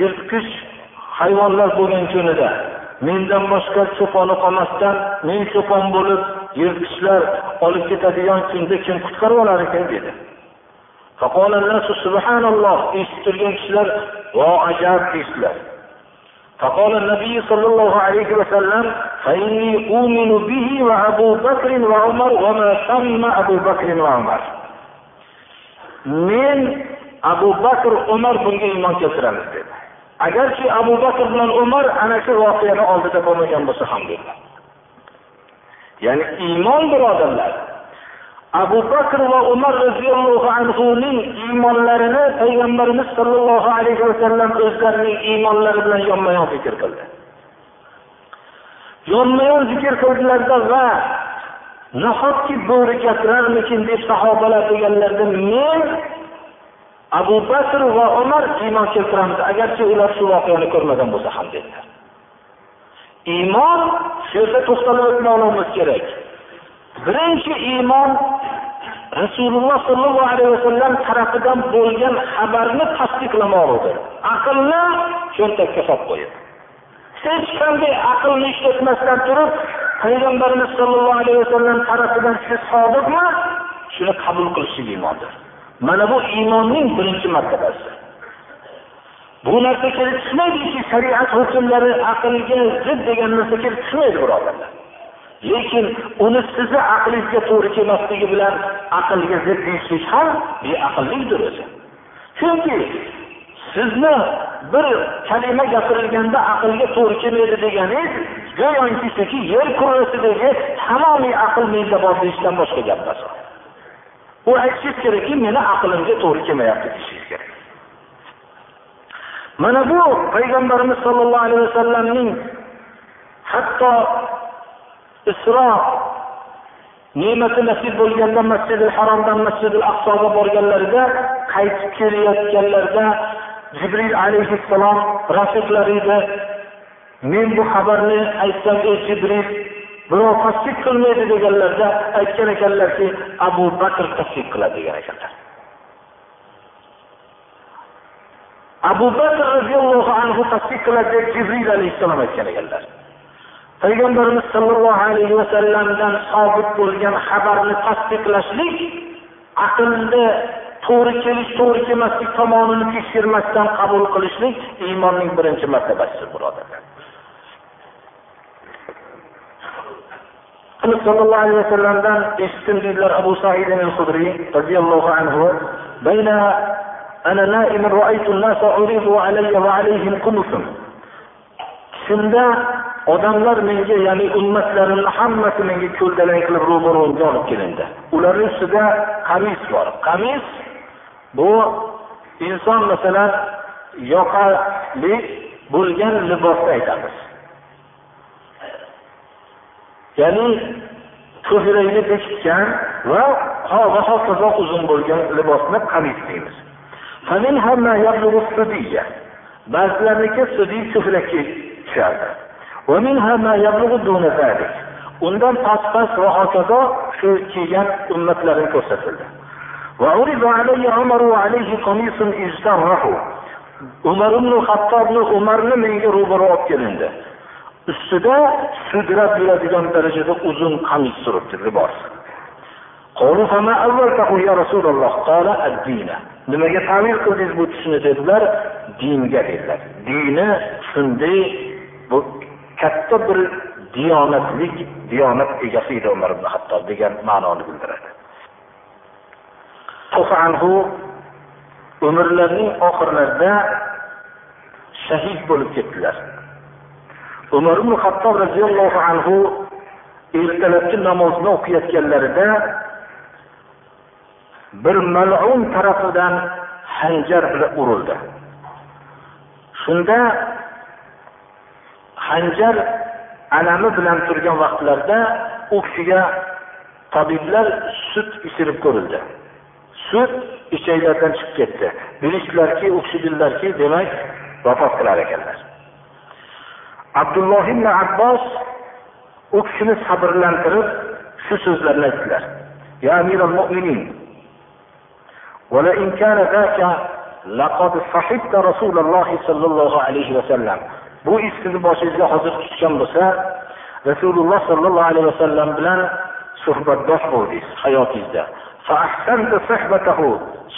Yirtqich 0.00 0.50
hayvonlar 1.19 1.69
bo'lgan 1.79 2.05
kunida 2.13 2.49
mendan 3.07 3.43
boshqa 3.53 3.83
cho'poni 3.97 4.35
qolmasdan 4.43 4.95
men 5.27 5.41
cho'pon 5.53 5.83
bo'lib 5.95 6.21
yirtqichlar 6.61 7.21
olib 7.65 7.83
ketadigan 7.91 8.41
kunda 8.51 8.75
kim 8.85 8.97
qutqarib 9.05 9.37
olar 9.43 9.59
ekan 9.67 9.85
dedi 9.93 10.11
subhanalloh 12.03 12.77
eshitib 12.99 13.23
turgan 13.25 13.53
kishilar 13.57 13.87
vo 14.37 14.51
ajab 14.69 15.01
deyishdilar 15.13 15.57
فقال 16.59 16.93
النبي 16.97 17.41
صلى 17.49 17.65
الله 17.71 17.93
عليه 18.05 18.29
وسلم 18.39 18.85
فإني 19.23 19.71
أؤمن 19.95 20.31
به 20.49 20.67
وأبو 20.87 21.29
بكر 21.35 21.71
وعمر 21.91 22.31
وما 22.45 22.69
سمى 22.87 23.29
أبو 23.41 23.55
بكر 23.67 23.87
وعمر 24.01 24.41
men 26.05 26.59
abu 27.21 27.53
bakr 27.63 27.91
umar 28.07 28.35
bunga 28.45 28.65
iymon 28.65 28.95
keltiramiz 28.99 29.43
dedi 29.53 29.71
Agarki 30.18 30.72
abu 30.72 30.94
bakr 31.02 31.26
bilan 31.32 31.50
umar 31.62 31.86
ana 32.02 32.20
shu 32.24 32.32
voqeani 32.44 32.82
oldida 32.92 33.20
bo'lmagan 33.26 33.62
bo'lsa 33.68 33.84
ham 33.92 34.02
dedilar 34.08 34.36
ya'ni 36.00 36.24
iymon 36.46 36.82
birodarlar 36.92 37.52
abu 38.54 38.78
bakr 38.90 39.20
va 39.32 39.40
umar 39.52 39.74
roziyallohu 39.86 40.48
anhuning 40.58 41.18
iymonlarini 41.44 42.24
payg'ambarimiz 42.40 43.08
sollallohu 43.16 43.68
alayhi 43.78 44.02
vasallam 44.10 44.50
o'zlarining 44.66 45.18
iymonlari 45.30 45.80
bilan 45.86 46.02
yonma 46.10 46.32
yon 46.38 46.46
zikr 46.54 46.74
qildi. 46.82 47.04
Yonma 49.14 49.42
yon 49.50 49.62
zikr 49.72 49.94
qildilarda 50.02 50.58
va 50.72 50.86
nahotki 52.04 52.54
bo'ri 52.70 52.94
gapirarmikin? 53.06 53.80
deb 53.90 54.00
sahobalar 54.10 54.62
deganlarida 54.70 55.26
men 55.54 55.80
abu 57.20 57.36
bakr 57.50 57.80
va 57.96 58.06
umar 58.22 58.44
iymon 58.64 58.86
keltiramiz. 58.94 59.38
Agarchi 59.50 59.84
ular 59.92 60.10
shu 60.18 60.24
voqeani 60.32 60.66
ko'rmagan 60.74 61.08
bo'lsa 61.14 61.30
ham 61.36 61.46
dedilar. 61.54 61.84
Iymon 63.36 63.80
shu 64.28 64.34
yerda 64.40 64.60
to'xtalib 64.68 65.04
o'tmoqligimiz 65.10 65.68
kerak. 65.76 66.04
Birinchi 67.06 67.52
iymon 67.72 68.10
rasululloh 69.22 69.78
sollallohu 69.88 70.30
alayhi 70.32 70.50
vasallam 70.56 70.92
tarafidan 71.06 71.58
bo'lgan 71.74 72.14
xabarni 72.34 72.86
tasdiqlamoqdir 72.98 73.96
aqlni 74.34 74.82
cho'ntakka 75.36 75.82
solib 75.88 76.04
qo'yib. 76.10 76.32
Hech 77.24 77.48
qanday 77.60 77.94
aqlni 78.12 78.46
ishlatmasdan 78.54 79.18
turib 79.28 79.50
payg'ambarimiz 80.02 80.70
sollallohu 80.78 81.20
alayhi 81.22 81.40
vasallam 81.44 81.78
tarafidan 81.90 82.36
shu 82.46 82.56
sodiqmi 82.70 83.24
shuni 83.94 84.12
qabul 84.24 84.46
qilishlik 84.56 84.88
iymondir. 84.94 85.32
Mana 85.80 86.10
bu 86.10 86.22
iymonning 86.22 86.98
birinchi 86.98 87.28
martabasi 87.28 87.90
bu 89.44 89.62
narsa 89.62 89.90
kelib 89.90 90.18
chiqmaydiki 90.24 90.80
shariat 90.90 91.30
hukmlari 91.36 91.92
aqlga 92.12 92.60
zid 92.86 93.00
degan 93.08 93.30
narsa 93.38 93.56
kelib 93.64 93.80
chiqmaydi 93.86 94.16
birodarlar. 94.16 94.70
Lekin 95.50 95.86
uni 96.24 96.40
sizni 96.56 96.80
aqlingizga 96.96 97.40
to'g'ri 97.48 97.70
kelmasligi 97.76 98.26
bilan 98.32 98.54
aqlga 99.00 99.38
zid 99.46 99.58
deyishlik 99.66 100.04
ham 100.12 100.28
beaqllikdir 100.64 101.40
o'zi 101.48 101.64
chunki 102.38 102.78
sizni 103.74 104.16
bir 104.72 104.86
kalima 105.28 105.64
gapirilganda 105.74 106.38
aqlga 106.54 106.86
to'g'ri 106.96 107.16
kelmaydi 107.22 107.56
deganingiz 107.64 108.12
go'yoki 108.60 109.08
shuki 109.16 109.40
yer 109.54 109.68
kurrasidagi 109.78 110.50
tamomiy 110.86 111.34
aql 111.46 111.64
menda 111.74 111.98
bor 112.04 112.14
deyishdan 112.22 112.54
boshqa 112.60 112.80
gap 112.88 113.00
emas. 113.04 113.20
U 114.46 114.56
aytishingiz 114.64 115.02
kerakki 115.04 115.34
meni 115.44 115.60
aqlimga 115.74 116.14
to'g'ri 116.22 116.40
kelmayapti 116.46 116.88
deyishingiz 116.94 117.26
kerak. 117.28 117.50
Mana 119.58 119.80
bu 119.90 120.00
payg'ambarimiz 120.34 120.98
sollallohu 121.06 121.44
alayhi 121.46 121.62
vasallamning 121.68 122.30
hatto 123.52 123.92
isro 125.32 125.68
ne'mati 127.22 127.60
nasib 127.70 127.94
bo'lganda 128.00 128.42
masjidi 128.52 128.86
haromdan 128.96 129.38
masjidi 129.46 129.78
aqsoga 129.90 130.28
borganlarida 130.36 131.04
qaytib 131.54 131.90
kelayotganlarida 131.98 133.06
jibril 133.80 134.14
alayhissalom 134.24 134.98
rafiqlari 135.38 135.94
edi 136.00 136.18
men 137.32 137.46
bu 137.56 137.62
xabarni 137.72 138.20
aytsam 138.44 138.78
ey 138.90 138.96
jibril 139.06 139.46
birov 140.10 140.36
tasdiq 140.44 140.76
qilmaydi 140.86 141.24
deganlarda 141.32 141.88
aytgan 142.20 142.48
ekanlarki 142.56 143.06
abu 143.48 143.64
bakr 143.82 144.06
tasdiq 144.18 144.46
qiladi 144.52 144.76
degan 144.80 144.96
ekanlar. 145.02 145.32
Abu 148.92 149.06
bakr 149.20 149.46
roziyallohu 149.56 150.12
anhu 150.22 150.42
tasdiq 150.54 150.80
qiladi 150.86 151.10
deb 151.16 151.26
jibril 151.36 151.70
alayhissalom 151.76 152.20
aytgan 152.26 152.52
ekanlar. 152.52 152.82
Payg'ambarimiz 153.84 154.46
sollallohu 154.54 155.00
alayhi 155.08 155.34
vasallamdan 155.40 156.14
sobit 156.32 156.68
bo'lgan 156.78 157.14
xabarni 157.28 157.74
tasdiqlashlik 157.86 158.78
aqlni 159.66 160.26
to'g'ri 160.86 161.12
kelish 161.24 161.50
to'g'ri 161.58 161.80
kelmaslik 161.88 162.30
tomonini 162.38 162.86
tekshirmasdan 162.94 163.68
qabul 163.78 164.04
qilishlik 164.14 164.56
iymonning 164.88 165.30
birinchi 165.38 165.66
martabasidir 165.74 166.28
birodarlar. 166.34 166.83
sollallohu 171.05 171.41
alayhi 171.43 171.57
vasallamdan 171.63 172.19
eshitdim 172.45 172.77
deydilar 172.83 173.11
abu 173.21 173.35
said 173.43 173.69
hudriy 173.97 174.31
roziyallohu 174.53 175.09
anhu 175.19 175.43
أنا 177.25 177.45
نائم 177.45 177.85
رأيت 177.85 178.29
الناس 178.29 178.57
عرضوا 178.63 179.21
علي 179.21 179.57
وعليهم 179.57 180.19
قمص 180.25 180.51
shunda 182.09 182.45
odamlar 183.05 183.61
menga 183.61 183.97
ya'ni 184.07 184.27
ummatlarimni 184.39 185.11
hammasi 185.17 185.61
menga 185.69 185.89
ko'ldalang 185.99 186.41
qilib 186.47 186.63
ro'baro'mga 186.71 187.23
olib 187.29 187.43
kelindi 187.49 187.85
ularni 188.17 188.45
ustida 188.49 188.83
qamis 189.29 189.61
bor 189.73 189.87
qamis 190.07 190.45
bu 191.37 191.51
inson 192.47 192.81
masalan 192.91 193.31
yoqali 194.13 195.15
bo'lgan 195.73 196.15
libosni 196.31 196.69
aytamiz 196.77 197.15
Ya'ni 200.16 200.46
ko'kragini 201.48 202.02
bekitgan 202.10 202.66
va 203.10 203.22
va 203.94 204.00
hokazo 204.10 204.48
uzun 204.62 204.82
bo'lgan 204.90 205.20
libosni 205.36 205.78
qamis 205.92 206.18
deymiz 206.28 206.56
ba'zilarniki 209.74 210.42
sudiy 210.56 210.82
ko'krakka 210.94 211.40
tushardi 211.86 212.28
undan 215.28 215.54
past 215.64 215.86
past 215.94 216.14
va 216.22 216.30
hokazo 216.38 216.80
shu 217.18 217.28
kiygan 217.52 217.86
ummatlarim 218.14 218.66
ko'rsatildi 218.74 219.24
umar 224.04 224.32
ibn 224.40 224.52
hattobni 224.68 225.22
umarni 225.38 225.76
menga 225.84 226.08
ro'baro 226.16 226.44
olib 226.54 226.66
kelindi 226.68 227.08
ustida 227.90 228.36
sudrab 228.90 229.32
yuradigan 229.40 229.86
darajada 229.94 230.34
uzun 230.50 230.74
qamis 230.88 231.16
turibdi 231.24 231.56
libos 231.64 231.94
nimaga 236.48 236.80
tavil 236.88 237.18
qildingiz 237.24 237.52
bu 237.58 237.64
tushni 237.72 237.98
dedilar. 238.06 238.42
Dinga 239.00 239.42
dedilar. 239.48 239.80
Dini 240.06 240.48
shunday 240.90 241.38
bu 242.10 242.18
katta 242.80 243.16
bir 243.28 243.38
diyonatlik 243.94 244.74
diyonat 245.10 245.50
egasi 245.66 245.92
edi 245.98 246.08
umar 246.08 246.30
ibn 246.30 246.44
hattob 246.54 246.82
degan 246.88 247.12
ma'noni 247.28 247.62
bildiradi. 247.68 248.08
Umrlarining 252.08 252.70
oxirlarida 252.88 253.52
shahid 255.06 255.40
bo'lib 255.48 255.70
ketdilar. 255.76 256.16
Umar 257.58 257.78
ibn 257.82 257.92
hattob 258.04 258.34
roziyallohu 258.44 258.98
anhu 259.10 259.34
ertalabki 260.40 260.96
namozni 261.08 261.48
o'qiyotganlarida 261.56 262.48
bir 264.84 264.96
mal'un 265.16 265.60
tarafidan 265.74 266.34
hanjar 266.98 267.44
bilan 267.54 267.72
urildi. 267.80 268.14
Shunda 269.82 270.18
hanjar 272.28 272.76
alami 273.58 273.88
bilan 273.96 274.18
turgan 274.26 274.56
vaqtlarda 274.62 275.18
u 275.76 275.78
kishiga 275.86 276.20
tabiblar 277.14 277.66
sut 278.12 278.30
ichirib 278.48 278.78
ko'rildi. 278.84 279.18
Sut 280.08 280.32
ichaklardan 280.76 281.32
chiqib 281.38 281.54
ketdi. 281.58 281.86
Bilishdilarki 282.22 282.86
u 282.96 282.98
kishi 283.04 283.18
bildilarki 283.24 283.68
demak 283.82 284.10
vafot 284.64 284.92
qilar 284.98 285.18
ekanlar. 285.26 285.56
abdulloh 287.13 287.65
ibn 287.69 287.85
abbos 287.85 288.43
u 289.51 289.63
kishini 289.63 289.95
sabrlantirib 290.07 290.87
shu 291.47 291.57
so'zlarni 291.65 292.05
aytdilar 292.09 292.43
ya 293.01 293.19
amiral 293.21 293.53
mo'minin 293.59 294.01
ولئن 295.69 296.11
كان 296.17 296.37
ذاك 296.37 296.79
laqad 297.45 297.93
sahibta 298.11 298.63
rasululloh 298.63 299.27
sollallohu 299.47 299.97
alayhi 300.07 300.35
vasallam 300.35 300.79
bu 301.25 301.39
ish 301.39 301.55
sizni 301.63 301.79
boshingizga 301.79 302.25
hozir 302.33 302.51
tushgan 302.61 302.99
bo'lsa 302.99 303.23
rasululloh 304.05 304.59
sollallohu 304.67 305.09
alayhi 305.11 305.27
vasallam 305.31 305.69
bilan 305.77 305.99
suhbatdosh 306.65 307.23
bo'ldingiz 307.31 307.67
hayotingizda 307.83 308.43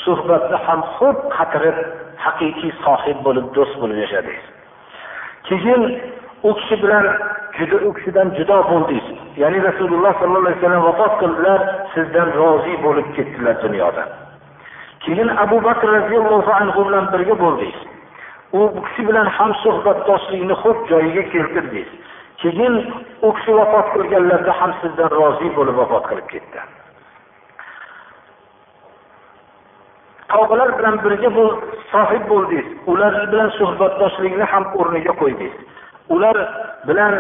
suhbatni 0.06 0.58
ham 0.66 0.80
xo'p 0.98 1.18
qatirib 1.38 1.78
haqiqiy 2.26 2.72
sohib 2.86 3.18
bo'lib 3.26 3.46
do'st 3.58 3.76
bo'lib 3.82 3.98
yashadingiz 4.04 4.46
keyin 5.48 5.82
u 6.49 6.55
kishi 6.59 6.77
bilan 6.83 7.05
juda 7.59 7.77
u 7.89 7.91
kishidan 7.97 8.29
judo 8.39 8.57
bo'ldingiz 8.71 9.07
ya'ni 9.43 9.59
rasululloh 9.69 10.13
sollallohu 10.21 10.47
alayhi 10.47 10.59
vasallam 10.61 10.85
vafot 10.89 11.13
qildilar 11.21 11.61
sizdan 11.95 12.29
rozi 12.41 12.75
bo'lib 12.85 13.09
ketdilar 13.17 13.55
dunyodan 13.65 14.09
keyin 15.05 15.29
abu 15.45 15.57
bakr 15.69 15.89
roziyallohu 15.99 16.53
anhu 16.61 16.81
bilan 16.89 17.05
birga 17.13 17.35
bo'ldingiz 17.45 17.81
u 18.59 18.61
kishi 18.87 19.03
bilan 19.09 19.27
ham 19.37 19.55
suhbatdoshlikni 19.65 20.55
xo'p 20.63 20.79
joyiga 20.91 21.23
keltirdingiz 21.33 21.91
keyin 22.43 22.75
u 23.27 23.33
kishi 23.37 23.53
vafot 23.61 23.87
qilganlarda 23.95 24.53
ham 24.61 24.73
sizdan 24.81 25.11
rozi 25.19 25.49
bo'lib 25.57 25.77
vafot 25.83 26.05
qilib 26.11 26.27
ketdi. 26.33 26.61
Tog'lar 30.33 30.71
bilan 30.79 30.97
birga 31.05 31.31
bu 31.37 31.45
sohib 31.93 32.25
bo'ldingiz 32.31 32.67
ular 32.93 33.15
bilan 33.33 33.51
suhbatdoshlikni 33.59 34.45
ham 34.53 34.65
o'rniga 34.81 35.13
qo'ydingiz 35.23 35.57
ular 36.15 36.37
bilan 36.89 37.15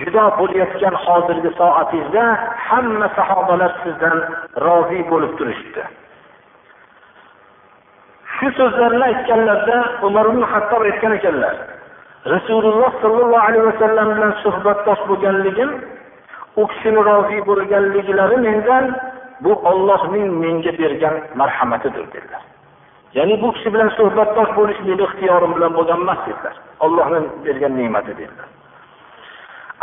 judo 0.00 0.24
bo'layotgan 0.38 0.94
hozirgi 1.04 1.50
soatingizda 1.60 2.24
hamma 2.68 3.08
sahobalar 3.18 3.72
sizdan 3.82 4.18
rozi 4.66 5.00
bo'lib 5.10 5.32
turishibdi. 5.38 5.82
Shu 8.34 8.48
so'zlarni 8.58 9.04
aytganlarida 9.10 9.78
umar 10.06 10.26
ibn 10.32 10.42
hattob 10.52 10.82
aytgan 10.88 11.12
ekanlar 11.18 11.54
rasululloh 12.34 12.90
sollallohu 13.02 13.46
alayhi 13.48 13.66
vasallam 13.70 14.08
bilan 14.16 14.32
suhbatdosh 14.44 15.02
bo'lganligim 15.08 15.70
u 16.60 16.62
kishini 16.70 17.00
rozi 17.10 17.38
bo'lganliklari 17.48 18.36
mendan 18.46 18.84
bu 19.44 19.52
ollohning 19.70 20.26
menga 20.42 20.72
bergan 20.80 21.14
marhamatidir 21.40 22.06
dedilar. 22.14 22.42
Ya'ni 23.14 23.34
bu 23.42 23.48
kishi 23.56 23.68
bilan 23.74 23.90
suhbatdosh 23.98 24.50
bo'lish 24.58 24.80
meni 24.88 25.02
ixtiyorim 25.08 25.52
bilan 25.56 25.72
bo'lgan 25.78 25.98
emas 26.04 26.20
dedilar. 26.26 26.54
Ollohning 26.84 27.26
bergan 27.44 27.72
ne'mati 27.78 28.12
dedilar. 28.20 28.48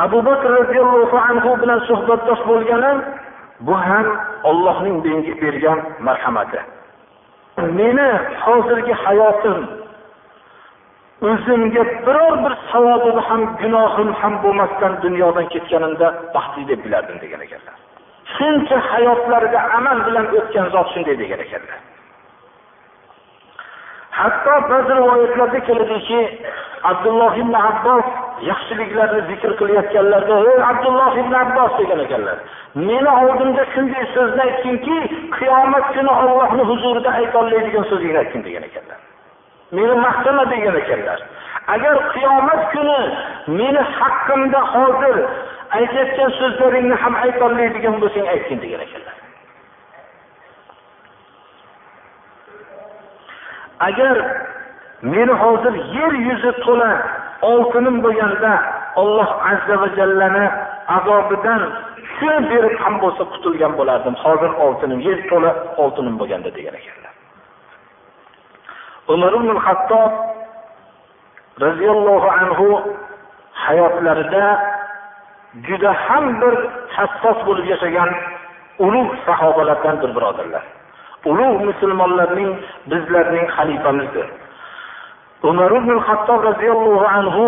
Abu 0.06 0.18
bakr 0.28 0.50
roziyallohu 0.60 1.18
anhu 1.30 1.52
bilan 1.62 1.80
suhbatdosh 1.90 2.42
bo'lganim 2.50 2.98
bu 3.68 3.76
ham 3.88 4.08
ollohning 4.50 4.96
menga 5.06 5.34
bergan 5.44 5.80
marhamati. 6.08 6.60
Meni 7.80 8.10
hozirgi 8.46 8.94
hayotim 9.04 9.58
o'zimga 11.30 11.84
biror 12.06 12.36
bir 12.44 12.54
savobim 12.72 13.18
ham 13.28 13.42
gunohim 13.62 14.10
ham 14.20 14.34
bo'lmasdan 14.44 14.94
dunyodan 15.04 15.46
ketganimda 15.54 16.08
baxtli 16.36 16.64
deb 16.72 16.80
bilardim 16.86 17.18
degan 17.24 17.42
ekanlar. 17.46 17.76
Shuncha 18.36 18.78
hayotlarida 18.92 19.60
amal 19.78 19.98
bilan 20.08 20.26
o'tgan 20.38 20.68
zot 20.74 20.88
shunday 20.94 21.16
degan 21.24 21.40
ekanlar. 21.46 21.80
Hatto 24.20 24.54
ba'zi 24.70 24.94
rivoyatlarda 25.00 25.60
keladiki 25.68 26.22
abdulloh 26.92 27.34
ibn 27.44 27.54
abbos 27.70 28.06
yaxshiliklarni 28.50 29.22
zikr 29.30 29.52
qilayotganlarida 29.60 30.38
ey 30.52 30.60
abdulloh 30.72 31.12
ibn 31.22 31.34
abbos 31.44 31.72
degan 31.80 32.00
ekanlar. 32.06 32.38
Meni 32.76 33.12
oldimda 33.22 33.64
shunday 33.74 34.06
so'zni 34.16 34.42
aytginki 34.48 34.98
qiyomat 35.38 35.86
kuni 35.96 36.12
ollohni 36.24 36.64
huzurida 36.72 37.10
aytolmaydigan 37.20 37.86
so'zingni 37.92 38.20
aytgin 38.24 38.44
degan 38.48 38.64
ekanlar. 38.70 39.00
Meni 39.78 39.94
maqtama 40.06 40.44
degan 40.54 40.76
ekanlar. 40.84 41.20
Agar 41.76 41.96
qiyomat 42.14 42.62
kuni 42.74 43.00
meni 43.60 43.82
haqqimda 44.00 44.60
hozir 44.74 45.18
aytayotgan 45.80 46.32
so'zlaringni 46.40 46.96
ham 47.04 47.16
aytolmaydigan 47.26 47.96
bo'lsang 48.02 48.28
aytgin 48.36 48.60
degan 48.66 48.82
ekanlar. 48.88 49.21
Agar 53.88 54.16
meni 55.14 55.34
hozir 55.44 55.74
yer 55.98 56.14
yuzi 56.28 56.52
to'la 56.66 56.92
oltinim 57.52 57.96
bo'lganda 58.06 58.54
olloh 59.02 59.30
azza 59.52 59.76
va 59.82 59.88
jallani 59.98 60.46
azobidan 60.98 61.62
shuni 62.14 62.40
berib 62.52 62.76
ham 62.84 62.96
bo'lsa 63.04 63.24
qutulgan 63.34 63.74
bo'lardim. 63.80 64.16
Hozir 64.24 64.52
oltinim 64.66 65.00
yer 65.08 65.20
to'la 65.30 65.52
oltinim 65.84 66.16
bo'lganda 66.22 66.50
degan 66.58 66.76
ekanlar. 66.80 67.14
Umar 69.14 69.32
ibn 69.40 69.50
hattob 69.66 70.12
roziyallohu 71.66 72.28
anhu 72.42 72.68
hayotlarida 73.66 74.46
juda 75.68 75.92
ham 76.06 76.26
bir 76.42 76.54
hassos 76.96 77.38
bo'lib 77.48 77.66
yashagan 77.74 78.10
ulug' 78.86 79.12
sahobalardandir 79.26 80.10
birodarlar 80.18 80.64
ulug' 81.30 81.62
musulmonlarning 81.70 82.52
bizlarning 82.92 83.48
xalifamizdir. 83.56 84.28
Umar 85.44 85.72
ibn 85.72 85.98
hattob 86.08 86.40
roziyallohu 86.50 87.06
anhu 87.20 87.46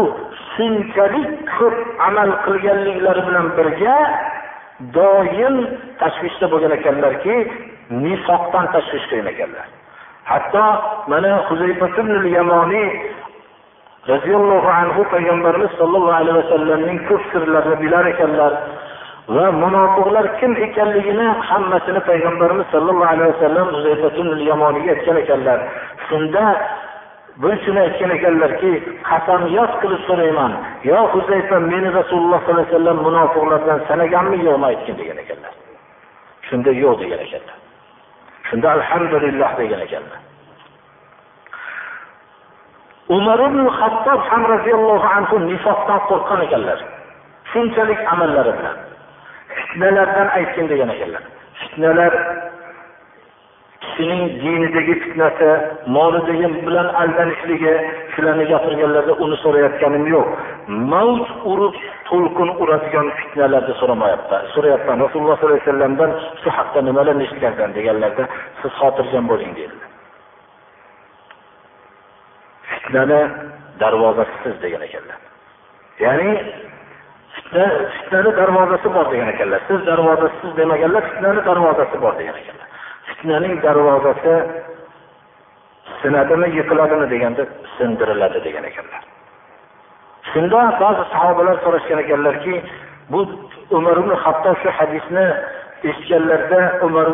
shunchalik 0.54 1.30
ko'p 1.58 1.76
amal 2.08 2.30
qilganliklari 2.46 3.22
bilan 3.28 3.48
birga 3.58 3.98
doim 4.98 5.56
tashvishda 6.02 6.46
bo'lgan 6.54 6.74
ekanlarki 6.80 7.36
nifoqdan 8.04 8.66
tashvish 8.76 9.06
qilgan 9.10 9.30
ekanlar. 9.34 9.68
Hatto 10.32 10.66
mana 11.12 11.32
yamoniy 12.38 12.90
roziyallohu 14.12 14.70
anhu 14.82 15.02
payg'ambarimiz 15.14 15.72
sollallohu 15.80 16.18
alayhi 16.22 16.38
vasallamning 16.42 17.00
ko'p 17.10 17.24
sirlarini 17.32 17.78
bilar 17.84 18.06
ekanlar. 18.14 18.54
Va 19.28 19.52
munofiqlar 19.52 20.40
kim 20.40 20.56
ekanligini 20.68 21.28
hammasini 21.50 22.00
payg'ambarimiz 22.10 22.66
sollallohu 22.72 23.12
alayhi 23.14 23.32
vasallam 23.34 23.68
yamoniyga 24.52 24.92
aytgan 24.96 25.18
ekanlar. 25.24 25.60
Shunda 26.10 26.44
bu 27.42 27.50
shuni 27.64 27.80
aytgan 27.88 28.12
ekanlarki 28.18 28.72
qasamyod 29.10 29.72
qilib 29.82 30.02
so'rayman. 30.08 30.52
Yo 30.84 31.00
huzayfa 31.14 31.60
meni 31.72 31.90
rasululloh 32.00 32.40
sollallohu 32.46 32.62
alayhi 32.62 32.76
vasallam 32.76 32.98
munofiqlardan 33.08 33.80
sanaganmi 33.90 34.38
yo'qmi 34.48 34.66
aytgin 34.72 34.96
degan 35.02 35.18
ekanlar. 35.24 35.54
Shunda 36.48 36.72
yo'q 36.84 36.96
degan 37.04 37.20
ekanlar. 37.26 37.58
Shunda 38.50 38.68
alhamdulillah 38.78 39.50
degan 39.62 39.82
ekanlar. 39.88 40.20
Umar 43.16 43.40
ibn 43.50 43.62
hattob 43.80 44.20
ham 44.30 44.44
roziyallohu 44.54 45.08
anhu 45.18 45.36
nifoqdan 45.52 46.00
qo'rqqan 46.10 46.40
ekanlar. 46.48 46.80
Shunchalik 47.52 48.00
amallari 48.14 48.54
bilan. 48.60 48.78
Fitnalardan 49.58 50.28
aytgin 50.38 50.68
degan 50.72 50.90
ekanlar 50.96 51.24
fitnalar 51.62 52.14
kishining 53.84 54.24
dinidagi 54.42 54.94
fitnasi 55.04 55.50
molidagi 55.96 56.48
bilan 56.66 56.88
aldanishligi 57.02 57.74
shularni 58.14 58.46
gapirganlarda 58.52 59.14
uni 59.24 59.38
so'rayotganim 59.44 60.06
yo'q. 60.14 60.28
Mavj 60.94 61.28
urib 61.52 61.76
to'lqin 62.10 62.50
uradigan 62.64 63.08
fitnalarni 63.20 63.74
so'ramayapman 63.82 64.44
so'rayapman 64.56 64.98
rasululloh 65.06 65.36
sollallohu 65.38 65.60
alayhi 65.60 65.68
vasallamdan 65.68 66.12
shu 66.42 66.50
haqda 66.58 66.80
nimalarni 66.90 67.24
eshitgansan 67.28 67.70
deganlarda 67.78 68.24
siz 68.62 68.72
xotirjam 68.80 69.26
bo'ling 69.32 69.52
dedilar. 69.60 69.90
Fitnani 72.72 73.22
darvozasisiz 73.82 74.56
degan 74.64 74.82
ekanlar. 74.88 75.20
Ya'ni 76.04 76.30
fitna 77.54 77.88
fitnani 77.94 78.32
darvozasi 78.38 78.90
bor 78.94 79.06
degan 79.12 79.30
ekanlar. 79.34 79.62
Siz 79.68 79.86
darvozasiz 79.86 80.58
demaganlar 80.58 81.04
fitnani 81.10 81.42
darvozasi 81.46 82.02
bor 82.02 82.14
degan 82.20 82.36
ekanlar. 82.42 82.68
Fitnaning 83.08 83.62
darvozasi 83.64 84.34
sinadimi 86.02 86.48
yiqiladimi 86.58 87.10
deganda 87.10 87.44
sindiriladi 87.78 88.44
degan 88.44 88.64
ekanlar. 88.64 89.02
Shunda 90.34 90.62
ba'zi 90.82 91.04
sahobalar 91.14 91.58
so'rashgan 91.64 92.00
ekanlarki 92.06 92.64
bu 93.12 93.20
umar 93.78 93.98
ibn 93.98 94.12
hattob 94.24 94.56
shu 94.64 94.70
hadisni 94.78 95.26
eshitganlarida 95.84 96.62
umar 96.86 97.08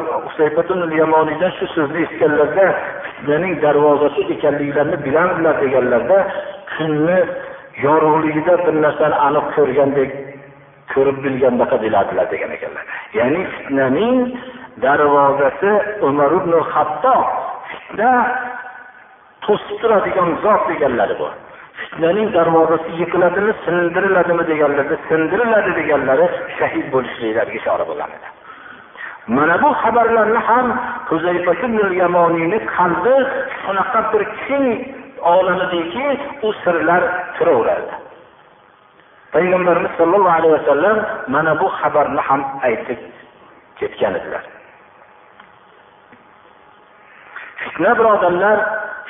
yamoniydan 1.02 1.52
shu 1.60 1.66
so'zni 1.76 2.00
eshitganlarida 2.06 2.66
fitnaning 3.04 3.62
darvozasi 3.62 4.22
ekanliklarini 4.36 4.98
bilardilar 5.06 5.56
deganlarda 5.64 6.18
kunni 6.78 7.20
yorug'ligida 7.86 8.54
bir 8.66 8.76
narsani 8.86 9.16
aniq 9.28 9.46
ko'rgandek 9.56 10.29
ko'rib 10.94 11.18
bilgandaqa 11.26 11.76
biladilar 11.84 12.28
degan 12.34 12.52
ekanlar. 12.58 12.86
Ya'ni 13.18 13.42
fitnaning 13.56 14.18
darvozasi 14.84 15.72
umar 16.08 16.32
ibn 16.40 16.54
hattob 16.74 17.24
fitna 17.70 18.12
to'sib 19.46 19.78
turadigan 19.82 20.30
zot 20.44 20.62
deganlari 20.72 21.16
bu 21.22 21.28
fitnaning 21.80 22.28
darvozasi 22.38 22.90
yiqiladimi 23.02 23.54
sindiriladimi 23.66 24.44
deganlarda 24.52 24.96
sindiriladi 25.10 25.72
deganlari 25.80 26.26
shahid 26.60 26.86
bo'lishliklariga 26.94 27.58
ishora 27.62 27.86
bo'lgan 27.90 28.12
edi 28.18 28.28
mana 29.38 29.56
bu 29.64 29.70
xabarlarni 29.82 30.42
ham 30.50 30.68
yamoniyni 32.02 32.60
qalbi 32.76 33.16
shunaqa 33.64 34.00
bir 34.12 34.24
keng 34.46 34.68
olamidiki 35.34 36.06
u 36.48 36.50
sirlar 36.64 37.04
turaveradi 37.38 38.09
payg'ambarimiz 39.34 39.92
sollallohu 40.00 40.36
alayhi 40.40 40.54
vasallam 40.60 40.98
mana 41.34 41.52
bu 41.62 41.68
xabarni 41.80 42.22
ham 42.30 42.42
aytib 42.68 43.00
ketgan 43.80 44.14
edilar. 44.20 44.44
Fitna 47.62 47.92
birodarlar 48.00 48.58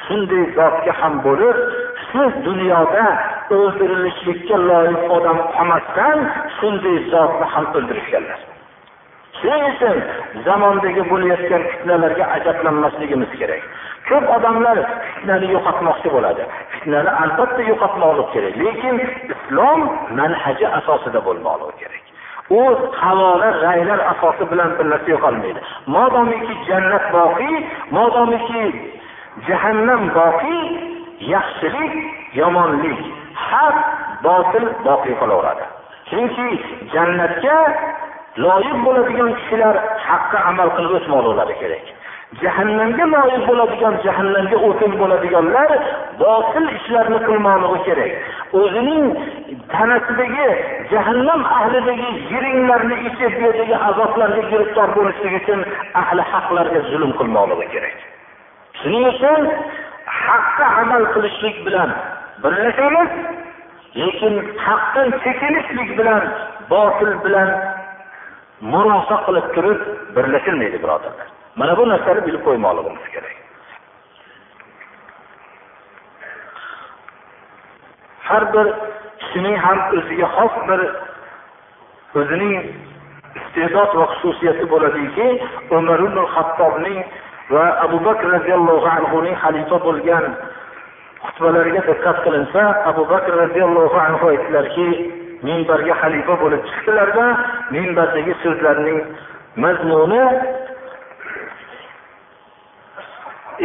shunday 0.06 0.44
zotga 0.58 0.94
ham 1.02 1.14
bo'lib 1.28 1.58
siz 2.12 2.32
dunyoda 2.48 3.06
o'ldirilishlikka 3.58 4.58
loyiq 4.70 5.02
odam 5.18 5.40
qolmasdan 5.56 6.18
shunday 6.58 6.98
zotni 7.14 7.46
ham 7.54 7.66
o'ldirishganlar. 7.78 8.40
Shuning 9.42 9.64
uchun 9.72 9.98
zamondagi 10.46 11.04
bo'layotgan 11.12 11.64
fitnalarga 11.72 12.26
ajablanmasligimiz 12.38 13.32
kerak. 13.40 13.64
Ko'p 14.10 14.26
odamlar 14.36 14.78
fitnani 15.14 15.48
yo'qotmoqchi 15.56 16.10
bo'ladi. 16.16 16.44
Fitnani 16.74 17.12
albatta 17.24 17.62
yo'qotmoqlik 17.72 18.30
kerak 18.36 18.56
lekin 18.66 18.96
islom 19.34 19.80
manhaji 20.20 20.66
asosida 20.80 21.20
bo'lmoqligi 21.28 21.76
kerak. 21.82 22.04
U 22.60 22.62
havolar 23.02 23.54
raylar 23.68 24.00
asosi 24.14 24.44
bilan 24.52 24.70
bir 24.78 24.86
narsa 24.92 25.10
yo'qolmaydi. 25.16 25.60
Modomiki 25.96 26.54
jannat 26.70 27.06
boqiy 27.18 27.56
modomiki 27.98 28.64
jahannam 29.48 30.02
boqiy 30.20 30.62
yaxshilik 31.34 31.94
yomonlik 32.42 33.00
haq 33.50 33.78
botil 34.26 34.66
boqiy 34.88 35.16
qolaveradi. 35.22 35.66
Chunki 36.10 36.48
jannatga 36.94 37.58
loyiq 38.38 38.78
bo'ladigan 38.86 39.32
kishilar 39.40 39.76
haqqa 40.08 40.40
amal 40.50 40.70
qilib 40.78 40.94
o'tmoqlari 41.00 41.56
kerak. 41.62 41.86
Jahannamga 42.42 43.06
loyiq 43.16 43.44
bo'ladigan 43.50 43.96
jahannamga 44.06 44.58
o'tin 44.68 44.92
bo'ladiganlar 45.02 45.72
botil 46.22 46.66
ishlarni 46.78 47.20
qilmoqligi 47.28 47.80
kerak. 47.88 48.12
O'zining 48.60 49.04
tanasidagi 49.74 50.48
jahannam 50.94 51.42
ahlidagi 51.58 52.10
yiringlarni 52.32 52.96
ichib 53.10 53.32
bu 53.38 53.42
yerdagi 53.48 53.76
azoblarga 53.90 54.44
giriftor 54.52 54.90
bo'lishlik 54.98 55.34
uchun 55.42 55.60
ahli 56.02 56.22
haqlarga 56.32 56.80
zulm 56.92 57.12
qilmoqligi 57.20 57.68
kerak. 57.74 57.98
Shuning 58.80 59.06
uchun 59.14 59.42
haqqa 60.26 60.66
amal 60.82 61.04
qilishlik 61.14 61.56
bilan 61.66 61.90
birlashamiz 62.44 63.10
lekin 64.02 64.34
haqdan 64.66 65.10
chekinishlik 65.24 65.90
bilan 66.00 66.24
botil 66.72 67.14
bilan 67.26 67.50
murosa 68.62 69.16
qilib 69.26 69.48
turib 69.56 69.80
birlashilmaydi 70.16 70.78
birodarlar. 70.84 71.28
Mana 71.56 71.78
bu 71.78 71.90
narsani 71.90 72.22
bilib 72.28 72.42
qo'ymoqligimiz 72.48 73.06
kerak. 73.14 73.36
Har 78.30 78.44
bir 78.54 78.68
kishining 79.20 79.58
ham 79.66 79.80
o'ziga 79.98 80.28
xos 80.36 80.54
bir 80.70 80.82
o'zining 82.20 82.56
iste'dod 83.40 83.92
va 84.00 84.06
xususiyati 84.14 84.66
bo'ladiki 84.74 85.28
umar 85.78 86.00
ibn 86.08 86.20
hattobning 86.36 87.00
va 87.54 87.66
abu 87.86 87.98
bakr 88.08 88.26
roziyallohu 88.36 88.88
anhuning 88.98 89.36
xalifa 89.44 89.78
bo'lgan 89.88 90.26
xutbalariga 91.26 91.82
diqqat 91.90 92.18
qilinsa 92.26 92.62
abu 92.92 93.04
bakr 93.14 93.32
roziyallohu 93.44 93.98
anhu 94.08 94.26
aytdilarki 94.34 94.88
minbarga 95.48 95.94
xalifa 96.02 96.34
bo'lib 96.44 96.62
chiqdilarda 96.70 97.26
minbardagi 97.76 98.34
so'zlarning 98.44 99.00
mazmuni 99.64 100.24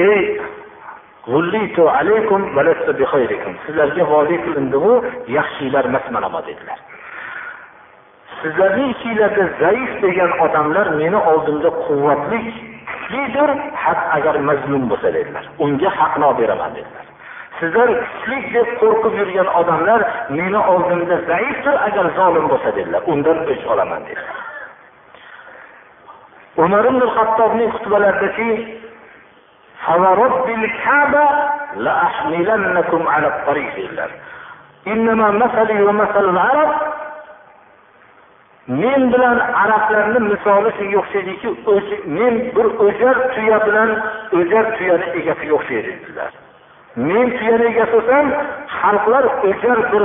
ey 0.07 0.21
sizlarga 3.65 4.05
voliy 4.13 4.39
qilindimu? 4.47 4.93
Yaxshilar 5.39 5.85
emas 5.91 6.07
manama 6.17 6.41
dedilar. 6.49 6.79
Sizlarning 8.43 8.89
ichinglarda 8.95 9.45
zaif 9.63 9.93
degan 10.05 10.31
odamlar 10.45 10.87
meni 11.01 11.19
oldimda 11.31 11.71
quvvatli 11.85 12.39
kuchlidir 12.91 13.51
haq 13.85 14.01
agar 14.17 14.35
mazlum 14.49 14.83
bo'lsa 14.91 15.09
dedilar. 15.17 15.45
Unga 15.65 15.91
haqni 16.01 16.25
olib 16.31 16.39
beraman 16.43 16.71
dedilar. 16.79 17.04
sizlar 17.59 17.89
kuchlik 18.05 18.45
deb 18.55 18.69
qo'rqib 18.81 19.15
yurgan 19.21 19.49
odamlar 19.61 20.01
meni 20.39 20.61
oldimda 20.73 21.17
zaifdir 21.31 21.77
agar 21.89 22.07
zolim 22.19 22.49
bo'lsa 22.53 22.71
dedilar. 22.77 23.03
Undan 23.13 23.39
o'ch 23.53 23.65
olaman 23.73 24.03
dedilar. 24.09 24.39
Umar 26.65 26.85
ibn 26.91 27.03
hattobning 27.17 27.71
xutbalaridaki 27.77 28.51
men 38.67 39.13
bilan 39.13 39.39
arablarni 39.63 40.21
misoli 40.31 40.71
shunga 40.79 40.99
o'xshaydiki 41.03 41.49
men 42.19 42.35
bir 42.57 42.67
o'jar 42.87 43.17
tuya 43.35 43.59
bilan 43.67 43.91
o'jar 44.39 44.65
tuyani 44.77 45.07
egasiga 45.21 45.55
o'xshaydi 45.59 45.91
dedilar. 46.01 46.33
Men 46.97 47.27
tuyani 47.39 47.65
egasi 47.73 47.99
xalqlar 48.81 49.25
o'jar 49.49 49.79
bir 49.93 50.05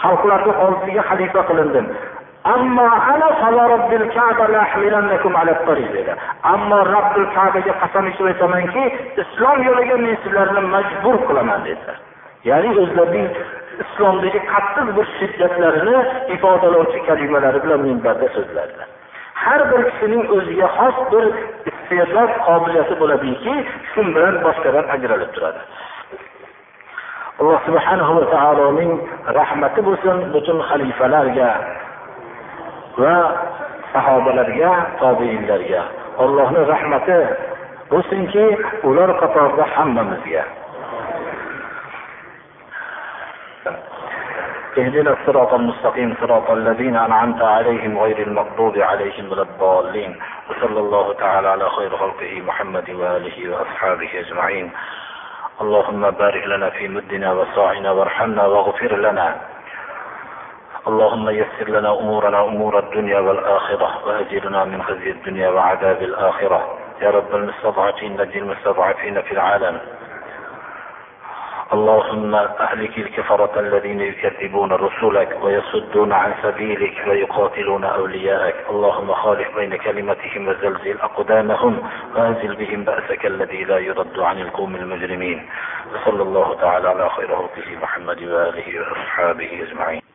xalqlarni 0.00 0.52
oldiga 0.66 1.02
xalifa 1.10 1.40
qilindim. 1.48 1.86
Ammo 2.44 2.86
ana 3.12 3.28
ammo 6.52 6.78
robbil 6.94 7.26
kabaga 7.36 7.72
qasam 7.82 8.04
ichib 8.10 8.26
aytamanki 8.32 8.82
islom 9.22 9.58
yo'liga 9.68 9.96
men 10.04 10.16
sizlarni 10.24 10.60
majbur 10.74 11.16
qilaman 11.28 11.60
dedilar 11.68 11.96
ya'ni 12.48 12.70
o'zlarining 12.82 13.28
islomdagi 13.84 14.40
qattiq 14.52 14.88
bir 14.96 15.06
shiddatlarini 15.18 15.96
ifodalovchi 16.34 16.98
kalimalari 17.08 17.58
bilan 17.64 17.80
minbarda 17.88 18.28
so'zladilar 18.36 18.88
har 19.44 19.60
bir 19.70 19.80
kishining 19.88 20.24
o'ziga 20.36 20.68
xos 20.76 20.96
bir 21.12 21.24
iste'dod 21.70 22.30
qobiliyati 22.46 22.94
bo'ladiki 23.00 23.54
shu 23.92 24.00
bilan 24.14 24.36
boshqadan 24.46 24.84
ajralib 24.94 25.30
turadi. 25.36 25.62
Alloh 27.40 27.58
subhanahu 27.66 28.12
va 28.18 28.26
taoloning 28.34 28.92
rahmati 29.38 29.80
bo'lsin 29.88 30.16
butun 30.34 30.58
xalifalarga 30.68 31.50
va 33.02 33.16
sahobalarga 33.92 34.72
tobeinlarga 35.00 35.82
allohni 36.24 36.60
rahmati 36.72 37.18
bo'lsinki 37.92 38.44
ular 38.88 39.10
qatorida 39.22 39.64
hammamizga. 39.74 40.44
اهدنا 44.78 45.10
الصراط 45.12 45.54
المستقيم 45.54 46.16
صراط 46.20 46.50
الذين 46.50 46.96
أنعمت 46.96 47.42
عليهم 47.42 47.98
غير 47.98 48.18
المغضوب 48.18 48.78
عليهم 48.78 49.32
ولا 49.32 49.42
الضالين. 49.42 50.20
وصلى 50.50 50.80
الله 50.80 51.12
تعالى 51.12 51.48
على 51.48 51.70
خير 51.70 51.96
خلقه 51.96 52.42
محمد 52.46 52.90
وآله 52.90 53.50
وأصحابه 53.52 54.10
أجمعين. 54.14 54.72
اللهم 55.60 56.10
بارك 56.10 56.46
لنا 56.46 56.70
في 56.70 56.88
مدنا 56.88 57.32
وصاعنا 57.32 57.90
وارحمنا 57.90 58.46
واغفر 58.46 58.96
لنا. 58.96 59.36
اللهم 60.88 61.30
يسر 61.30 61.68
لنا 61.68 61.90
أمورنا 62.00 62.44
أمور 62.44 62.78
الدنيا 62.78 63.18
والآخرة 63.18 64.06
وأجرنا 64.06 64.64
من 64.64 64.82
خزي 64.82 65.10
الدنيا 65.10 65.48
وعذاب 65.50 66.02
الآخرة. 66.02 66.78
يا 67.00 67.10
رب 67.10 67.34
المستضعفين 67.34 68.20
نجي 68.20 68.38
المستضعفين 68.38 69.22
في 69.22 69.32
العالم. 69.32 69.80
اللهم 71.72 72.34
أهلك 72.34 72.98
الكفرة 72.98 73.60
الذين 73.60 74.00
يكذبون 74.00 74.72
رسلك 74.72 75.38
ويصدون 75.42 76.12
عن 76.12 76.34
سبيلك 76.42 77.04
ويقاتلون 77.08 77.84
أولياءك. 77.84 78.54
اللهم 78.70 79.12
خالف 79.12 79.56
بين 79.56 79.76
كلمتهم 79.76 80.48
وزلزل 80.48 81.00
أقدامهم 81.00 81.78
وأنزل 82.14 82.56
بهم 82.56 82.84
بأسك 82.84 83.26
الذي 83.26 83.64
لا 83.64 83.78
يرد 83.78 84.18
عن 84.18 84.40
القوم 84.40 84.76
المجرمين. 84.76 85.48
وصلى 85.94 86.22
الله 86.22 86.54
تعالى 86.54 86.88
على 86.88 87.10
خير 87.10 87.36
خلقه 87.36 87.76
محمد 87.82 88.22
وآله 88.22 88.80
وأصحابه 88.80 89.62
أجمعين. 89.62 90.13